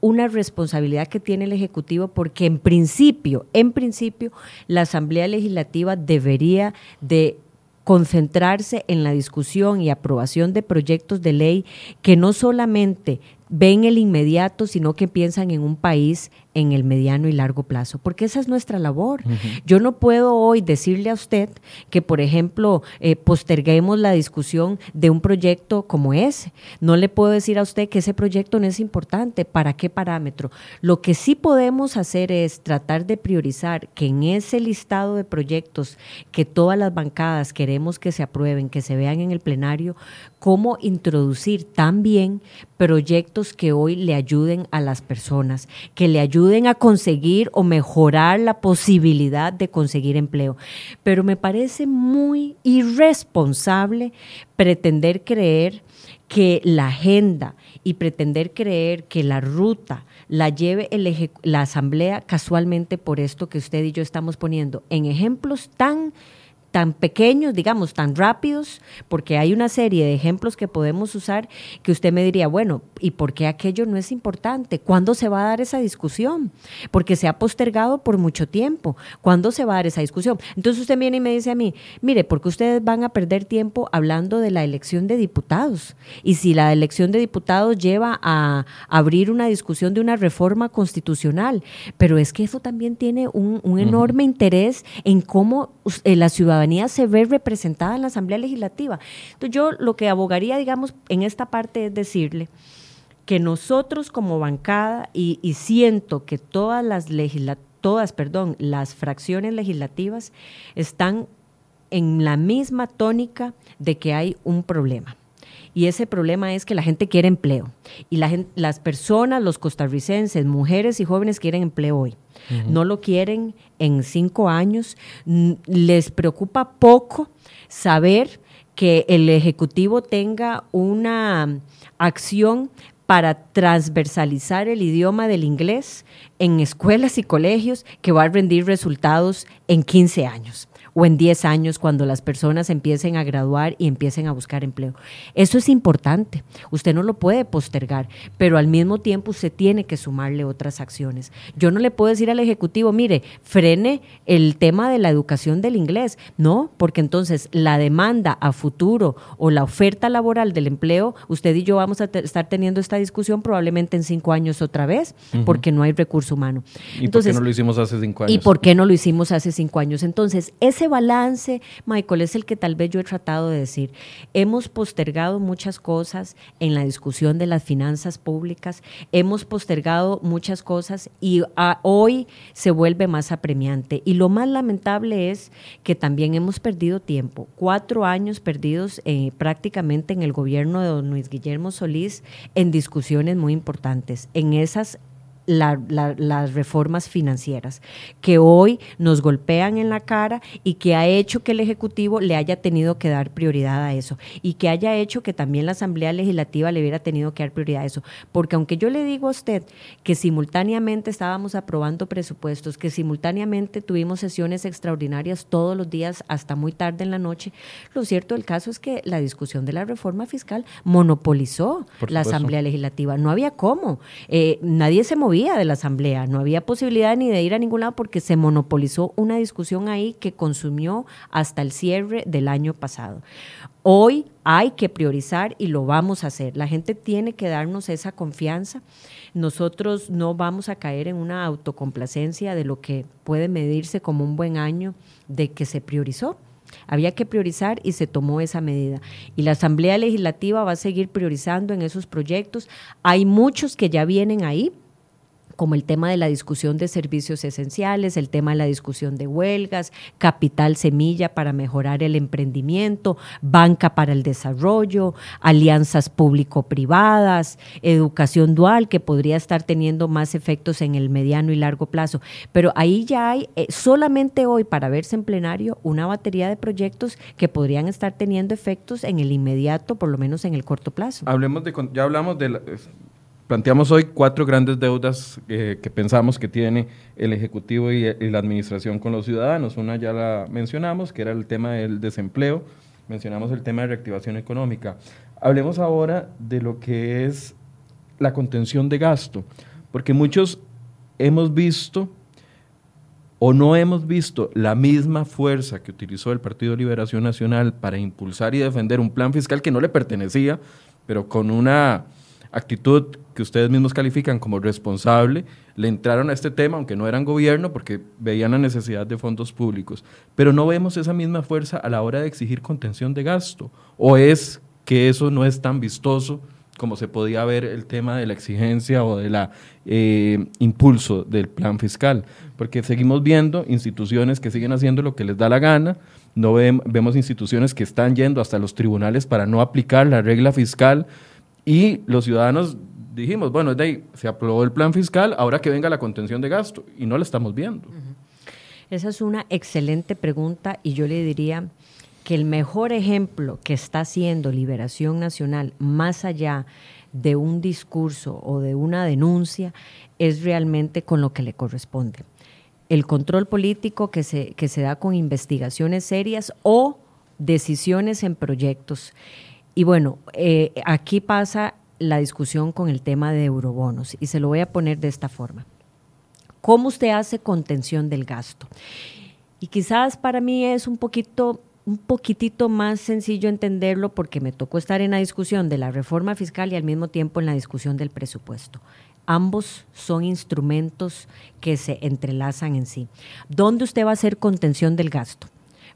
una 0.00 0.28
responsabilidad 0.28 1.08
que 1.08 1.18
tiene 1.18 1.46
el 1.46 1.52
Ejecutivo 1.52 2.06
porque 2.06 2.46
en 2.46 2.60
principio, 2.60 3.46
en 3.54 3.72
principio, 3.72 4.30
la 4.68 4.82
Asamblea 4.82 5.26
Legislativa 5.26 5.96
debería 5.96 6.74
de 7.00 7.38
concentrarse 7.82 8.84
en 8.86 9.02
la 9.02 9.10
discusión 9.10 9.80
y 9.80 9.90
aprobación 9.90 10.52
de 10.52 10.62
proyectos 10.62 11.22
de 11.22 11.32
ley 11.32 11.64
que 12.02 12.16
no 12.16 12.34
solamente 12.34 13.20
ven 13.50 13.84
el 13.84 13.98
inmediato, 13.98 14.66
sino 14.66 14.94
que 14.94 15.08
piensan 15.08 15.50
en 15.50 15.62
un 15.62 15.76
país 15.76 16.30
en 16.54 16.72
el 16.72 16.82
mediano 16.82 17.28
y 17.28 17.32
largo 17.32 17.62
plazo, 17.62 17.98
porque 17.98 18.24
esa 18.24 18.40
es 18.40 18.48
nuestra 18.48 18.78
labor. 18.78 19.22
Yo 19.64 19.78
no 19.78 19.98
puedo 19.98 20.34
hoy 20.34 20.60
decirle 20.60 21.10
a 21.10 21.14
usted 21.14 21.48
que, 21.90 22.02
por 22.02 22.20
ejemplo, 22.20 22.82
eh, 22.98 23.14
posterguemos 23.14 23.98
la 23.98 24.12
discusión 24.12 24.80
de 24.92 25.10
un 25.10 25.20
proyecto 25.20 25.84
como 25.84 26.12
ese. 26.12 26.52
No 26.80 26.96
le 26.96 27.08
puedo 27.08 27.30
decir 27.30 27.58
a 27.58 27.62
usted 27.62 27.88
que 27.88 28.00
ese 28.00 28.14
proyecto 28.14 28.58
no 28.58 28.66
es 28.66 28.80
importante, 28.80 29.44
¿para 29.44 29.74
qué 29.74 29.90
parámetro? 29.90 30.50
Lo 30.80 31.00
que 31.02 31.14
sí 31.14 31.34
podemos 31.34 31.96
hacer 31.96 32.32
es 32.32 32.62
tratar 32.62 33.06
de 33.06 33.16
priorizar 33.16 33.88
que 33.88 34.06
en 34.06 34.22
ese 34.24 34.60
listado 34.60 35.14
de 35.16 35.24
proyectos 35.24 35.98
que 36.32 36.44
todas 36.44 36.78
las 36.78 36.92
bancadas 36.92 37.52
queremos 37.52 37.98
que 37.98 38.12
se 38.12 38.22
aprueben, 38.22 38.70
que 38.70 38.82
se 38.82 38.96
vean 38.96 39.20
en 39.20 39.30
el 39.30 39.40
plenario, 39.40 39.96
cómo 40.40 40.78
introducir 40.80 41.64
también 41.64 42.42
proyectos 42.78 43.52
que 43.52 43.72
hoy 43.72 43.94
le 43.94 44.14
ayuden 44.14 44.66
a 44.72 44.80
las 44.80 45.02
personas, 45.02 45.68
que 45.94 46.08
le 46.08 46.18
ayuden 46.18 46.66
a 46.66 46.74
conseguir 46.74 47.50
o 47.52 47.62
mejorar 47.62 48.40
la 48.40 48.60
posibilidad 48.60 49.52
de 49.52 49.68
conseguir 49.68 50.16
empleo. 50.16 50.56
Pero 51.04 51.22
me 51.22 51.36
parece 51.36 51.86
muy 51.86 52.56
irresponsable 52.64 54.12
pretender 54.56 55.24
creer 55.24 55.82
que 56.26 56.62
la 56.64 56.86
agenda 56.86 57.54
y 57.84 57.94
pretender 57.94 58.54
creer 58.54 59.04
que 59.04 59.22
la 59.22 59.40
ruta 59.40 60.06
la 60.28 60.48
lleve 60.48 60.88
la 61.42 61.60
Asamblea 61.60 62.22
casualmente 62.22 62.98
por 62.98 63.20
esto 63.20 63.48
que 63.48 63.58
usted 63.58 63.84
y 63.84 63.92
yo 63.92 64.02
estamos 64.02 64.36
poniendo 64.36 64.84
en 64.90 65.04
ejemplos 65.04 65.70
tan 65.76 66.14
tan 66.70 66.92
pequeños, 66.92 67.54
digamos, 67.54 67.94
tan 67.94 68.14
rápidos, 68.14 68.80
porque 69.08 69.38
hay 69.38 69.52
una 69.52 69.68
serie 69.68 70.04
de 70.04 70.14
ejemplos 70.14 70.56
que 70.56 70.68
podemos 70.68 71.14
usar 71.14 71.48
que 71.82 71.92
usted 71.92 72.12
me 72.12 72.24
diría, 72.24 72.46
bueno, 72.46 72.82
¿y 73.00 73.12
por 73.12 73.32
qué 73.32 73.46
aquello 73.46 73.86
no 73.86 73.96
es 73.96 74.12
importante? 74.12 74.78
¿Cuándo 74.78 75.14
se 75.14 75.28
va 75.28 75.40
a 75.40 75.48
dar 75.48 75.60
esa 75.60 75.78
discusión? 75.78 76.52
Porque 76.90 77.16
se 77.16 77.26
ha 77.26 77.38
postergado 77.38 77.98
por 77.98 78.18
mucho 78.18 78.48
tiempo. 78.48 78.96
¿Cuándo 79.20 79.50
se 79.50 79.64
va 79.64 79.74
a 79.74 79.76
dar 79.76 79.86
esa 79.88 80.00
discusión? 80.00 80.38
Entonces 80.56 80.82
usted 80.82 80.98
viene 80.98 81.16
y 81.16 81.20
me 81.20 81.32
dice 81.32 81.50
a 81.50 81.54
mí, 81.54 81.74
mire, 82.00 82.22
porque 82.24 82.48
ustedes 82.48 82.82
van 82.84 83.02
a 83.02 83.08
perder 83.08 83.44
tiempo 83.44 83.88
hablando 83.92 84.38
de 84.38 84.50
la 84.50 84.62
elección 84.62 85.06
de 85.08 85.16
diputados. 85.16 85.96
Y 86.22 86.34
si 86.34 86.54
la 86.54 86.72
elección 86.72 87.10
de 87.10 87.18
diputados 87.18 87.78
lleva 87.78 88.20
a 88.22 88.64
abrir 88.88 89.30
una 89.30 89.46
discusión 89.46 89.92
de 89.94 90.00
una 90.00 90.16
reforma 90.16 90.68
constitucional, 90.68 91.64
pero 91.98 92.18
es 92.18 92.32
que 92.32 92.44
eso 92.44 92.60
también 92.60 92.96
tiene 92.96 93.28
un, 93.28 93.60
enorme 93.80 94.24
interés 94.24 94.84
en 95.04 95.20
cómo 95.20 95.70
eh, 96.04 96.16
la 96.16 96.28
ciudadanía 96.28 96.59
se 96.88 97.06
ve 97.06 97.24
representada 97.24 97.94
en 97.94 98.02
la 98.02 98.08
Asamblea 98.08 98.38
Legislativa. 98.38 98.98
Entonces 99.32 99.50
yo 99.50 99.72
lo 99.72 99.96
que 99.96 100.08
abogaría, 100.08 100.56
digamos, 100.56 100.94
en 101.08 101.22
esta 101.22 101.46
parte 101.46 101.86
es 101.86 101.94
decirle 101.94 102.48
que 103.26 103.38
nosotros 103.38 104.10
como 104.10 104.38
bancada, 104.38 105.08
y, 105.12 105.38
siento 105.54 106.24
que 106.24 106.36
todas 106.38 106.84
las 106.84 107.06
todas, 107.80 108.12
perdón, 108.12 108.56
las 108.58 108.94
fracciones 108.94 109.54
legislativas 109.54 110.32
están 110.74 111.28
en 111.90 112.24
la 112.24 112.36
misma 112.36 112.88
tónica 112.88 113.54
de 113.78 113.98
que 113.98 114.14
hay 114.14 114.36
un 114.42 114.62
problema. 114.62 115.16
Y 115.74 115.86
ese 115.86 116.06
problema 116.06 116.54
es 116.54 116.66
que 116.66 116.74
la 116.74 116.82
gente 116.82 117.06
quiere 117.06 117.28
empleo. 117.28 117.70
Y 118.10 118.16
la 118.16 118.44
las 118.56 118.80
personas, 118.80 119.42
los 119.42 119.58
costarricenses, 119.58 120.44
mujeres 120.44 120.98
y 120.98 121.04
jóvenes 121.04 121.38
quieren 121.38 121.62
empleo 121.62 121.98
hoy 121.98 122.16
no 122.68 122.84
lo 122.84 123.00
quieren 123.00 123.54
en 123.78 124.02
cinco 124.02 124.48
años, 124.48 124.96
les 125.66 126.10
preocupa 126.10 126.72
poco 126.72 127.28
saber 127.68 128.40
que 128.74 129.04
el 129.08 129.28
Ejecutivo 129.28 130.02
tenga 130.02 130.64
una 130.72 131.60
acción 131.98 132.70
para 133.06 133.34
transversalizar 133.52 134.68
el 134.68 134.82
idioma 134.82 135.26
del 135.26 135.44
inglés 135.44 136.04
en 136.38 136.60
escuelas 136.60 137.18
y 137.18 137.24
colegios 137.24 137.84
que 138.02 138.12
va 138.12 138.22
a 138.22 138.28
rendir 138.28 138.66
resultados 138.66 139.46
en 139.66 139.82
15 139.82 140.26
años 140.26 140.69
o 140.94 141.06
en 141.06 141.16
10 141.16 141.44
años 141.44 141.78
cuando 141.78 142.06
las 142.06 142.22
personas 142.22 142.70
empiecen 142.70 143.16
a 143.16 143.24
graduar 143.24 143.76
y 143.78 143.86
empiecen 143.86 144.26
a 144.26 144.32
buscar 144.32 144.64
empleo. 144.64 144.94
Eso 145.34 145.58
es 145.58 145.68
importante. 145.68 146.44
Usted 146.70 146.94
no 146.94 147.02
lo 147.02 147.14
puede 147.14 147.44
postergar, 147.44 148.08
pero 148.38 148.58
al 148.58 148.66
mismo 148.66 148.98
tiempo 148.98 149.30
usted 149.30 149.52
tiene 149.52 149.84
que 149.84 149.96
sumarle 149.96 150.44
otras 150.44 150.80
acciones. 150.80 151.32
Yo 151.56 151.70
no 151.70 151.80
le 151.80 151.90
puedo 151.90 152.10
decir 152.10 152.30
al 152.30 152.40
Ejecutivo, 152.40 152.92
mire, 152.92 153.22
frene 153.42 154.02
el 154.26 154.56
tema 154.56 154.90
de 154.90 154.98
la 154.98 155.10
educación 155.10 155.60
del 155.60 155.76
inglés. 155.76 156.18
No, 156.36 156.70
porque 156.76 157.00
entonces 157.00 157.48
la 157.52 157.78
demanda 157.78 158.32
a 158.40 158.52
futuro 158.52 159.16
o 159.38 159.50
la 159.50 159.62
oferta 159.62 160.08
laboral 160.08 160.52
del 160.52 160.66
empleo, 160.66 161.14
usted 161.28 161.54
y 161.54 161.62
yo 161.62 161.76
vamos 161.76 162.00
a 162.00 162.04
estar 162.04 162.48
teniendo 162.48 162.80
esta 162.80 162.96
discusión 162.96 163.42
probablemente 163.42 163.96
en 163.96 164.02
cinco 164.02 164.32
años 164.32 164.62
otra 164.62 164.86
vez, 164.86 165.14
porque 165.44 165.72
no 165.72 165.82
hay 165.82 165.92
recurso 165.92 166.34
humano. 166.34 166.62
¿Y 167.00 167.08
por 167.08 167.22
qué 167.22 167.32
no 167.32 167.40
lo 167.40 167.50
hicimos 167.50 167.78
hace 167.78 168.00
cinco 168.00 168.24
años? 168.24 168.34
¿Y 168.34 168.38
por 168.38 168.60
qué 168.60 168.74
no 168.74 168.86
lo 168.86 168.92
hicimos 168.92 169.32
hace 169.32 169.52
cinco 169.52 169.78
años? 169.78 170.02
Entonces, 170.02 170.52
es 170.60 170.79
ese 170.80 170.88
balance, 170.88 171.60
Michael, 171.84 172.22
es 172.22 172.34
el 172.34 172.46
que 172.46 172.56
tal 172.56 172.74
vez 172.74 172.88
yo 172.88 173.00
he 173.00 173.04
tratado 173.04 173.50
de 173.50 173.58
decir. 173.58 173.92
Hemos 174.32 174.70
postergado 174.70 175.38
muchas 175.38 175.78
cosas 175.78 176.36
en 176.58 176.72
la 176.72 176.84
discusión 176.84 177.36
de 177.36 177.44
las 177.44 177.62
finanzas 177.62 178.16
públicas, 178.16 178.82
hemos 179.12 179.44
postergado 179.44 180.20
muchas 180.22 180.62
cosas 180.62 181.10
y 181.20 181.42
ah, 181.54 181.80
hoy 181.82 182.26
se 182.54 182.70
vuelve 182.70 183.08
más 183.08 183.30
apremiante. 183.30 184.00
Y 184.06 184.14
lo 184.14 184.30
más 184.30 184.48
lamentable 184.48 185.30
es 185.30 185.52
que 185.82 185.94
también 185.94 186.34
hemos 186.34 186.60
perdido 186.60 186.98
tiempo, 186.98 187.46
cuatro 187.56 188.06
años 188.06 188.40
perdidos 188.40 189.02
eh, 189.04 189.32
prácticamente 189.36 190.14
en 190.14 190.22
el 190.22 190.32
gobierno 190.32 190.80
de 190.80 190.88
don 190.88 191.10
Luis 191.10 191.28
Guillermo 191.28 191.72
Solís 191.72 192.24
en 192.54 192.70
discusiones 192.70 193.36
muy 193.36 193.52
importantes, 193.52 194.30
en 194.32 194.54
esas 194.54 194.98
las 195.50 196.54
reformas 196.54 197.08
financieras 197.08 197.82
que 198.20 198.38
hoy 198.38 198.78
nos 198.98 199.20
golpean 199.20 199.78
en 199.78 199.90
la 199.90 200.00
cara 200.00 200.40
y 200.64 200.74
que 200.74 200.94
ha 200.94 201.06
hecho 201.06 201.42
que 201.42 201.52
el 201.52 201.60
Ejecutivo 201.60 202.20
le 202.20 202.36
haya 202.36 202.56
tenido 202.56 202.98
que 202.98 203.08
dar 203.08 203.30
prioridad 203.30 203.82
a 203.82 203.94
eso 203.94 204.18
y 204.42 204.54
que 204.54 204.68
haya 204.68 204.94
hecho 204.96 205.22
que 205.22 205.32
también 205.32 205.66
la 205.66 205.72
Asamblea 205.72 206.12
Legislativa 206.12 206.70
le 206.72 206.80
hubiera 206.80 207.00
tenido 207.00 207.34
que 207.34 207.42
dar 207.42 207.52
prioridad 207.52 207.82
a 207.82 207.84
eso. 207.84 208.02
Porque 208.32 208.56
aunque 208.56 208.76
yo 208.76 208.90
le 208.90 209.04
digo 209.04 209.28
a 209.28 209.30
usted 209.30 209.64
que 210.02 210.14
simultáneamente 210.14 211.10
estábamos 211.10 211.54
aprobando 211.54 212.06
presupuestos, 212.06 212.78
que 212.78 212.90
simultáneamente 212.90 213.82
tuvimos 213.82 214.20
sesiones 214.20 214.64
extraordinarias 214.64 215.46
todos 215.46 215.76
los 215.76 215.90
días 215.90 216.24
hasta 216.28 216.56
muy 216.56 216.72
tarde 216.72 217.04
en 217.04 217.10
la 217.10 217.18
noche, 217.18 217.52
lo 217.94 218.04
cierto 218.04 218.34
del 218.34 218.44
caso 218.44 218.70
es 218.70 218.78
que 218.78 219.02
la 219.04 219.20
discusión 219.20 219.64
de 219.64 219.72
la 219.72 219.84
reforma 219.84 220.26
fiscal 220.26 220.64
monopolizó 220.84 221.86
la 222.08 222.20
Asamblea 222.20 222.62
Legislativa. 222.62 223.16
No 223.16 223.30
había 223.30 223.50
cómo. 223.50 224.00
Eh, 224.28 224.58
nadie 224.62 225.04
se 225.04 225.16
movía 225.16 225.39
de 225.48 225.64
la 225.64 225.72
asamblea, 225.72 226.26
no 226.26 226.38
había 226.38 226.60
posibilidad 226.60 227.16
ni 227.16 227.30
de 227.30 227.42
ir 227.42 227.54
a 227.54 227.58
ningún 227.58 227.80
lado 227.80 227.92
porque 227.96 228.20
se 228.20 228.36
monopolizó 228.36 229.12
una 229.16 229.36
discusión 229.36 229.88
ahí 229.88 230.14
que 230.20 230.32
consumió 230.32 231.06
hasta 231.30 231.62
el 231.62 231.72
cierre 231.72 232.22
del 232.26 232.48
año 232.48 232.74
pasado. 232.74 233.22
Hoy 233.82 234.26
hay 234.44 234.72
que 234.72 234.90
priorizar 234.90 235.56
y 235.58 235.68
lo 235.68 235.86
vamos 235.86 236.22
a 236.22 236.26
hacer. 236.26 236.56
La 236.56 236.68
gente 236.68 236.94
tiene 236.94 237.32
que 237.32 237.48
darnos 237.48 237.88
esa 237.88 238.12
confianza. 238.12 238.82
Nosotros 239.32 240.10
no 240.10 240.34
vamos 240.34 240.68
a 240.68 240.76
caer 240.76 241.08
en 241.08 241.16
una 241.16 241.46
autocomplacencia 241.46 242.54
de 242.54 242.64
lo 242.64 242.80
que 242.80 243.06
puede 243.24 243.48
medirse 243.48 244.02
como 244.02 244.24
un 244.24 244.36
buen 244.36 244.58
año 244.58 244.94
de 245.28 245.52
que 245.52 245.64
se 245.64 245.80
priorizó. 245.80 246.36
Había 246.86 247.14
que 247.14 247.26
priorizar 247.26 247.80
y 247.82 247.92
se 247.92 248.06
tomó 248.06 248.40
esa 248.40 248.60
medida. 248.60 249.00
Y 249.36 249.42
la 249.42 249.52
Asamblea 249.52 249.98
Legislativa 249.98 250.64
va 250.64 250.72
a 250.72 250.76
seguir 250.76 251.08
priorizando 251.08 251.74
en 251.74 251.82
esos 251.82 252.06
proyectos. 252.06 252.68
Hay 253.02 253.24
muchos 253.24 253.76
que 253.76 253.90
ya 253.90 254.04
vienen 254.04 254.44
ahí, 254.44 254.72
como 255.60 255.74
el 255.74 255.84
tema 255.84 256.08
de 256.08 256.16
la 256.16 256.28
discusión 256.28 256.78
de 256.78 256.88
servicios 256.88 257.44
esenciales, 257.44 258.16
el 258.16 258.30
tema 258.30 258.52
de 258.52 258.56
la 258.56 258.64
discusión 258.64 259.16
de 259.16 259.26
huelgas, 259.26 259.92
capital 260.16 260.74
semilla 260.74 261.34
para 261.34 261.52
mejorar 261.52 262.02
el 262.02 262.16
emprendimiento, 262.16 263.18
banca 263.42 263.94
para 263.94 264.12
el 264.12 264.22
desarrollo, 264.22 265.12
alianzas 265.38 266.08
público-privadas, 266.08 267.58
educación 267.82 268.54
dual 268.54 268.88
que 268.88 269.00
podría 269.00 269.36
estar 269.36 269.62
teniendo 269.62 270.08
más 270.08 270.34
efectos 270.34 270.80
en 270.80 270.94
el 270.94 271.10
mediano 271.10 271.52
y 271.52 271.56
largo 271.56 271.84
plazo. 271.84 272.22
Pero 272.52 272.72
ahí 272.74 273.04
ya 273.04 273.32
hay, 273.32 273.50
eh, 273.54 273.66
solamente 273.68 274.46
hoy 274.46 274.64
para 274.64 274.88
verse 274.88 275.14
en 275.14 275.24
plenario, 275.24 275.76
una 275.82 276.06
batería 276.06 276.48
de 276.48 276.56
proyectos 276.56 277.18
que 277.36 277.48
podrían 277.48 277.86
estar 277.86 278.14
teniendo 278.14 278.54
efectos 278.54 279.04
en 279.04 279.18
el 279.18 279.30
inmediato, 279.30 279.96
por 279.96 280.08
lo 280.08 280.16
menos 280.16 280.46
en 280.46 280.54
el 280.54 280.64
corto 280.64 280.90
plazo. 280.90 281.26
Hablemos 281.28 281.64
de, 281.64 281.74
ya 281.92 282.04
hablamos 282.04 282.38
de 282.38 282.48
la, 282.48 282.62
planteamos 283.50 283.90
hoy 283.90 284.04
cuatro 284.04 284.46
grandes 284.46 284.78
deudas 284.78 285.40
eh, 285.48 285.80
que 285.82 285.90
pensamos 285.90 286.38
que 286.38 286.46
tiene 286.46 286.86
el 287.16 287.32
Ejecutivo 287.32 287.90
y, 287.90 288.14
la 288.30 288.38
Administración 288.38 289.00
con 289.00 289.10
los 289.10 289.24
ciudadanos. 289.24 289.76
Una 289.76 289.96
ya 289.96 290.12
la 290.12 290.46
mencionamos, 290.48 291.12
que 291.12 291.22
era 291.22 291.32
el 291.32 291.46
tema 291.46 291.72
del 291.72 292.00
desempleo, 292.00 292.62
mencionamos 293.08 293.50
el 293.50 293.64
tema 293.64 293.82
de 293.82 293.88
reactivación 293.88 294.36
económica. 294.36 294.98
Hablemos 295.40 295.80
ahora 295.80 296.28
de 296.38 296.60
lo 296.62 296.78
que 296.78 297.24
es 297.24 297.56
la 298.20 298.32
contención 298.32 298.88
de 298.88 298.98
gasto, 298.98 299.42
porque 299.90 300.12
muchos 300.12 300.60
hemos 301.18 301.52
visto 301.52 302.08
o 303.40 303.52
no 303.52 303.74
hemos 303.74 304.06
visto 304.06 304.50
la 304.54 304.76
misma 304.76 305.24
fuerza 305.24 305.82
que 305.82 305.90
utilizó 305.90 306.30
el 306.30 306.38
Partido 306.38 306.76
Liberación 306.76 307.24
Nacional 307.24 307.74
para 307.74 307.98
impulsar 307.98 308.54
y 308.54 308.58
defender 308.58 309.00
un 309.00 309.10
plan 309.10 309.32
fiscal 309.32 309.60
que 309.60 309.72
no 309.72 309.80
le 309.80 309.88
pertenecía, 309.88 310.60
pero 311.04 311.28
con 311.28 311.50
una 311.50 312.04
actitud 312.52 313.16
que 313.34 313.42
ustedes 313.42 313.70
mismos 313.70 313.94
califican 313.94 314.38
como 314.38 314.60
responsable, 314.60 315.44
le 315.76 315.88
entraron 315.88 316.30
a 316.30 316.32
este 316.32 316.50
tema, 316.50 316.76
aunque 316.76 316.96
no 316.96 317.06
eran 317.06 317.24
gobierno, 317.24 317.72
porque 317.72 318.00
veían 318.18 318.50
la 318.50 318.58
necesidad 318.58 319.06
de 319.06 319.18
fondos 319.18 319.52
públicos. 319.52 320.04
Pero 320.34 320.52
no 320.52 320.66
vemos 320.66 320.96
esa 320.96 321.12
misma 321.12 321.42
fuerza 321.42 321.76
a 321.76 321.88
la 321.88 322.02
hora 322.02 322.20
de 322.20 322.26
exigir 322.26 322.60
contención 322.60 323.14
de 323.14 323.22
gasto. 323.22 323.70
¿O 323.96 324.16
es 324.16 324.60
que 324.84 325.08
eso 325.08 325.30
no 325.30 325.44
es 325.44 325.62
tan 325.62 325.80
vistoso 325.80 326.40
como 326.76 326.96
se 326.96 327.08
podía 327.08 327.44
ver 327.44 327.64
el 327.64 327.84
tema 327.84 328.16
de 328.16 328.26
la 328.26 328.32
exigencia 328.32 329.04
o 329.04 329.18
de 329.18 329.28
la 329.28 329.50
eh, 329.84 330.46
impulso 330.58 331.24
del 331.24 331.48
plan 331.48 331.78
fiscal? 331.78 332.24
Porque 332.56 332.82
seguimos 332.82 333.22
viendo 333.22 333.64
instituciones 333.68 334.40
que 334.40 334.50
siguen 334.50 334.72
haciendo 334.72 335.02
lo 335.02 335.14
que 335.14 335.24
les 335.24 335.36
da 335.36 335.48
la 335.48 335.58
gana, 335.58 335.98
no 336.34 336.54
vemos 336.54 337.16
instituciones 337.16 337.74
que 337.74 337.82
están 337.82 338.14
yendo 338.14 338.40
hasta 338.40 338.58
los 338.58 338.74
tribunales 338.74 339.26
para 339.26 339.46
no 339.46 339.60
aplicar 339.60 340.06
la 340.06 340.22
regla 340.22 340.52
fiscal 340.52 341.06
y 341.64 342.00
los 342.06 342.24
ciudadanos 342.24 342.76
dijimos, 343.14 343.52
bueno, 343.52 343.74
de 343.74 343.84
ahí, 343.84 344.04
se 344.14 344.28
aprobó 344.28 344.62
el 344.64 344.72
plan 344.72 344.92
fiscal, 344.92 345.34
ahora 345.38 345.60
que 345.60 345.70
venga 345.70 345.88
la 345.88 345.98
contención 345.98 346.40
de 346.40 346.48
gasto, 346.48 346.84
y 346.96 347.06
no 347.06 347.18
la 347.18 347.22
estamos 347.22 347.54
viendo. 347.54 347.88
Esa 348.90 349.08
es 349.08 349.20
una 349.20 349.46
excelente 349.50 350.16
pregunta 350.16 350.80
y 350.82 350.94
yo 350.94 351.06
le 351.06 351.22
diría 351.22 351.68
que 352.24 352.34
el 352.34 352.44
mejor 352.44 352.92
ejemplo 352.92 353.58
que 353.62 353.72
está 353.72 354.00
haciendo 354.00 354.50
Liberación 354.50 355.20
Nacional, 355.20 355.74
más 355.78 356.24
allá 356.24 356.66
de 357.12 357.36
un 357.36 357.60
discurso 357.60 358.40
o 358.42 358.60
de 358.60 358.74
una 358.74 359.04
denuncia, 359.04 359.72
es 360.18 360.42
realmente 360.42 361.02
con 361.02 361.20
lo 361.20 361.32
que 361.32 361.42
le 361.42 361.54
corresponde. 361.54 362.20
El 362.88 363.06
control 363.06 363.46
político 363.46 364.10
que 364.10 364.22
se, 364.22 364.54
que 364.54 364.68
se 364.68 364.80
da 364.82 364.96
con 364.96 365.14
investigaciones 365.14 366.04
serias 366.04 366.52
o 366.62 366.98
decisiones 367.38 368.22
en 368.22 368.34
proyectos. 368.34 369.12
Y 369.80 369.84
bueno, 369.84 370.18
eh, 370.34 370.72
aquí 370.84 371.22
pasa 371.22 371.72
la 371.98 372.18
discusión 372.18 372.70
con 372.70 372.90
el 372.90 373.00
tema 373.00 373.32
de 373.32 373.46
eurobonos 373.46 374.14
y 374.20 374.26
se 374.26 374.38
lo 374.38 374.48
voy 374.48 374.60
a 374.60 374.70
poner 374.70 374.98
de 374.98 375.08
esta 375.08 375.30
forma. 375.30 375.64
¿Cómo 376.60 376.88
usted 376.88 377.08
hace 377.08 377.38
contención 377.38 378.10
del 378.10 378.26
gasto? 378.26 378.68
Y 379.58 379.68
quizás 379.68 380.18
para 380.18 380.42
mí 380.42 380.66
es 380.66 380.86
un 380.86 380.98
poquito 380.98 381.62
un 381.86 381.96
poquitito 381.96 382.68
más 382.68 383.00
sencillo 383.00 383.48
entenderlo 383.48 384.10
porque 384.14 384.42
me 384.42 384.52
tocó 384.52 384.76
estar 384.76 385.00
en 385.00 385.12
la 385.12 385.16
discusión 385.16 385.70
de 385.70 385.78
la 385.78 385.90
reforma 385.90 386.34
fiscal 386.34 386.70
y 386.74 386.76
al 386.76 386.84
mismo 386.84 387.08
tiempo 387.08 387.40
en 387.40 387.46
la 387.46 387.54
discusión 387.54 387.96
del 387.96 388.10
presupuesto. 388.10 388.82
Ambos 389.24 389.86
son 389.94 390.24
instrumentos 390.24 391.26
que 391.62 391.78
se 391.78 392.00
entrelazan 392.02 392.76
en 392.76 392.84
sí. 392.84 393.08
¿Dónde 393.48 393.84
usted 393.84 394.04
va 394.04 394.10
a 394.10 394.12
hacer 394.12 394.36
contención 394.36 394.94
del 394.94 395.08
gasto? 395.08 395.46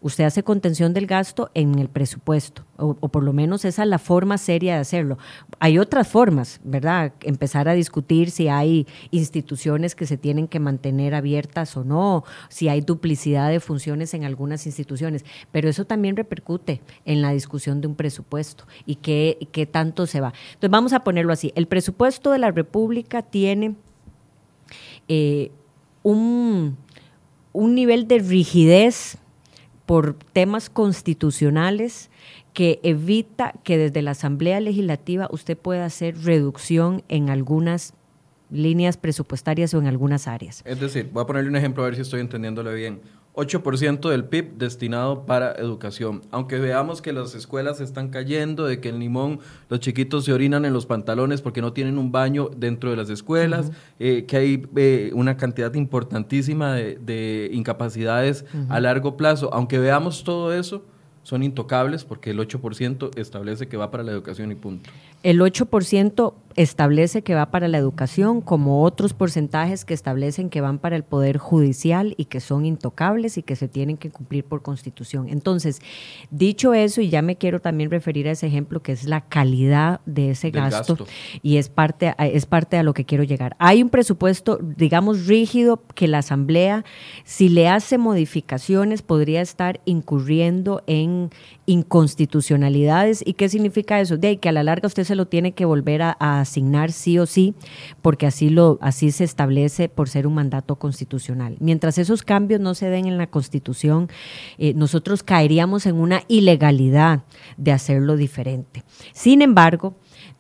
Usted 0.05 0.25
hace 0.25 0.43
contención 0.43 0.93
del 0.93 1.07
gasto 1.07 1.51
en 1.55 1.79
el 1.79 1.89
presupuesto, 1.89 2.63
o, 2.77 2.95
por 2.95 3.23
lo 3.25 3.33
menos 3.33 3.65
esa 3.65 3.85
es 3.85 3.89
la 3.89 3.99
forma 3.99 4.37
seria 4.37 4.75
de 4.75 4.81
hacerlo. 4.81 5.17
Hay 5.61 5.79
otras 5.79 6.07
formas, 6.07 6.61
¿verdad? 6.63 7.15
Empezar 7.23 7.71
a 7.71 7.73
discutir 7.73 8.31
si 8.31 8.49
hay 8.49 8.87
instituciones 9.13 9.95
que 9.95 10.05
se 10.05 10.19
tienen 10.19 10.47
que 10.47 10.61
mantener 10.61 11.15
abiertas 11.15 11.75
o 11.79 11.85
no, 11.85 12.23
si 12.51 12.69
hay 12.69 12.83
duplicidad 12.83 13.49
de 13.49 13.61
funciones 13.61 14.13
en 14.13 14.25
algunas 14.25 14.67
instituciones, 14.67 15.25
pero 15.51 15.71
eso 15.71 15.87
también 15.87 16.17
repercute 16.17 16.83
en 17.07 17.23
la 17.23 17.31
discusión 17.31 17.81
de 17.81 17.87
un 17.87 17.95
presupuesto 17.95 18.67
y 18.85 18.97
qué, 18.97 19.69
tanto 19.73 20.07
se 20.07 20.21
va. 20.21 20.35
Entonces 20.49 20.71
vamos 20.71 20.93
a 20.93 21.01
ponerlo 21.01 21.33
así, 21.33 21.51
el 21.57 21.67
presupuesto 21.67 22.31
de 22.31 22.41
la 22.41 22.51
República 22.51 23.23
tiene 23.23 23.75
eh, 25.09 25.51
un, 26.03 26.77
un 27.55 27.75
nivel 27.75 28.07
de 28.07 28.19
rigidez 28.19 29.17
por 29.87 30.15
temas 30.33 30.71
constitucionales 30.71 32.11
que 32.53 32.81
evita 32.83 33.53
que 33.65 33.77
desde 33.77 34.03
la 34.03 34.13
Asamblea 34.13 34.61
Legislativa 34.61 35.29
usted 35.31 35.59
pueda 35.59 35.85
hacer 35.85 36.17
reducción 36.25 37.03
en 37.09 37.29
algunas 37.31 37.95
líneas 38.51 38.97
presupuestarias 38.97 39.75
o 39.75 39.79
en 39.81 39.87
algunas 39.87 40.29
áreas. 40.29 40.63
Es 40.65 40.81
decir, 40.81 41.11
voy 41.13 41.23
a 41.23 41.27
ponerle 41.27 41.51
un 41.51 41.57
ejemplo 41.57 41.83
a 41.83 41.87
ver 41.87 41.97
si 41.97 42.03
estoy 42.03 42.21
entendiéndole 42.21 42.75
bien. 42.75 43.01
8% 43.35 44.09
del 44.11 44.25
PIB 44.25 44.57
destinado 44.59 45.27
para 45.27 45.53
educación. 45.53 46.23
Aunque 46.31 46.59
veamos 46.59 47.03
que 47.03 47.13
las 47.13 47.35
escuelas 47.35 47.81
están 47.81 48.11
cayendo, 48.11 48.65
de 48.65 48.81
que 48.81 48.91
en 48.91 49.01
Limón 49.01 49.41
los 49.69 49.81
chiquitos 49.81 50.25
se 50.25 50.33
orinan 50.33 50.65
en 50.65 50.73
los 50.73 50.87
pantalones 50.87 51.43
porque 51.43 51.61
no 51.61 51.73
tienen 51.73 51.99
un 51.99 52.13
baño 52.13 52.49
dentro 52.57 52.91
de 52.91 52.97
las 52.97 53.11
escuelas, 53.11 53.73
eh, 53.99 54.25
que 54.27 54.37
hay 54.37 54.67
eh, 54.77 55.11
una 55.15 55.37
cantidad 55.37 55.75
importantísima 55.75 56.75
de, 56.75 57.51
incapacidades 57.53 58.45
a 58.69 58.81
largo 58.81 59.17
plazo. 59.17 59.53
Aunque 59.53 59.79
veamos 59.79 60.23
todo 60.23 60.55
eso, 60.55 60.85
son 61.25 61.43
intocables 61.43 62.05
porque 62.05 62.31
el 62.31 62.39
8% 62.39 63.19
establece 63.19 63.67
que 63.67 63.77
va 63.77 63.91
para 63.91 64.05
la 64.05 64.13
educación 64.13 64.53
y 64.53 64.55
punto. 64.55 64.91
El 65.25 65.41
8% 65.41 66.35
establece 66.57 67.23
que 67.23 67.35
va 67.35 67.51
para 67.51 67.69
la 67.69 67.79
educación, 67.79 68.41
como 68.41 68.83
otros 68.85 69.13
porcentajes 69.13 69.85
que 69.85 69.95
establecen 69.95 70.51
que 70.51 70.61
van 70.61 70.79
para 70.79 70.97
el 70.97 71.03
Poder 71.03 71.39
Judicial 71.39 72.15
y 72.17 72.27
que 72.27 72.41
son 72.41 72.65
intocables 72.65 73.39
y 73.39 73.43
que 73.43 73.57
se 73.57 73.69
tienen 73.69 73.97
que 73.97 74.11
cumplir 74.11 74.45
por 74.45 74.63
constitución. 74.63 75.29
Entonces, 75.29 75.81
dicho 76.31 76.75
eso, 76.75 77.01
y 77.01 77.09
ya 77.09 77.23
me 77.23 77.37
quiero 77.37 77.61
también 77.61 77.91
referir 77.91 78.29
a 78.29 78.33
ese 78.33 78.47
ejemplo 78.47 78.83
que 78.83 78.93
es 78.93 79.05
la 79.05 79.23
calidad 79.23 80.01
de 80.07 80.31
ese 80.31 80.51
gasto, 80.51 80.97
y 81.43 81.57
es 81.57 81.69
parte, 81.69 82.15
es 82.19 82.47
parte 82.47 82.77
a 82.77 82.83
lo 82.83 82.95
que 82.95 83.05
quiero 83.05 83.25
llegar. 83.25 83.57
Hay 83.59 83.83
un 83.83 83.89
presupuesto, 83.89 84.59
digamos, 84.77 85.27
rígido 85.27 85.83
que 85.95 86.07
la 86.07 86.19
Asamblea, 86.19 86.85
si 87.25 87.49
le 87.49 87.69
hace 87.69 87.99
modificaciones, 87.99 89.03
podría 89.03 89.41
estar 89.41 89.81
incurriendo 89.85 90.83
en 90.87 91.31
inconstitucionalidades. 91.67 93.23
¿Y 93.27 93.33
qué 93.35 93.49
significa 93.49 94.01
eso? 94.01 94.17
De 94.17 94.37
que 94.39 94.49
a 94.49 94.53
la 94.53 94.63
larga 94.63 94.87
usted 94.87 95.05
se 95.05 95.14
lo 95.15 95.27
tiene 95.27 95.53
que 95.53 95.65
volver 95.65 96.03
a, 96.03 96.15
asignar 96.19 96.93
sí 96.93 97.19
o 97.19 97.27
sí, 97.27 97.55
porque 98.03 98.27
así, 98.27 98.51
lo, 98.51 98.79
así 98.81 99.11
se 99.11 99.25
establece 99.25 99.89
por 99.89 100.09
ser 100.09 100.27
un 100.27 100.35
mandato 100.35 100.77
constitucional. 100.77 101.57
Mientras 101.61 101.99
esos 101.99 102.23
cambios 102.23 102.61
no 102.61 102.75
se 102.75 102.89
den 102.89 103.07
en 103.07 103.19
la 103.19 103.27
Constitución, 103.27 104.09
eh, 104.59 104.75
nosotros 104.75 105.23
caeríamos 105.23 105.87
en 105.87 105.97
una 105.97 106.23
ilegalidad 106.29 107.25
de 107.57 107.73
hacerlo 107.73 108.17
diferente. 108.17 108.85
Sin 109.13 109.43
embargo, 109.43 109.97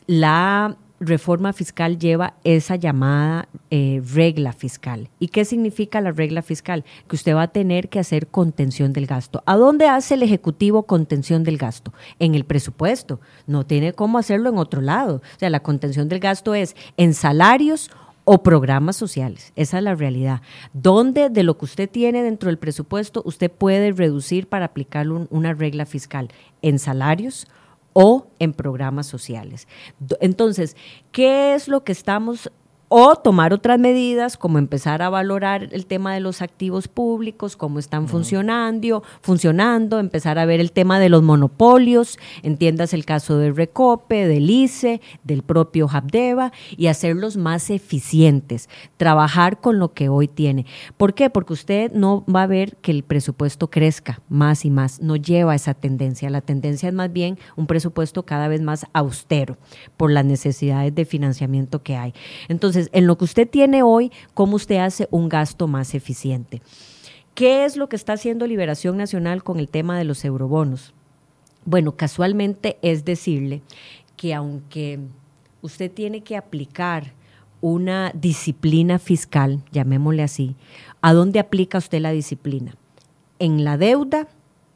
la 0.06 0.76
reforma 1.04 1.52
fiscal 1.52 1.98
lleva 1.98 2.34
esa 2.44 2.76
llamada 2.76 3.48
eh, 3.70 4.02
regla 4.12 4.52
fiscal. 4.52 5.08
¿Y 5.18 5.28
qué 5.28 5.44
significa 5.44 6.00
la 6.00 6.12
regla 6.12 6.42
fiscal? 6.42 6.84
Que 7.08 7.16
usted 7.16 7.34
va 7.34 7.42
a 7.42 7.48
tener 7.48 7.88
que 7.88 7.98
hacer 7.98 8.26
contención 8.26 8.92
del 8.92 9.06
gasto. 9.06 9.42
¿A 9.46 9.56
dónde 9.56 9.86
hace 9.86 10.14
el 10.14 10.22
Ejecutivo 10.22 10.84
contención 10.84 11.44
del 11.44 11.58
gasto? 11.58 11.92
En 12.18 12.34
el 12.34 12.44
presupuesto. 12.44 13.20
No 13.46 13.64
tiene 13.64 13.92
cómo 13.92 14.18
hacerlo 14.18 14.50
en 14.50 14.58
otro 14.58 14.80
lado. 14.80 15.16
O 15.16 15.38
sea, 15.38 15.50
la 15.50 15.60
contención 15.60 16.08
del 16.08 16.20
gasto 16.20 16.54
es 16.54 16.74
en 16.96 17.14
salarios 17.14 17.90
o 18.24 18.42
programas 18.42 18.96
sociales. 18.96 19.52
Esa 19.54 19.78
es 19.78 19.84
la 19.84 19.94
realidad. 19.94 20.40
¿Dónde 20.72 21.28
de 21.28 21.42
lo 21.42 21.58
que 21.58 21.66
usted 21.66 21.88
tiene 21.88 22.22
dentro 22.22 22.48
del 22.48 22.58
presupuesto 22.58 23.22
usted 23.24 23.50
puede 23.50 23.92
reducir 23.92 24.48
para 24.48 24.66
aplicar 24.66 25.08
una 25.08 25.52
regla 25.52 25.86
fiscal? 25.86 26.28
En 26.62 26.78
salarios 26.78 27.46
o 27.94 28.26
en 28.38 28.52
programas 28.52 29.06
sociales. 29.06 29.66
Entonces, 30.20 30.76
¿qué 31.10 31.54
es 31.54 31.68
lo 31.68 31.82
que 31.84 31.92
estamos 31.92 32.50
o 32.96 33.16
tomar 33.16 33.52
otras 33.52 33.80
medidas 33.80 34.36
como 34.36 34.56
empezar 34.56 35.02
a 35.02 35.08
valorar 35.08 35.68
el 35.72 35.84
tema 35.84 36.14
de 36.14 36.20
los 36.20 36.42
activos 36.42 36.86
públicos, 36.86 37.56
cómo 37.56 37.80
están 37.80 38.06
funcionando, 38.06 39.02
funcionando, 39.20 39.98
empezar 39.98 40.38
a 40.38 40.44
ver 40.44 40.60
el 40.60 40.70
tema 40.70 41.00
de 41.00 41.08
los 41.08 41.24
monopolios, 41.24 42.20
entiendas 42.44 42.94
el 42.94 43.04
caso 43.04 43.36
del 43.38 43.56
Recope, 43.56 44.28
del 44.28 44.48
ICE, 44.48 45.00
del 45.24 45.42
propio 45.42 45.88
Habdeba 45.90 46.52
y 46.76 46.86
hacerlos 46.86 47.36
más 47.36 47.68
eficientes, 47.68 48.68
trabajar 48.96 49.60
con 49.60 49.80
lo 49.80 49.92
que 49.92 50.08
hoy 50.08 50.28
tiene. 50.28 50.64
¿Por 50.96 51.14
qué? 51.14 51.30
Porque 51.30 51.54
usted 51.54 51.90
no 51.90 52.24
va 52.32 52.44
a 52.44 52.46
ver 52.46 52.76
que 52.76 52.92
el 52.92 53.02
presupuesto 53.02 53.70
crezca 53.70 54.22
más 54.28 54.64
y 54.64 54.70
más, 54.70 55.00
no 55.00 55.16
lleva 55.16 55.56
esa 55.56 55.74
tendencia, 55.74 56.30
la 56.30 56.42
tendencia 56.42 56.90
es 56.90 56.94
más 56.94 57.12
bien 57.12 57.40
un 57.56 57.66
presupuesto 57.66 58.22
cada 58.22 58.46
vez 58.46 58.60
más 58.60 58.86
austero 58.92 59.56
por 59.96 60.12
las 60.12 60.24
necesidades 60.24 60.94
de 60.94 61.04
financiamiento 61.04 61.82
que 61.82 61.96
hay. 61.96 62.14
Entonces, 62.46 62.83
en 62.92 63.06
lo 63.06 63.16
que 63.18 63.24
usted 63.24 63.48
tiene 63.48 63.82
hoy, 63.82 64.12
¿cómo 64.34 64.56
usted 64.56 64.76
hace 64.76 65.08
un 65.10 65.28
gasto 65.28 65.66
más 65.68 65.94
eficiente? 65.94 66.62
¿Qué 67.34 67.64
es 67.64 67.76
lo 67.76 67.88
que 67.88 67.96
está 67.96 68.12
haciendo 68.12 68.46
Liberación 68.46 68.96
Nacional 68.96 69.42
con 69.42 69.58
el 69.58 69.68
tema 69.68 69.98
de 69.98 70.04
los 70.04 70.24
eurobonos? 70.24 70.94
Bueno, 71.64 71.96
casualmente 71.96 72.78
es 72.82 73.04
decirle 73.04 73.62
que 74.16 74.34
aunque 74.34 75.00
usted 75.62 75.90
tiene 75.90 76.22
que 76.22 76.36
aplicar 76.36 77.12
una 77.60 78.12
disciplina 78.14 78.98
fiscal, 78.98 79.62
llamémosle 79.72 80.22
así, 80.22 80.54
¿a 81.00 81.12
dónde 81.12 81.40
aplica 81.40 81.78
usted 81.78 82.00
la 82.00 82.12
disciplina? 82.12 82.76
En 83.38 83.64
la 83.64 83.78
deuda 83.78 84.28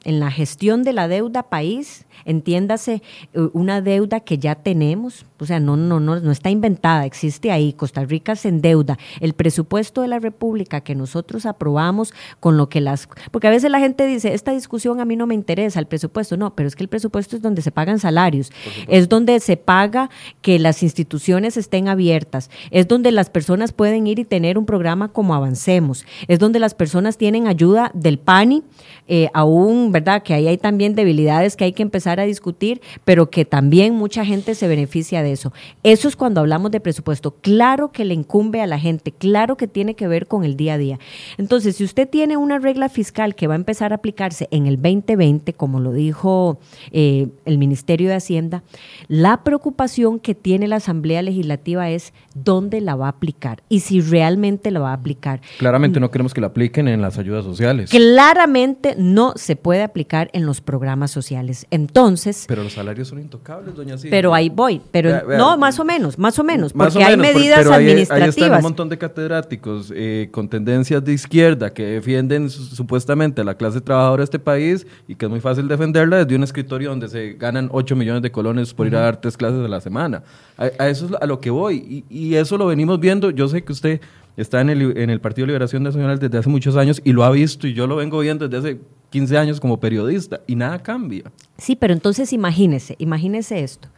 en 0.05 0.20
la 0.20 0.30
gestión 0.30 0.84
de 0.84 0.92
la 0.92 1.09
deuda 1.09 1.44
país, 1.44 2.07
entiéndase 2.24 3.03
eh, 3.32 3.49
una 3.53 3.80
deuda 3.80 4.20
que 4.20 4.38
ya 4.38 4.55
tenemos, 4.55 5.26
o 5.38 5.46
sea, 5.46 5.61
no, 5.61 5.76
no, 5.76 6.01
no, 6.01 6.20
no 6.20 6.30
está 6.30 6.51
inventada, 6.51 7.05
existe 7.05 7.51
ahí, 7.51 7.72
Costa 7.72 8.05
Rica 8.05 8.36
se 8.36 8.49
endeuda. 8.49 8.99
El 9.20 9.34
presupuesto 9.34 10.03
de 10.03 10.09
la 10.09 10.18
República 10.18 10.80
que 10.80 10.94
nosotros 10.94 11.46
aprobamos 11.46 12.12
con 12.40 12.57
lo 12.57 12.68
que 12.68 12.80
las... 12.80 13.09
Porque 13.30 13.46
a 13.46 13.51
veces 13.51 13.70
la 13.70 13.80
gente 13.80 14.07
dice, 14.07 14.34
esta 14.34 14.53
discusión 14.53 15.01
a 15.01 15.05
mí 15.05 15.16
no 15.16 15.26
me 15.26 15.34
interesa, 15.34 15.80
el 15.80 15.86
presupuesto, 15.86 16.36
no, 16.36 16.55
pero 16.55 16.68
es 16.68 16.76
que 16.76 16.82
el 16.82 16.88
presupuesto 16.88 17.36
es 17.36 17.42
donde 17.42 17.62
se 17.62 17.70
pagan 17.70 17.99
salarios, 17.99 18.53
es 18.88 19.09
donde 19.09 19.40
se 19.40 19.57
paga 19.57 20.11
que 20.42 20.59
las 20.59 20.82
instituciones 20.82 21.57
estén 21.57 21.88
abiertas, 21.88 22.51
es 22.70 22.88
donde 22.88 23.12
las 23.12 23.30
personas 23.30 23.72
pueden 23.72 24.07
ir 24.07 24.18
y 24.18 24.24
tener 24.24 24.59
un 24.59 24.66
programa 24.66 25.09
como 25.09 25.34
Avancemos, 25.34 26.05
es 26.26 26.38
donde 26.38 26.59
las 26.59 26.74
personas 26.74 27.16
tienen 27.16 27.46
ayuda 27.46 27.90
del 27.94 28.18
PANI, 28.18 28.62
eh, 29.07 29.28
aún, 29.32 29.88
¿verdad? 29.93 30.22
Que 30.22 30.34
ahí 30.34 30.49
hay 30.49 30.59
también 30.59 30.95
debilidades 30.95 31.57
que 31.57 31.64
hay 31.64 31.72
que 31.72 31.82
empezar 31.82 32.20
a 32.20 32.24
discutir, 32.24 32.80
pero 33.05 33.30
que 33.30 33.45
también 33.45 33.95
mucha 33.95 34.24
gente 34.24 34.55
se 34.55 34.68
beneficia 34.68 35.22
de 35.22 35.32
eso. 35.32 35.53
Eso 35.82 36.09
es 36.09 36.16
cuando 36.16 36.41
hablamos 36.41 36.70
de 36.70 36.80
presupuesto. 36.80 37.34
Claro 37.41 37.93
que 37.93 38.05
le 38.05 38.14
incumbe 38.14 38.61
a 38.61 38.66
la 38.66 38.78
gente, 38.78 39.12
claro 39.12 39.57
que 39.57 39.68
tiene 39.68 39.95
que 39.95 40.09
ver 40.09 40.26
con 40.26 40.45
el 40.45 40.57
día 40.57 40.74
a 40.74 40.78
día. 40.78 40.99
Entonces, 41.36 41.76
si 41.76 41.84
usted 41.84 42.09
tiene 42.09 42.36
una 42.36 42.59
regla 42.59 42.89
fiscal 42.89 43.34
que 43.34 43.47
va 43.47 43.55
a 43.55 43.57
empezar 43.57 43.93
a 43.93 43.97
aplicarse 43.97 44.49
en 44.51 44.66
el 44.66 44.76
2020, 44.76 45.53
como 45.55 45.80
lo 45.80 45.93
dijo 45.93 46.59
eh, 46.93 47.28
el 47.45 47.59
Ministerio 47.59 48.09
de 48.09 48.14
Hacienda, 48.14 48.62
la 49.09 49.43
preocupación 49.45 50.18
que 50.18 50.34
tiene 50.34 50.68
la 50.68 50.76
Asamblea 50.76 51.22
Legislativa 51.22 51.91
es 51.91 52.12
dónde 52.34 52.80
la 52.80 52.95
va 52.95 53.07
a 53.07 53.11
aplicar 53.11 53.62
y 53.68 53.80
si 53.80 54.01
realmente 54.01 54.70
la 54.70 54.80
va 54.80 54.91
a 54.91 54.95
aplicar. 54.95 55.41
Claramente 55.59 56.01
no 56.01 56.11
queremos 56.11 56.34
que 56.34 56.41
la 56.41 56.49
apliquen 56.49 56.89
en 56.89 57.01
las 57.01 57.18
ayudas 57.18 57.45
sociales. 57.45 57.91
Claramente 57.91 58.95
no 58.97 59.32
se 59.36 59.57
puede 59.57 59.78
aplicar 59.83 60.31
en 60.33 60.47
los 60.47 60.61
programas 60.61 61.11
sociales. 61.11 61.66
Entonces... 61.70 62.45
Pero 62.49 62.62
los 62.62 62.72
salarios 62.72 63.09
son 63.09 63.18
intocables, 63.18 63.74
doña 63.74 63.97
Silvia. 63.97 64.11
Pero 64.11 64.35
ahí 64.35 64.49
voy. 64.49 64.81
Pero 64.91 65.22
no, 65.37 65.57
más 65.57 65.79
o 65.79 65.85
menos, 65.85 66.18
más 66.18 66.39
o 66.39 66.45
menos, 66.45 66.72
porque 66.72 67.03
hay 67.03 67.16
medidas 67.16 67.61
pero 67.61 67.74
administrativas. 67.74 68.37
Ahí, 68.37 68.45
están 68.45 68.57
un 68.57 68.62
montón 68.62 68.89
de 68.89 68.99
catedráticos 68.99 69.93
eh, 69.95 70.29
con 70.31 70.49
tendencias 70.49 71.05
de 71.05 71.12
izquierda 71.12 71.70
que 71.70 71.85
defienden 71.85 72.51
supuestamente 72.51 73.41
a 73.41 73.45
la 73.45 73.55
clase 73.55 73.81
trabajadora 73.81 74.20
de 74.20 74.24
este 74.24 74.39
país 74.39 74.87
y 75.07 75.14
que 75.14 75.26
es 75.26 75.31
muy 75.31 75.41
fácil 75.41 75.68
defenderla 75.68 76.18
desde 76.18 76.37
un 76.37 76.43
escritorio 76.43 76.91
donde 76.91 77.09
se 77.09 77.35
ganan 77.35 77.68
8 77.72 77.97
millones 77.97 78.22
de 78.22 78.31
colones 78.31 78.74
por 78.74 78.87
ir 78.87 78.97
a 78.97 79.01
dar 79.01 79.20
tres 79.20 79.37
clases 79.37 79.64
a 79.64 79.68
la 79.68 79.81
semana. 79.81 80.22
A, 80.57 80.89
eso 80.89 81.07
es 81.07 81.12
a 81.20 81.26
lo 81.26 81.41
que 81.41 81.51
voy. 81.51 82.05
Y, 82.11 82.29
y 82.29 82.35
eso 82.35 82.59
lo 82.59 82.66
venimos 82.66 83.01
viendo. 83.01 83.31
Yo 83.31 83.49
sé 83.49 83.62
que 83.62 83.72
usted 83.72 84.01
está 84.39 84.61
en 84.61 84.70
el, 84.70 84.97
en 84.97 85.11
el 85.11 85.20
Partido 85.20 85.45
de 85.45 85.49
Liberación 85.49 85.83
Nacional 85.83 86.18
desde 86.18 86.39
hace 86.39 86.49
muchos 86.49 86.76
años 86.76 87.01
y 87.05 87.12
lo 87.12 87.24
ha 87.24 87.31
visto 87.31 87.66
y 87.66 87.74
yo 87.74 87.87
lo 87.87 87.97
vengo 87.97 88.20
viendo 88.20 88.49
desde 88.49 88.70
hace 88.70 88.81
15 89.11 89.39
años 89.39 89.61
como 89.61 89.79
periodista 89.79 90.41
y 90.47 90.55
nada 90.55 90.79
cambia. 90.79 91.33
Sí, 91.57 91.77
pero 91.77 91.93
entonces 91.93 92.33
imagínese, 92.33 92.97
imagínese 92.99 93.63
esto. 93.63 93.89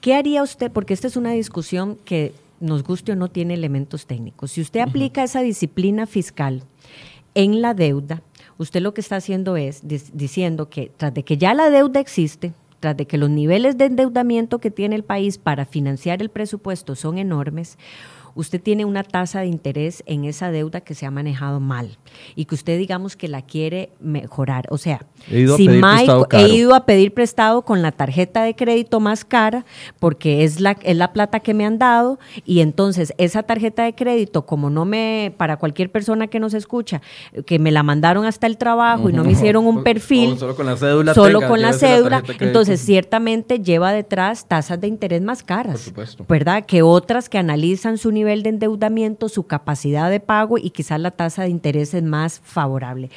¿Qué 0.00 0.14
haría 0.14 0.42
usted? 0.42 0.70
Porque 0.70 0.94
esta 0.94 1.06
es 1.06 1.16
una 1.16 1.30
discusión 1.30 1.96
que 2.04 2.32
nos 2.60 2.82
guste 2.82 3.12
o 3.12 3.16
no 3.16 3.28
tiene 3.28 3.54
elementos 3.54 4.06
técnicos. 4.06 4.52
Si 4.52 4.60
usted 4.60 4.80
aplica 4.80 5.22
esa 5.22 5.42
disciplina 5.42 6.06
fiscal 6.06 6.62
en 7.34 7.60
la 7.62 7.74
deuda, 7.74 8.22
usted 8.58 8.80
lo 8.80 8.94
que 8.94 9.00
está 9.00 9.16
haciendo 9.16 9.56
es 9.56 9.82
diciendo 10.12 10.68
que 10.68 10.90
tras 10.96 11.12
de 11.14 11.24
que 11.24 11.36
ya 11.38 11.54
la 11.54 11.70
deuda 11.70 12.00
existe, 12.00 12.52
tras 12.80 12.96
de 12.96 13.06
que 13.06 13.18
los 13.18 13.30
niveles 13.30 13.78
de 13.78 13.84
endeudamiento 13.86 14.58
que 14.58 14.70
tiene 14.70 14.96
el 14.96 15.04
país 15.04 15.38
para 15.38 15.66
financiar 15.66 16.20
el 16.20 16.30
presupuesto 16.30 16.96
son 16.96 17.18
enormes, 17.18 17.78
usted 18.34 18.60
tiene 18.60 18.84
una 18.84 19.02
tasa 19.02 19.40
de 19.40 19.46
interés 19.46 20.02
en 20.06 20.24
esa 20.24 20.50
deuda 20.50 20.80
que 20.80 20.94
se 20.94 21.06
ha 21.06 21.10
manejado 21.10 21.60
mal 21.60 21.98
y 22.34 22.46
que 22.46 22.54
usted 22.54 22.78
digamos 22.78 23.16
que 23.16 23.28
la 23.28 23.42
quiere 23.42 23.90
mejorar. 24.00 24.66
O 24.70 24.78
sea, 24.78 25.04
he 25.30 25.40
ido, 25.40 25.56
si 25.56 25.68
a, 25.68 25.70
pedir 25.70 26.26
he 26.32 26.48
ido 26.54 26.74
a 26.74 26.86
pedir 26.86 27.12
prestado 27.12 27.62
con 27.62 27.82
la 27.82 27.92
tarjeta 27.92 28.42
de 28.42 28.54
crédito 28.54 29.00
más 29.00 29.24
cara 29.24 29.64
porque 29.98 30.44
es 30.44 30.60
la, 30.60 30.76
es 30.82 30.96
la 30.96 31.12
plata 31.12 31.40
que 31.40 31.54
me 31.54 31.66
han 31.66 31.78
dado 31.78 32.18
y 32.44 32.60
entonces 32.60 33.12
esa 33.18 33.42
tarjeta 33.42 33.84
de 33.84 33.94
crédito, 33.94 34.46
como 34.46 34.70
no 34.70 34.84
me, 34.84 35.34
para 35.36 35.56
cualquier 35.56 35.90
persona 35.90 36.26
que 36.26 36.40
nos 36.40 36.54
escucha, 36.54 37.02
que 37.46 37.58
me 37.58 37.70
la 37.70 37.82
mandaron 37.82 38.24
hasta 38.24 38.46
el 38.46 38.56
trabajo 38.56 39.10
y 39.10 39.12
no 39.12 39.24
me 39.24 39.32
hicieron 39.32 39.66
un 39.66 39.82
perfil, 39.82 40.38
solo 40.38 40.56
con 40.56 40.66
la 40.66 40.76
cédula, 40.76 41.14
solo 41.14 41.46
con 41.46 41.60
la 41.60 41.72
cédula, 41.72 42.22
entonces 42.40 42.80
ciertamente 42.80 43.60
lleva 43.60 43.92
detrás 43.92 44.46
tasas 44.46 44.80
de 44.80 44.88
interés 44.88 45.22
más 45.22 45.42
caras, 45.42 45.92
¿verdad? 46.28 46.64
Que 46.64 46.82
otras 46.82 47.28
que 47.28 47.38
analizan 47.38 47.98
su 47.98 48.10
nivel 48.10 48.21
nivel 48.22 48.42
de 48.42 48.50
endeudamiento, 48.50 49.28
su 49.28 49.46
capacidad 49.46 50.10
de 50.10 50.20
pago 50.20 50.58
y 50.58 50.70
quizás 50.70 51.00
la 51.00 51.10
tasa 51.10 51.42
de 51.42 51.48
interés 51.48 51.92
es 51.94 52.02
más 52.02 52.40
favorable. 52.44 53.10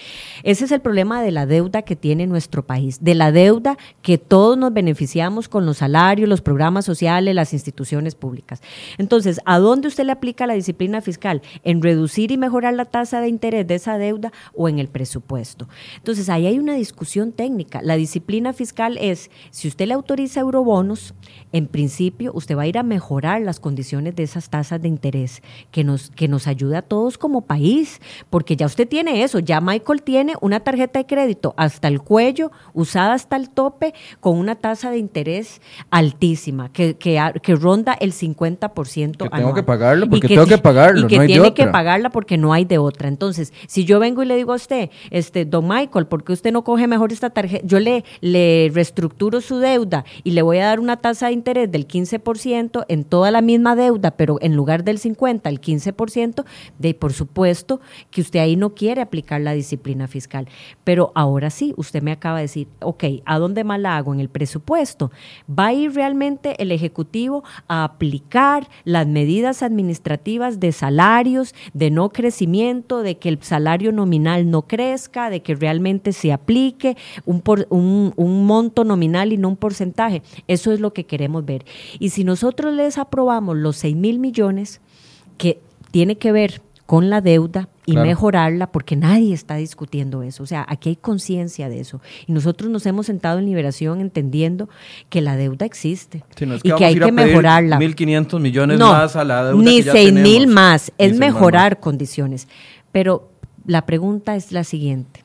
Ese 0.44 0.66
es 0.66 0.72
el 0.72 0.82
problema 0.82 1.22
de 1.22 1.32
la 1.32 1.46
deuda 1.46 1.84
que 1.84 1.96
tiene 1.96 2.28
nuestro 2.28 2.66
país, 2.66 3.04
de 3.04 3.16
la 3.16 3.32
deuda 3.32 3.78
que 4.02 4.18
todos 4.18 4.58
nos 4.58 4.74
beneficiamos 4.74 5.48
con 5.48 5.66
los 5.66 5.78
salarios, 5.78 6.28
los 6.28 6.42
programas 6.42 6.86
sociales, 6.86 7.36
las 7.36 7.54
instituciones 7.54 8.16
públicas. 8.16 8.62
Entonces, 8.98 9.40
¿a 9.46 9.60
dónde 9.60 9.88
usted 9.88 10.06
le 10.06 10.12
aplica 10.12 10.48
la 10.48 10.54
disciplina 10.54 11.02
fiscal? 11.02 11.42
¿En 11.64 11.82
reducir 11.82 12.32
y 12.32 12.38
mejorar 12.38 12.74
la 12.74 12.86
tasa 12.86 13.22
de 13.22 13.28
interés 13.28 13.68
de 13.68 13.76
esa 13.76 13.98
deuda 13.98 14.32
o 14.54 14.68
en 14.70 14.80
el 14.80 14.88
presupuesto? 14.88 15.70
Entonces, 15.98 16.30
ahí 16.30 16.48
hay 16.48 16.58
una 16.58 16.74
discusión 16.74 17.32
técnica. 17.32 17.82
La 17.84 17.96
disciplina 17.96 18.54
fiscal 18.54 18.98
es, 19.00 19.30
si 19.52 19.68
usted 19.68 19.88
le 19.88 19.94
autoriza 19.94 20.40
eurobonos, 20.40 21.14
en 21.52 21.68
principio 21.68 22.32
usted 22.34 22.58
va 22.58 22.64
a 22.64 22.68
ir 22.68 22.78
a 22.78 22.84
mejorar 22.84 23.42
las 23.42 23.60
condiciones 23.60 24.16
de 24.16 24.24
esas 24.24 24.50
tasas 24.50 24.82
de 24.82 24.88
interés 24.96 25.42
que 25.72 25.84
nos, 25.84 26.10
que 26.12 26.28
nos 26.28 26.48
ayude 26.48 26.78
a 26.78 26.82
todos 26.82 27.18
como 27.18 27.42
país, 27.42 28.02
porque 28.30 28.56
ya 28.56 28.66
usted 28.66 28.88
tiene 28.88 29.24
eso, 29.24 29.40
ya 29.40 29.62
Michael 29.62 30.02
tiene 30.02 30.34
una 30.42 30.60
tarjeta 30.62 31.00
de 31.00 31.06
crédito 31.06 31.54
hasta 31.58 31.88
el 31.88 32.02
cuello, 32.02 32.52
usada 32.74 33.14
hasta 33.14 33.36
el 33.36 33.50
tope, 33.50 33.94
con 34.20 34.38
una 34.38 34.56
tasa 34.56 34.90
de 34.92 34.98
interés 34.98 35.62
altísima, 35.90 36.72
que, 36.72 36.96
que, 36.98 37.22
que 37.42 37.56
ronda 37.56 37.94
el 37.94 38.14
50% 38.14 39.18
que 39.18 39.30
tengo 39.30 39.54
que 39.54 39.64
pagarlo 39.64 40.10
porque 40.10 40.28
tengo 40.28 40.46
que 40.46 40.58
pagarlo, 40.58 41.02
Y 41.02 41.08
que 41.08 41.20
tiene 41.26 41.54
que 41.54 41.68
pagarla 41.68 42.10
porque 42.10 42.38
no 42.38 42.54
hay 42.54 42.66
de 42.66 42.78
otra. 42.78 43.08
Entonces, 43.08 43.54
si 43.68 43.86
yo 43.86 44.00
vengo 44.00 44.24
y 44.24 44.26
le 44.26 44.36
digo 44.36 44.54
a 44.54 44.56
usted, 44.56 44.90
este, 45.12 45.46
don 45.46 45.68
Michael, 45.68 46.08
¿por 46.08 46.24
qué 46.24 46.34
usted 46.34 46.52
no 46.52 46.64
coge 46.64 46.88
mejor 46.88 47.12
esta 47.12 47.30
tarjeta? 47.30 47.66
Yo 47.66 47.80
le, 47.80 48.04
le 48.22 48.72
reestructuro 48.74 49.42
su 49.42 49.60
deuda 49.60 50.06
y 50.24 50.32
le 50.32 50.42
voy 50.42 50.60
a 50.60 50.66
dar 50.66 50.80
una 50.80 50.98
tasa 50.98 51.28
de 51.28 51.34
interés 51.34 51.72
del 51.72 51.88
15% 51.88 52.86
en 52.88 53.04
toda 53.04 53.32
la 53.32 53.42
misma 53.42 53.76
deuda, 53.76 54.12
pero 54.12 54.38
en 54.42 54.56
lugar 54.56 54.84
del 54.86 55.00
50 55.00 55.50
al 55.50 55.60
15%, 55.60 56.46
de 56.80 56.94
por 56.94 57.12
supuesto 57.12 57.82
que 58.12 58.22
usted 58.22 58.40
ahí 58.40 58.56
no 58.56 58.74
quiere 58.74 59.02
aplicar 59.02 59.42
la 59.42 59.54
disciplina 59.54 60.08
fiscal. 60.08 60.48
Pero 60.84 61.12
ahora 61.16 61.50
sí, 61.50 61.74
usted 61.78 62.02
me 62.02 62.12
acaba 62.12 62.38
de 62.38 62.44
decir, 62.44 62.68
ok, 62.82 63.04
¿a 63.26 63.40
dónde 63.40 63.64
más 63.64 63.80
la 63.80 63.98
hago? 63.98 64.14
En 64.14 64.20
el 64.20 64.30
presupuesto. 64.30 65.12
¿Va 65.50 65.68
a 65.68 65.74
ir 65.74 65.94
realmente 65.94 66.62
el 66.62 66.72
Ejecutivo 66.72 67.44
a 67.68 67.84
aplicar 67.84 68.70
las 68.84 69.08
medidas 69.08 69.64
administrativas 69.64 70.60
de 70.60 70.72
salarios, 70.72 71.56
de 71.74 71.90
no 71.90 72.10
crecimiento, 72.10 73.02
de 73.02 73.18
que 73.18 73.30
el 73.30 73.42
salario 73.42 73.92
nominal 73.92 74.50
no 74.50 74.64
crezca, 74.64 75.30
de 75.30 75.42
que 75.42 75.56
realmente 75.56 76.14
se 76.14 76.32
aplique 76.32 76.98
un, 77.26 77.42
por, 77.42 77.68
un, 77.70 78.14
un 78.16 78.46
monto 78.46 78.84
nominal 78.84 79.34
y 79.34 79.38
no 79.38 79.50
un 79.50 79.58
porcentaje? 79.58 80.22
Eso 80.48 80.72
es 80.72 80.80
lo 80.80 80.94
que 80.94 81.06
queremos 81.06 81.46
ver. 81.46 81.66
Y 82.00 82.10
si 82.10 82.24
nosotros 82.24 82.74
les 82.74 82.98
aprobamos 82.98 83.58
los 83.58 83.78
6 83.78 83.96
mil 83.96 84.20
millones, 84.20 84.75
que 85.38 85.60
tiene 85.92 86.18
que 86.18 86.32
ver 86.32 86.62
con 86.86 87.10
la 87.10 87.22
deuda 87.22 87.68
y 87.88 87.98
mejorarla, 87.98 88.72
porque 88.72 88.96
nadie 88.96 89.34
está 89.34 89.56
discutiendo 89.56 90.24
eso. 90.24 90.44
O 90.44 90.46
sea, 90.46 90.66
aquí 90.68 90.90
hay 90.90 90.96
conciencia 90.96 91.70
de 91.70 91.80
eso. 91.80 92.02
Y 92.28 92.32
nosotros 92.32 92.70
nos 92.70 92.86
hemos 92.86 93.08
sentado 93.08 93.40
en 93.40 93.46
liberación 93.46 94.02
entendiendo 94.02 94.70
que 95.10 95.22
la 95.22 95.36
deuda 95.36 95.66
existe 95.66 96.24
y 96.64 96.72
que 96.72 96.86
hay 96.86 97.00
que 97.00 97.12
mejorarla. 97.12 97.80
1.500 97.80 98.40
millones 98.40 98.80
más 98.80 99.16
a 99.16 99.24
la 99.24 99.46
deuda. 99.46 99.64
Ni 99.64 99.82
seis 99.82 100.14
mil 100.14 100.48
más, 100.48 100.92
es 100.98 101.18
mejorar 101.18 101.80
condiciones. 101.80 102.48
Pero 102.92 103.30
la 103.66 103.86
pregunta 103.86 104.36
es 104.36 104.52
la 104.52 104.64
siguiente. 104.64 105.24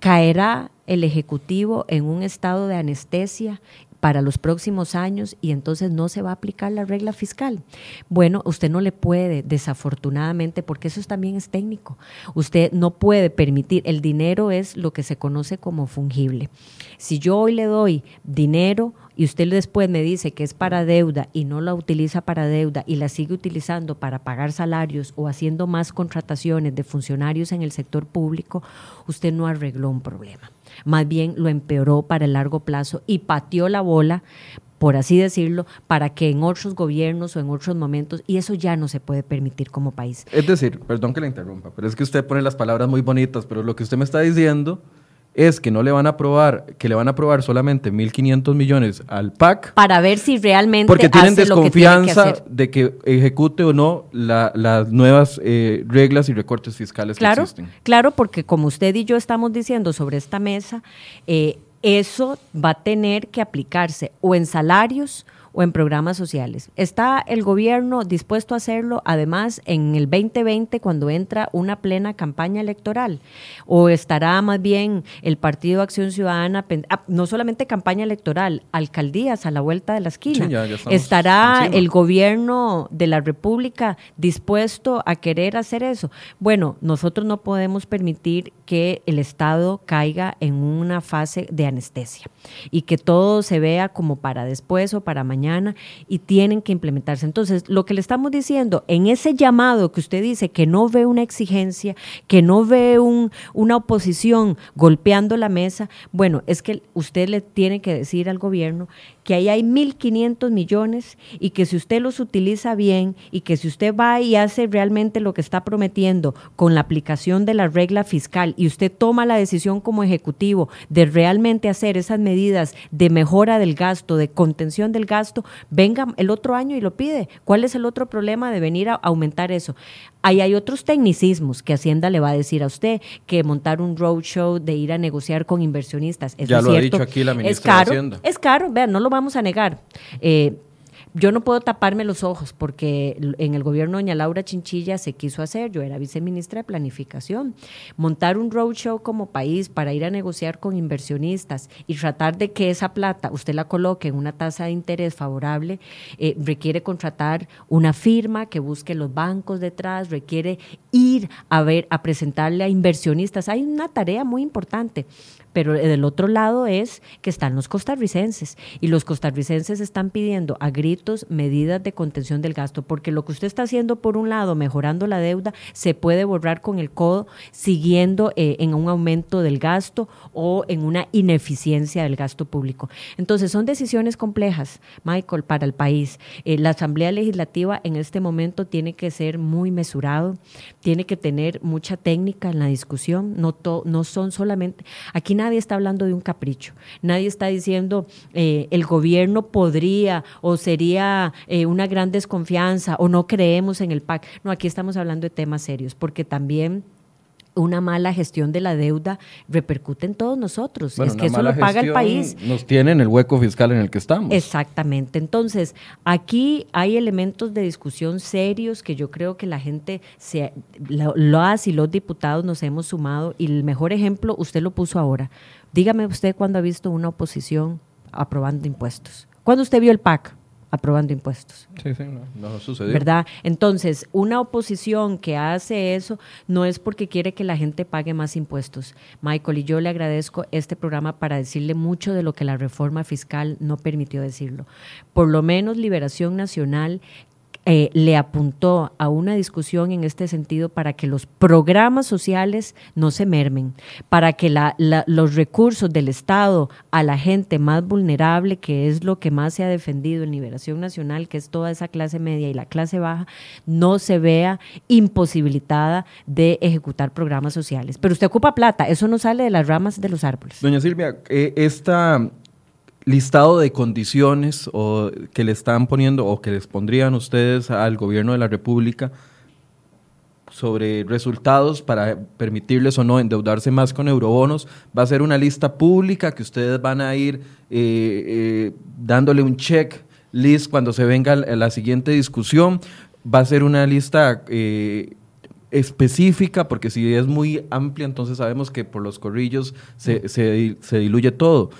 ¿Caerá 0.00 0.70
el 0.86 1.04
Ejecutivo 1.04 1.84
en 1.88 2.04
un 2.04 2.22
estado 2.22 2.66
de 2.66 2.76
anestesia 2.76 3.60
para 4.02 4.20
los 4.20 4.36
próximos 4.36 4.96
años 4.96 5.36
y 5.40 5.52
entonces 5.52 5.92
no 5.92 6.08
se 6.08 6.22
va 6.22 6.30
a 6.30 6.32
aplicar 6.32 6.72
la 6.72 6.84
regla 6.84 7.12
fiscal. 7.12 7.62
Bueno, 8.08 8.42
usted 8.44 8.68
no 8.68 8.80
le 8.80 8.90
puede, 8.90 9.44
desafortunadamente, 9.44 10.64
porque 10.64 10.88
eso 10.88 11.00
también 11.04 11.36
es 11.36 11.50
técnico, 11.50 11.96
usted 12.34 12.72
no 12.72 12.90
puede 12.90 13.30
permitir, 13.30 13.80
el 13.86 14.00
dinero 14.00 14.50
es 14.50 14.76
lo 14.76 14.92
que 14.92 15.04
se 15.04 15.14
conoce 15.14 15.56
como 15.56 15.86
fungible. 15.86 16.50
Si 16.98 17.20
yo 17.20 17.38
hoy 17.38 17.54
le 17.54 17.66
doy 17.66 18.02
dinero 18.24 18.92
y 19.14 19.24
usted 19.24 19.48
después 19.48 19.88
me 19.88 20.02
dice 20.02 20.32
que 20.32 20.42
es 20.42 20.52
para 20.52 20.84
deuda 20.84 21.28
y 21.32 21.44
no 21.44 21.60
la 21.60 21.72
utiliza 21.72 22.22
para 22.22 22.48
deuda 22.48 22.82
y 22.88 22.96
la 22.96 23.08
sigue 23.08 23.34
utilizando 23.34 23.94
para 24.00 24.24
pagar 24.24 24.50
salarios 24.50 25.12
o 25.14 25.28
haciendo 25.28 25.68
más 25.68 25.92
contrataciones 25.92 26.74
de 26.74 26.82
funcionarios 26.82 27.52
en 27.52 27.62
el 27.62 27.70
sector 27.70 28.04
público, 28.06 28.64
usted 29.06 29.32
no 29.32 29.46
arregló 29.46 29.90
un 29.90 30.00
problema 30.00 30.50
más 30.84 31.06
bien 31.08 31.34
lo 31.36 31.48
empeoró 31.48 32.02
para 32.02 32.24
el 32.24 32.32
largo 32.32 32.60
plazo 32.60 33.02
y 33.06 33.20
pateó 33.20 33.68
la 33.68 33.80
bola 33.80 34.22
por 34.82 34.96
así 34.96 35.16
decirlo, 35.16 35.64
para 35.86 36.08
que 36.08 36.28
en 36.28 36.42
otros 36.42 36.74
gobiernos 36.74 37.36
o 37.36 37.38
en 37.38 37.48
otros 37.50 37.76
momentos, 37.76 38.24
y 38.26 38.38
eso 38.38 38.52
ya 38.54 38.76
no 38.76 38.88
se 38.88 38.98
puede 38.98 39.22
permitir 39.22 39.70
como 39.70 39.92
país. 39.92 40.26
Es 40.32 40.44
decir, 40.44 40.80
perdón 40.80 41.14
que 41.14 41.20
le 41.20 41.28
interrumpa, 41.28 41.70
pero 41.70 41.86
es 41.86 41.94
que 41.94 42.02
usted 42.02 42.26
pone 42.26 42.42
las 42.42 42.56
palabras 42.56 42.88
muy 42.88 43.00
bonitas, 43.00 43.46
pero 43.46 43.62
lo 43.62 43.76
que 43.76 43.84
usted 43.84 43.96
me 43.96 44.02
está 44.02 44.18
diciendo 44.18 44.82
es 45.34 45.60
que 45.60 45.70
no 45.70 45.82
le 45.82 45.90
van 45.90 46.06
a 46.06 46.10
aprobar, 46.10 46.74
que 46.78 46.88
le 46.88 46.94
van 46.94 47.08
a 47.08 47.12
aprobar 47.12 47.42
solamente 47.42 47.92
1.500 47.92 48.54
millones 48.54 49.02
al 49.08 49.32
PAC. 49.32 49.72
Para 49.74 50.00
ver 50.00 50.18
si 50.18 50.38
realmente 50.38 50.86
porque 50.86 51.08
tienen 51.08 51.34
desconfianza 51.34 52.34
de 52.46 52.70
que 52.70 52.94
ejecute 53.04 53.64
o 53.64 53.72
no 53.72 54.06
las 54.12 54.88
nuevas 54.92 55.40
eh, 55.42 55.84
reglas 55.86 56.28
y 56.28 56.34
recortes 56.34 56.76
fiscales 56.76 57.18
que 57.18 57.24
existen. 57.24 57.70
Claro, 57.82 58.10
porque 58.10 58.44
como 58.44 58.66
usted 58.66 58.94
y 58.94 59.04
yo 59.04 59.16
estamos 59.16 59.52
diciendo 59.52 59.92
sobre 59.92 60.18
esta 60.18 60.38
mesa, 60.38 60.82
eh, 61.26 61.58
eso 61.82 62.38
va 62.54 62.70
a 62.70 62.82
tener 62.82 63.28
que 63.28 63.40
aplicarse 63.40 64.12
o 64.20 64.34
en 64.34 64.46
salarios 64.46 65.26
o 65.52 65.62
en 65.62 65.72
programas 65.72 66.16
sociales. 66.16 66.70
¿Está 66.76 67.22
el 67.26 67.42
gobierno 67.42 68.04
dispuesto 68.04 68.54
a 68.54 68.56
hacerlo 68.56 69.02
además 69.04 69.60
en 69.64 69.94
el 69.94 70.08
2020 70.08 70.80
cuando 70.80 71.10
entra 71.10 71.48
una 71.52 71.76
plena 71.76 72.14
campaña 72.14 72.60
electoral? 72.60 73.20
¿O 73.66 73.88
estará 73.88 74.40
más 74.42 74.60
bien 74.60 75.04
el 75.22 75.36
Partido 75.36 75.82
Acción 75.82 76.12
Ciudadana, 76.12 76.64
ah, 76.88 77.02
no 77.08 77.26
solamente 77.26 77.66
campaña 77.66 78.04
electoral, 78.04 78.62
alcaldías 78.72 79.46
a 79.46 79.50
la 79.50 79.60
vuelta 79.60 79.94
de 79.94 80.00
la 80.00 80.08
esquina? 80.08 80.48
¿Estará 80.90 81.68
el 81.72 81.88
gobierno 81.88 82.88
de 82.90 83.06
la 83.06 83.20
República 83.20 83.96
dispuesto 84.16 85.02
a 85.06 85.16
querer 85.16 85.56
hacer 85.56 85.82
eso? 85.82 86.10
Bueno, 86.38 86.76
nosotros 86.80 87.26
no 87.26 87.42
podemos 87.42 87.86
permitir 87.86 88.52
que 88.72 89.02
el 89.04 89.18
Estado 89.18 89.82
caiga 89.84 90.38
en 90.40 90.54
una 90.54 91.02
fase 91.02 91.46
de 91.52 91.66
anestesia 91.66 92.28
y 92.70 92.82
que 92.82 92.96
todo 92.96 93.42
se 93.42 93.60
vea 93.60 93.90
como 93.90 94.16
para 94.16 94.46
después 94.46 94.94
o 94.94 95.02
para 95.02 95.24
mañana 95.24 95.76
y 96.08 96.20
tienen 96.20 96.62
que 96.62 96.72
implementarse. 96.72 97.26
Entonces, 97.26 97.68
lo 97.68 97.84
que 97.84 97.92
le 97.92 98.00
estamos 98.00 98.30
diciendo, 98.30 98.82
en 98.88 99.08
ese 99.08 99.34
llamado 99.34 99.92
que 99.92 100.00
usted 100.00 100.22
dice 100.22 100.48
que 100.48 100.66
no 100.66 100.88
ve 100.88 101.04
una 101.04 101.20
exigencia, 101.20 101.96
que 102.28 102.40
no 102.40 102.64
ve 102.64 102.98
un, 102.98 103.30
una 103.52 103.76
oposición 103.76 104.56
golpeando 104.74 105.36
la 105.36 105.50
mesa, 105.50 105.90
bueno, 106.10 106.42
es 106.46 106.62
que 106.62 106.82
usted 106.94 107.28
le 107.28 107.42
tiene 107.42 107.82
que 107.82 107.92
decir 107.92 108.30
al 108.30 108.38
gobierno 108.38 108.88
que 109.24 109.34
ahí 109.34 109.48
hay 109.48 109.62
1.500 109.62 110.50
millones 110.50 111.18
y 111.38 111.50
que 111.50 111.66
si 111.66 111.76
usted 111.76 112.00
los 112.00 112.20
utiliza 112.20 112.74
bien 112.74 113.16
y 113.30 113.42
que 113.42 113.56
si 113.56 113.68
usted 113.68 113.94
va 113.94 114.20
y 114.20 114.36
hace 114.36 114.66
realmente 114.66 115.20
lo 115.20 115.34
que 115.34 115.40
está 115.40 115.64
prometiendo 115.64 116.34
con 116.56 116.74
la 116.74 116.80
aplicación 116.80 117.44
de 117.44 117.54
la 117.54 117.68
regla 117.68 118.04
fiscal 118.04 118.54
y 118.56 118.66
usted 118.66 118.90
toma 118.90 119.26
la 119.26 119.36
decisión 119.36 119.80
como 119.80 120.02
ejecutivo 120.02 120.68
de 120.88 121.06
realmente 121.06 121.68
hacer 121.68 121.96
esas 121.96 122.18
medidas 122.18 122.74
de 122.90 123.10
mejora 123.10 123.58
del 123.58 123.74
gasto, 123.74 124.16
de 124.16 124.28
contención 124.28 124.92
del 124.92 125.06
gasto, 125.06 125.44
venga 125.70 126.06
el 126.16 126.30
otro 126.30 126.54
año 126.54 126.76
y 126.76 126.80
lo 126.80 126.96
pide. 126.96 127.28
¿Cuál 127.44 127.64
es 127.64 127.74
el 127.74 127.84
otro 127.84 128.06
problema 128.06 128.50
de 128.50 128.60
venir 128.60 128.88
a 128.88 128.94
aumentar 128.94 129.52
eso? 129.52 129.74
Ahí 130.22 130.40
hay 130.40 130.54
otros 130.54 130.84
tecnicismos 130.84 131.62
que 131.62 131.74
Hacienda 131.74 132.08
le 132.08 132.20
va 132.20 132.30
a 132.30 132.36
decir 132.36 132.62
a 132.62 132.66
usted, 132.66 133.00
que 133.26 133.42
montar 133.42 133.80
un 133.80 133.96
roadshow, 133.96 134.60
de 134.60 134.74
ir 134.74 134.92
a 134.92 134.98
negociar 134.98 135.46
con 135.46 135.62
inversionistas. 135.62 136.36
ya 136.36 136.62
lo 136.62 136.72
ha 136.72 136.80
dicho 136.80 137.02
aquí 137.02 137.24
la 137.24 137.34
ministra 137.34 137.50
es 137.50 137.60
caro, 137.60 137.90
de 137.90 137.96
Hacienda. 137.98 138.20
Es 138.22 138.38
caro, 138.38 138.70
vean, 138.70 138.92
no 138.92 139.00
lo 139.00 139.10
vamos 139.12 139.36
a 139.36 139.42
negar. 139.42 139.78
Eh, 140.20 140.54
yo 141.14 141.30
no 141.30 141.42
puedo 141.42 141.60
taparme 141.60 142.04
los 142.04 142.24
ojos 142.24 142.54
porque 142.54 143.18
en 143.38 143.54
el 143.54 143.62
gobierno 143.62 143.98
de 143.98 144.02
doña 144.04 144.14
Laura 144.14 144.42
Chinchilla 144.42 144.96
se 144.96 145.12
quiso 145.12 145.42
hacer, 145.42 145.70
yo 145.70 145.82
era 145.82 145.98
viceministra 145.98 146.60
de 146.60 146.64
Planificación, 146.64 147.54
montar 147.98 148.38
un 148.38 148.50
roadshow 148.50 149.02
como 149.02 149.26
país 149.26 149.68
para 149.68 149.92
ir 149.92 150.06
a 150.06 150.10
negociar 150.10 150.58
con 150.58 150.74
inversionistas 150.74 151.68
y 151.86 151.96
tratar 151.96 152.38
de 152.38 152.52
que 152.52 152.70
esa 152.70 152.94
plata 152.94 153.30
usted 153.30 153.52
la 153.52 153.68
coloque 153.68 154.08
en 154.08 154.14
una 154.14 154.32
tasa 154.32 154.64
de 154.64 154.70
interés 154.70 155.14
favorable, 155.14 155.80
eh, 156.16 156.34
requiere 156.38 156.82
contratar 156.82 157.46
una 157.68 157.92
firma 157.92 158.46
que 158.46 158.60
busque 158.60 158.94
los 158.94 159.12
bancos 159.12 159.60
detrás, 159.60 160.08
requiere 160.08 160.58
ir 160.92 161.28
a 161.50 161.62
ver, 161.62 161.86
a 161.90 162.02
presentarle 162.02 162.64
a 162.64 162.68
inversionistas. 162.68 163.50
Hay 163.50 163.62
una 163.62 163.88
tarea 163.88 164.24
muy 164.24 164.40
importante 164.42 165.06
pero 165.52 165.74
del 165.74 166.04
otro 166.04 166.28
lado 166.28 166.66
es 166.66 167.02
que 167.20 167.28
están 167.28 167.54
los 167.54 167.68
costarricenses 167.68 168.56
y 168.80 168.88
los 168.88 169.04
costarricenses 169.04 169.80
están 169.80 170.08
pidiendo 170.08 170.56
a 170.60 170.70
gritos 170.70 171.01
medidas 171.28 171.82
de 171.82 171.92
contención 171.92 172.42
del 172.42 172.54
gasto, 172.54 172.82
porque 172.82 173.12
lo 173.12 173.24
que 173.24 173.32
usted 173.32 173.46
está 173.46 173.62
haciendo 173.62 173.96
por 173.96 174.16
un 174.16 174.28
lado, 174.28 174.54
mejorando 174.54 175.06
la 175.06 175.18
deuda, 175.18 175.52
se 175.72 175.94
puede 175.94 176.24
borrar 176.24 176.60
con 176.60 176.78
el 176.78 176.90
codo 176.90 177.26
siguiendo 177.50 178.32
eh, 178.36 178.56
en 178.60 178.74
un 178.74 178.88
aumento 178.88 179.40
del 179.40 179.58
gasto 179.58 180.08
o 180.32 180.64
en 180.68 180.82
una 180.82 181.08
ineficiencia 181.12 182.02
del 182.04 182.16
gasto 182.16 182.44
público. 182.44 182.88
Entonces 183.16 183.50
son 183.50 183.66
decisiones 183.66 184.16
complejas, 184.16 184.80
Michael, 185.04 185.42
para 185.42 185.64
el 185.64 185.72
país. 185.72 186.18
Eh, 186.44 186.58
la 186.58 186.70
Asamblea 186.70 187.12
Legislativa 187.12 187.80
en 187.84 187.96
este 187.96 188.20
momento 188.20 188.66
tiene 188.66 188.92
que 188.94 189.10
ser 189.10 189.38
muy 189.38 189.70
mesurado, 189.70 190.36
tiene 190.80 191.04
que 191.04 191.16
tener 191.16 191.62
mucha 191.62 191.96
técnica 191.96 192.50
en 192.50 192.58
la 192.58 192.66
discusión, 192.66 193.34
no, 193.36 193.56
no 193.84 194.04
son 194.04 194.32
solamente, 194.32 194.84
aquí 195.12 195.34
nadie 195.34 195.58
está 195.58 195.74
hablando 195.74 196.06
de 196.06 196.14
un 196.14 196.20
capricho, 196.20 196.74
nadie 197.02 197.26
está 197.26 197.46
diciendo 197.46 198.06
eh, 198.34 198.68
el 198.70 198.84
gobierno 198.84 199.48
podría 199.48 200.24
o 200.40 200.56
sería 200.56 200.91
eh, 200.98 201.66
una 201.66 201.86
gran 201.86 202.10
desconfianza 202.10 202.96
o 202.96 203.08
no 203.08 203.26
creemos 203.26 203.80
en 203.80 203.92
el 203.92 204.02
PAC. 204.02 204.26
No, 204.44 204.50
aquí 204.50 204.66
estamos 204.66 204.96
hablando 204.96 205.26
de 205.26 205.30
temas 205.30 205.62
serios, 205.62 205.94
porque 205.94 206.24
también 206.24 206.84
una 207.54 207.80
mala 207.80 208.12
gestión 208.12 208.52
de 208.52 208.60
la 208.60 208.76
deuda 208.76 209.18
repercute 209.48 210.06
en 210.06 210.14
todos 210.14 210.38
nosotros. 210.38 210.98
es 210.98 211.14
que 211.14 211.26
eso 211.26 211.42
lo 211.42 211.54
paga 211.56 211.80
el 211.80 211.92
país. 211.92 212.36
Nos 212.42 212.66
tiene 212.66 212.92
en 212.92 213.00
el 213.00 213.08
hueco 213.08 213.38
fiscal 213.38 213.72
en 213.72 213.78
el 213.78 213.90
que 213.90 213.98
estamos. 213.98 214.32
Exactamente. 214.32 215.18
Entonces, 215.18 215.74
aquí 216.04 216.66
hay 216.72 216.96
elementos 216.96 217.52
de 217.52 217.62
discusión 217.62 218.20
serios 218.20 218.82
que 218.82 218.96
yo 218.96 219.10
creo 219.10 219.36
que 219.36 219.46
la 219.46 219.60
gente, 219.60 220.00
se, 220.16 220.52
lo, 220.88 221.14
y 221.64 221.72
los 221.72 221.90
diputados 221.90 222.44
nos 222.44 222.62
hemos 222.62 222.86
sumado. 222.86 223.34
Y 223.38 223.46
el 223.46 223.64
mejor 223.64 223.92
ejemplo, 223.92 224.34
usted 224.38 224.62
lo 224.62 224.70
puso 224.70 224.98
ahora. 224.98 225.30
Dígame 225.72 226.06
usted 226.06 226.34
cuándo 226.34 226.58
ha 226.58 226.62
visto 226.62 226.90
una 226.90 227.08
oposición 227.08 227.80
aprobando 228.12 228.66
impuestos. 228.66 229.28
¿Cuándo 229.44 229.62
usted 229.62 229.80
vio 229.80 229.90
el 229.90 229.98
PAC? 229.98 230.36
Aprobando 230.72 231.12
impuestos. 231.12 231.68
Sí, 231.82 231.94
sí, 231.94 232.04
no, 232.34 232.58
sucedió. 232.58 232.94
¿Verdad? 232.94 233.26
Entonces, 233.42 234.08
una 234.10 234.40
oposición 234.40 235.18
que 235.18 235.36
hace 235.36 235.94
eso 235.94 236.18
no 236.48 236.64
es 236.64 236.78
porque 236.78 237.08
quiere 237.08 237.34
que 237.34 237.44
la 237.44 237.58
gente 237.58 237.84
pague 237.84 238.14
más 238.14 238.36
impuestos. 238.36 238.94
Michael, 239.20 239.58
y 239.58 239.64
yo 239.64 239.80
le 239.80 239.90
agradezco 239.90 240.46
este 240.50 240.74
programa 240.74 241.18
para 241.18 241.36
decirle 241.36 241.74
mucho 241.74 242.14
de 242.14 242.22
lo 242.22 242.32
que 242.32 242.46
la 242.46 242.56
reforma 242.56 243.04
fiscal 243.04 243.58
no 243.60 243.76
permitió 243.76 244.22
decirlo. 244.22 244.66
Por 245.12 245.28
lo 245.28 245.42
menos 245.42 245.76
Liberación 245.76 246.36
Nacional 246.36 247.02
eh, 247.64 247.90
le 247.92 248.16
apuntó 248.16 248.92
a 248.98 249.08
una 249.08 249.34
discusión 249.34 249.92
en 249.92 250.02
este 250.02 250.26
sentido 250.26 250.68
para 250.68 250.94
que 250.94 251.06
los 251.06 251.26
programas 251.26 252.06
sociales 252.06 252.74
no 252.96 253.12
se 253.12 253.24
mermen, 253.24 253.74
para 254.08 254.32
que 254.32 254.52
los 255.06 255.34
recursos 255.36 255.90
del 255.90 256.08
Estado 256.08 256.70
a 256.90 257.04
la 257.04 257.16
gente 257.16 257.60
más 257.60 257.86
vulnerable, 257.86 258.56
que 258.56 258.88
es 258.88 259.04
lo 259.04 259.20
que 259.20 259.30
más 259.30 259.54
se 259.54 259.62
ha 259.62 259.68
defendido 259.68 260.24
en 260.24 260.32
Liberación 260.32 260.80
Nacional, 260.80 261.28
que 261.28 261.38
es 261.38 261.50
toda 261.50 261.70
esa 261.70 261.86
clase 261.86 262.18
media 262.18 262.48
y 262.48 262.54
la 262.54 262.66
clase 262.66 262.98
baja, 262.98 263.28
no 263.64 264.00
se 264.00 264.18
vea 264.18 264.58
imposibilitada 264.88 266.04
de 266.26 266.58
ejecutar 266.62 267.12
programas 267.12 267.52
sociales. 267.52 267.96
Pero 267.98 268.12
usted 268.12 268.26
ocupa 268.26 268.54
plata, 268.56 268.88
eso 268.88 269.06
no 269.06 269.18
sale 269.18 269.44
de 269.44 269.50
las 269.50 269.68
ramas 269.68 270.00
de 270.00 270.08
los 270.08 270.24
árboles. 270.24 270.60
Doña 270.60 270.80
Silvia, 270.80 271.18
eh, 271.28 271.52
esta 271.56 272.28
listado 273.04 273.58
de 273.58 273.72
condiciones 273.72 274.70
o 274.72 275.10
que 275.32 275.44
le 275.44 275.52
están 275.52 275.86
poniendo 275.86 276.26
o 276.26 276.40
que 276.40 276.50
les 276.50 276.66
pondrían 276.66 277.14
ustedes 277.14 277.70
al 277.70 277.96
gobierno 277.96 278.32
de 278.32 278.38
la 278.38 278.48
República 278.48 279.12
sobre 280.52 281.04
resultados 281.04 281.82
para 281.82 282.18
permitirles 282.36 282.98
o 282.98 283.04
no 283.04 283.18
endeudarse 283.18 283.70
más 283.70 283.94
con 283.94 284.06
eurobonos, 284.06 284.68
va 284.96 285.02
a 285.02 285.06
ser 285.06 285.22
una 285.22 285.38
lista 285.38 285.76
pública 285.76 286.32
que 286.32 286.42
ustedes 286.42 286.80
van 286.80 287.00
a 287.00 287.16
ir 287.16 287.36
eh, 287.70 288.24
eh, 288.26 288.72
dándole 288.98 289.42
un 289.42 289.56
check 289.56 290.04
list 290.30 290.70
cuando 290.70 290.92
se 290.92 291.04
venga 291.04 291.34
la 291.36 291.70
siguiente 291.70 292.10
discusión. 292.10 292.80
Va 293.26 293.38
a 293.38 293.44
ser 293.44 293.62
una 293.62 293.86
lista 293.86 294.42
eh, 294.48 295.14
específica, 295.70 296.68
porque 296.68 296.90
si 296.90 297.14
es 297.14 297.26
muy 297.26 297.64
amplia, 297.70 298.04
entonces 298.04 298.38
sabemos 298.38 298.70
que 298.70 298.84
por 298.84 299.00
los 299.00 299.18
corrillos 299.18 299.74
se, 299.96 300.28
se 300.28 300.98
diluye 300.98 301.30
todo 301.30 301.70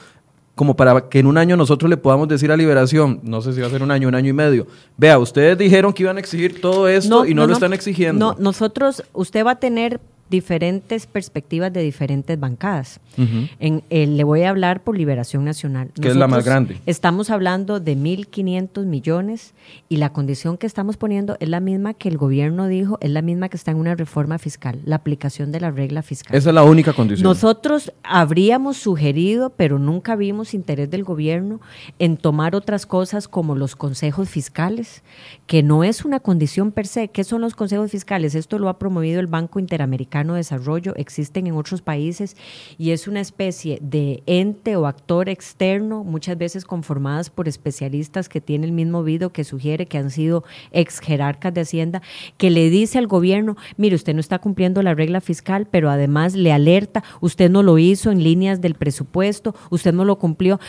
como 0.54 0.76
para 0.76 1.08
que 1.08 1.18
en 1.18 1.26
un 1.26 1.38
año 1.38 1.56
nosotros 1.56 1.88
le 1.88 1.96
podamos 1.96 2.28
decir 2.28 2.52
a 2.52 2.56
Liberación, 2.56 3.20
no 3.22 3.40
sé 3.40 3.52
si 3.52 3.60
va 3.60 3.68
a 3.68 3.70
ser 3.70 3.82
un 3.82 3.90
año, 3.90 4.08
un 4.08 4.14
año 4.14 4.28
y 4.28 4.32
medio, 4.34 4.66
vea, 4.96 5.18
ustedes 5.18 5.56
dijeron 5.56 5.92
que 5.92 6.02
iban 6.02 6.18
a 6.18 6.20
exigir 6.20 6.60
todo 6.60 6.88
esto 6.88 7.24
y 7.24 7.34
no, 7.34 7.46
lo 7.46 7.54
están 7.54 7.72
exigiendo. 7.72 8.34
No, 8.34 8.36
nosotros, 8.38 9.02
usted 9.14 9.46
va 9.46 9.52
a 9.52 9.58
tener 9.58 10.00
diferentes 10.32 11.06
perspectivas 11.06 11.70
de 11.72 11.82
diferentes 11.82 12.40
bancadas. 12.40 13.00
en, 13.18 13.82
eh, 13.90 14.06
le 14.06 14.24
voy 14.24 14.42
a 14.42 14.48
hablar 14.48 14.82
por 14.82 14.96
Liberación 14.96 15.44
Nacional. 15.44 15.90
Que 16.00 16.08
es 16.08 16.16
la 16.16 16.26
más 16.26 16.44
grande. 16.44 16.80
Estamos 16.86 17.28
hablando 17.28 17.78
de 17.78 17.94
1.500 17.94 18.86
millones 18.86 19.52
y 19.90 19.98
la 19.98 20.14
condición 20.14 20.56
que 20.56 20.66
estamos 20.66 20.96
poniendo 20.96 21.36
es 21.38 21.50
la 21.50 21.60
misma 21.60 21.92
que 21.92 22.08
el 22.08 22.16
gobierno 22.16 22.66
dijo, 22.66 22.96
es 23.02 23.10
la 23.10 23.20
misma 23.20 23.50
que 23.50 23.58
está 23.58 23.72
en 23.72 23.76
una 23.76 23.94
reforma 23.94 24.38
fiscal, 24.38 24.80
la 24.86 24.96
aplicación 24.96 25.52
de 25.52 25.60
la 25.60 25.70
regla 25.70 26.00
fiscal. 26.02 26.34
Esa 26.34 26.48
es 26.48 26.54
la 26.54 26.64
única 26.64 26.94
condición. 26.94 27.24
Nosotros 27.24 27.92
habríamos 28.02 28.78
sugerido, 28.78 29.50
pero 29.50 29.78
nunca 29.78 30.16
vimos 30.16 30.54
interés 30.54 30.88
del 30.90 31.04
gobierno 31.04 31.60
en 31.98 32.16
tomar 32.16 32.56
otras 32.56 32.86
cosas 32.86 33.28
como 33.28 33.54
los 33.54 33.76
consejos 33.76 34.30
fiscales, 34.30 35.02
que 35.46 35.62
no 35.62 35.84
es 35.84 36.06
una 36.06 36.20
condición 36.20 36.72
per 36.72 36.86
se. 36.86 37.08
¿Qué 37.08 37.22
son 37.22 37.42
los 37.42 37.54
consejos 37.54 37.90
fiscales? 37.90 38.34
Esto 38.34 38.58
lo 38.58 38.70
ha 38.70 38.78
promovido 38.78 39.20
el 39.20 39.26
Banco 39.26 39.60
Interamericano 39.60 40.21
De 40.28 40.38
Desarrollo, 40.38 40.94
existen 40.96 41.46
en 41.46 41.54
otros 41.54 41.82
países 41.82 42.36
y 42.78 42.92
es 42.92 43.08
una 43.08 43.20
especie 43.20 43.78
de 43.82 44.22
ente 44.26 44.76
o 44.76 44.86
actor 44.86 45.28
externo, 45.28 46.04
muchas 46.04 46.38
veces 46.38 46.64
conformadas 46.64 47.30
por 47.30 47.48
especialistas 47.48 48.28
que 48.28 48.40
tienen 48.40 48.70
el 48.70 48.72
mismo 48.72 49.02
video 49.02 49.32
que 49.32 49.44
sugiere 49.44 49.86
que 49.86 49.98
han 49.98 50.10
sido 50.10 50.44
ex 50.70 51.00
jerarcas 51.00 51.52
de 51.52 51.62
Hacienda, 51.62 52.02
que 52.38 52.50
le 52.50 52.70
dice 52.70 52.98
al 52.98 53.06
gobierno, 53.06 53.56
mire, 53.76 53.96
usted 53.96 54.14
no 54.14 54.20
está 54.20 54.38
cumpliendo 54.38 54.82
la 54.82 54.94
regla 54.94 55.20
fiscal, 55.20 55.66
pero 55.70 55.90
además 55.90 56.34
le 56.34 56.52
alerta, 56.52 57.02
usted 57.20 57.50
no 57.50 57.62
lo 57.62 57.78
hizo 57.78 58.10
en 58.10 58.22
líneas 58.22 58.60
del 58.60 58.74
presupuesto, 58.74 59.54
usted 59.70 59.92
no 59.92 60.04
lo 60.04 60.18
cumplió. 60.18 60.60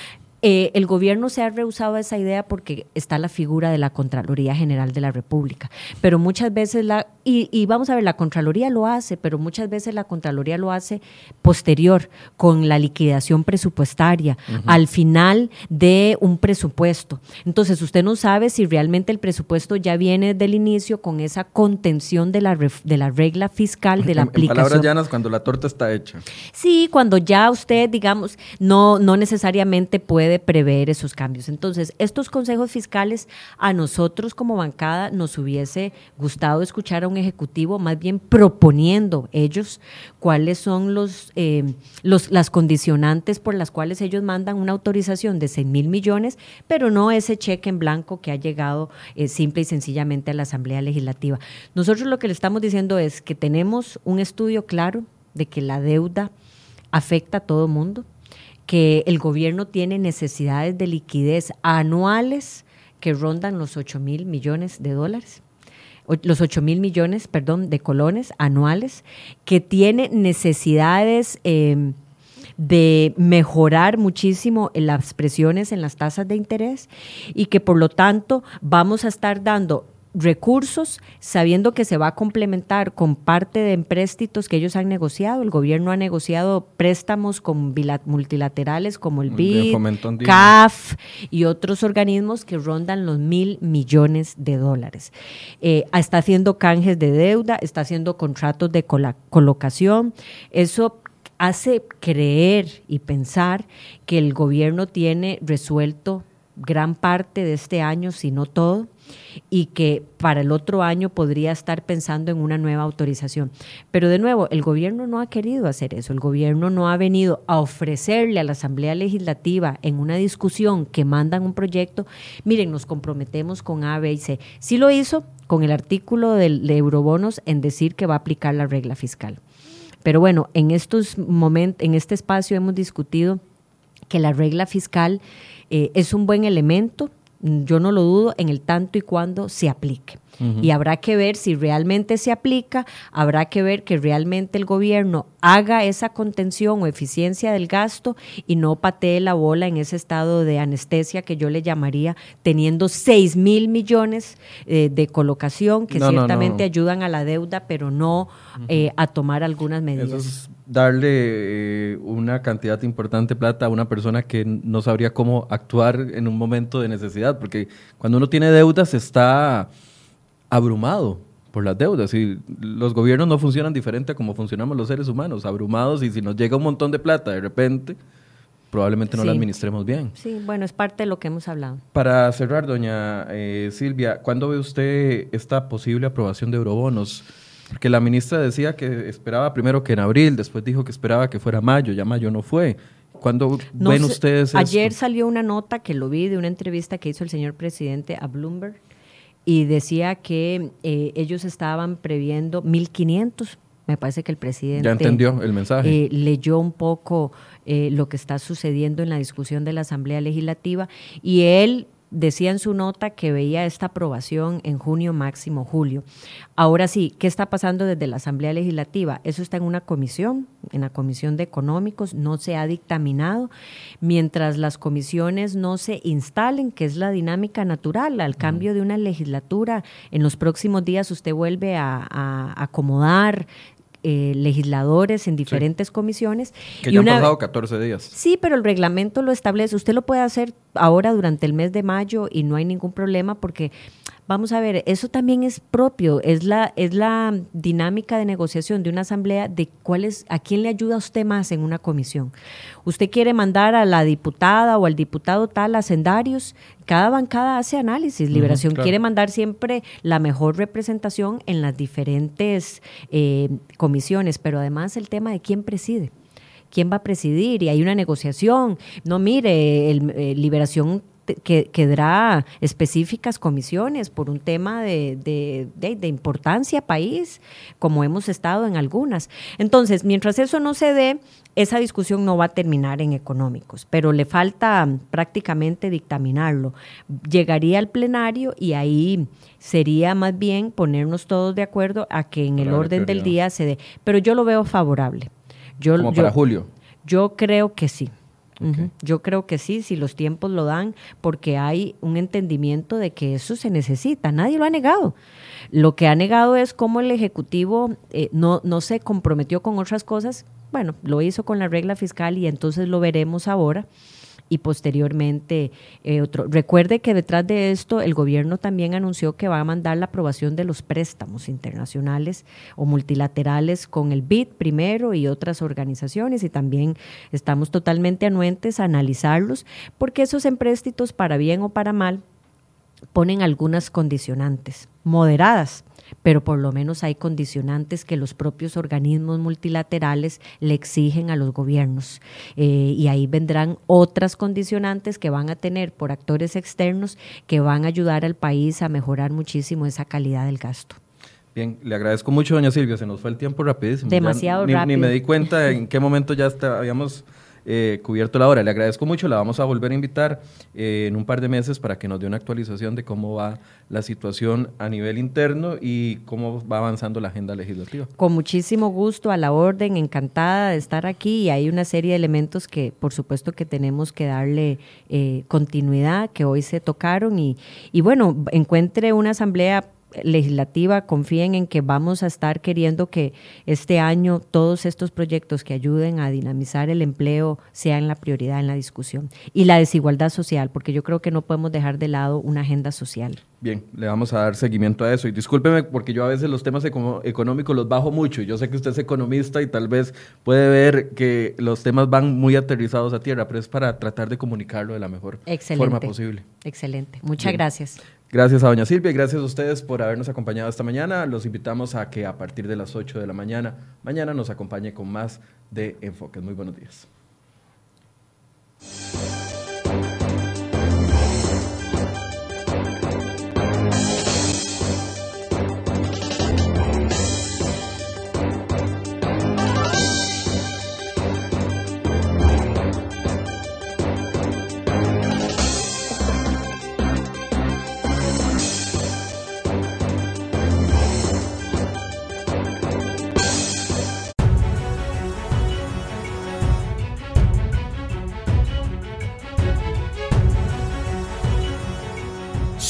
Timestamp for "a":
1.95-2.01, 7.89-7.95, 33.57-33.73, 37.03-37.07, 50.31-50.33, 57.39-57.41, 79.05-79.07, 82.07-82.15, 117.47-117.59, 118.39-118.43, 123.83-123.99, 128.15-128.17, 157.03-157.09, 158.97-159.07, 163.65-163.69, 174.13-174.15, 198.19-198.27, 231.75-232.07, 232.09-232.63, 244.53-244.61, 250.29-250.39, 250.95-250.97, 253.75-253.83, 255.75-255.81, 266.97-267.03, 282.45-282.49, 292.09-292.23, 319.59-319.63, 328.79-328.83, 341.29-341.35, 345.49-345.55, 347.85-347.87, 348.81-348.89, 359.59-359.65, 359.91-359.95, 364.79-364.89, 369.31-369.37, 382.23-382.27, 386.19-386.29, 394.33-394.39, 395.05-395.13, 396.25-396.27, 403.13-403.21, 408.63-408.67, 409.39-409.45, 411.93-412.09, 412.25-412.35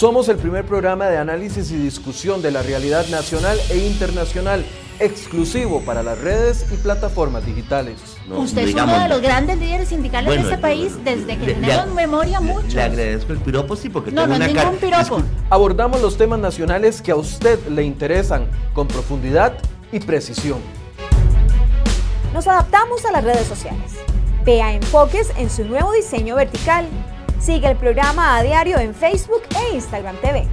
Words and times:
Somos 0.04 0.28
el 0.28 0.36
primer 0.36 0.66
programa 0.66 1.08
de 1.08 1.16
análisis 1.16 1.72
y 1.72 1.78
discusión 1.78 2.42
de 2.42 2.52
la 2.52 2.62
realidad 2.62 3.08
nacional 3.08 3.58
e 3.70 3.78
internacional, 3.78 4.66
exclusivo 5.00 5.80
para 5.80 6.04
las 6.04 6.20
redes 6.20 6.66
y 6.74 6.76
plataformas 6.76 7.46
digitales. 7.46 8.02
Usted 8.30 8.68
es 8.68 8.74
uno 8.74 9.00
de 9.00 9.08
los 9.08 9.22
grandes 9.22 9.60
líderes 9.60 9.88
sindicales 9.88 10.36
de 10.36 10.42
este 10.42 10.58
país 10.58 11.02
desde 11.06 11.38
que 11.38 11.54
tenemos 11.54 11.96
memoria 11.96 12.42
mucho. 12.42 12.76
Le 12.76 12.82
agradezco 12.82 13.32
el 13.32 13.40
piropo, 13.40 13.78
sí, 13.78 13.88
porque 13.88 14.12
no, 14.12 14.24
tengo 14.24 14.38
no 14.38 14.44
una 14.44 14.48
ningún 14.48 14.76
piropo. 14.76 15.24
Abordamos 15.50 16.02
los 16.02 16.18
temas 16.18 16.40
nacionales 16.40 17.02
que 17.02 17.12
a 17.12 17.16
usted 17.16 17.66
le 17.70 17.84
interesan 17.84 18.50
con 18.74 18.90
profundidad 18.90 19.54
y 19.94 20.02
precisión. 20.02 20.60
Nos 22.34 22.46
adaptamos 22.46 23.06
a 23.06 23.12
las 23.14 23.24
redes 23.24 23.48
sociales. 23.48 23.94
Vea 24.44 24.74
enfoques 24.74 25.32
en 25.38 25.50
su 25.50 25.64
nuevo 25.64 25.94
diseño 25.94 26.36
vertical 26.36 26.90
Sigue 27.44 27.70
el 27.70 27.76
programa 27.76 28.38
a 28.38 28.42
diario 28.42 28.80
en 28.80 28.96
Facebook 28.96 29.42
e 29.54 29.76
Instagram 29.76 30.16
TV. 30.22 30.48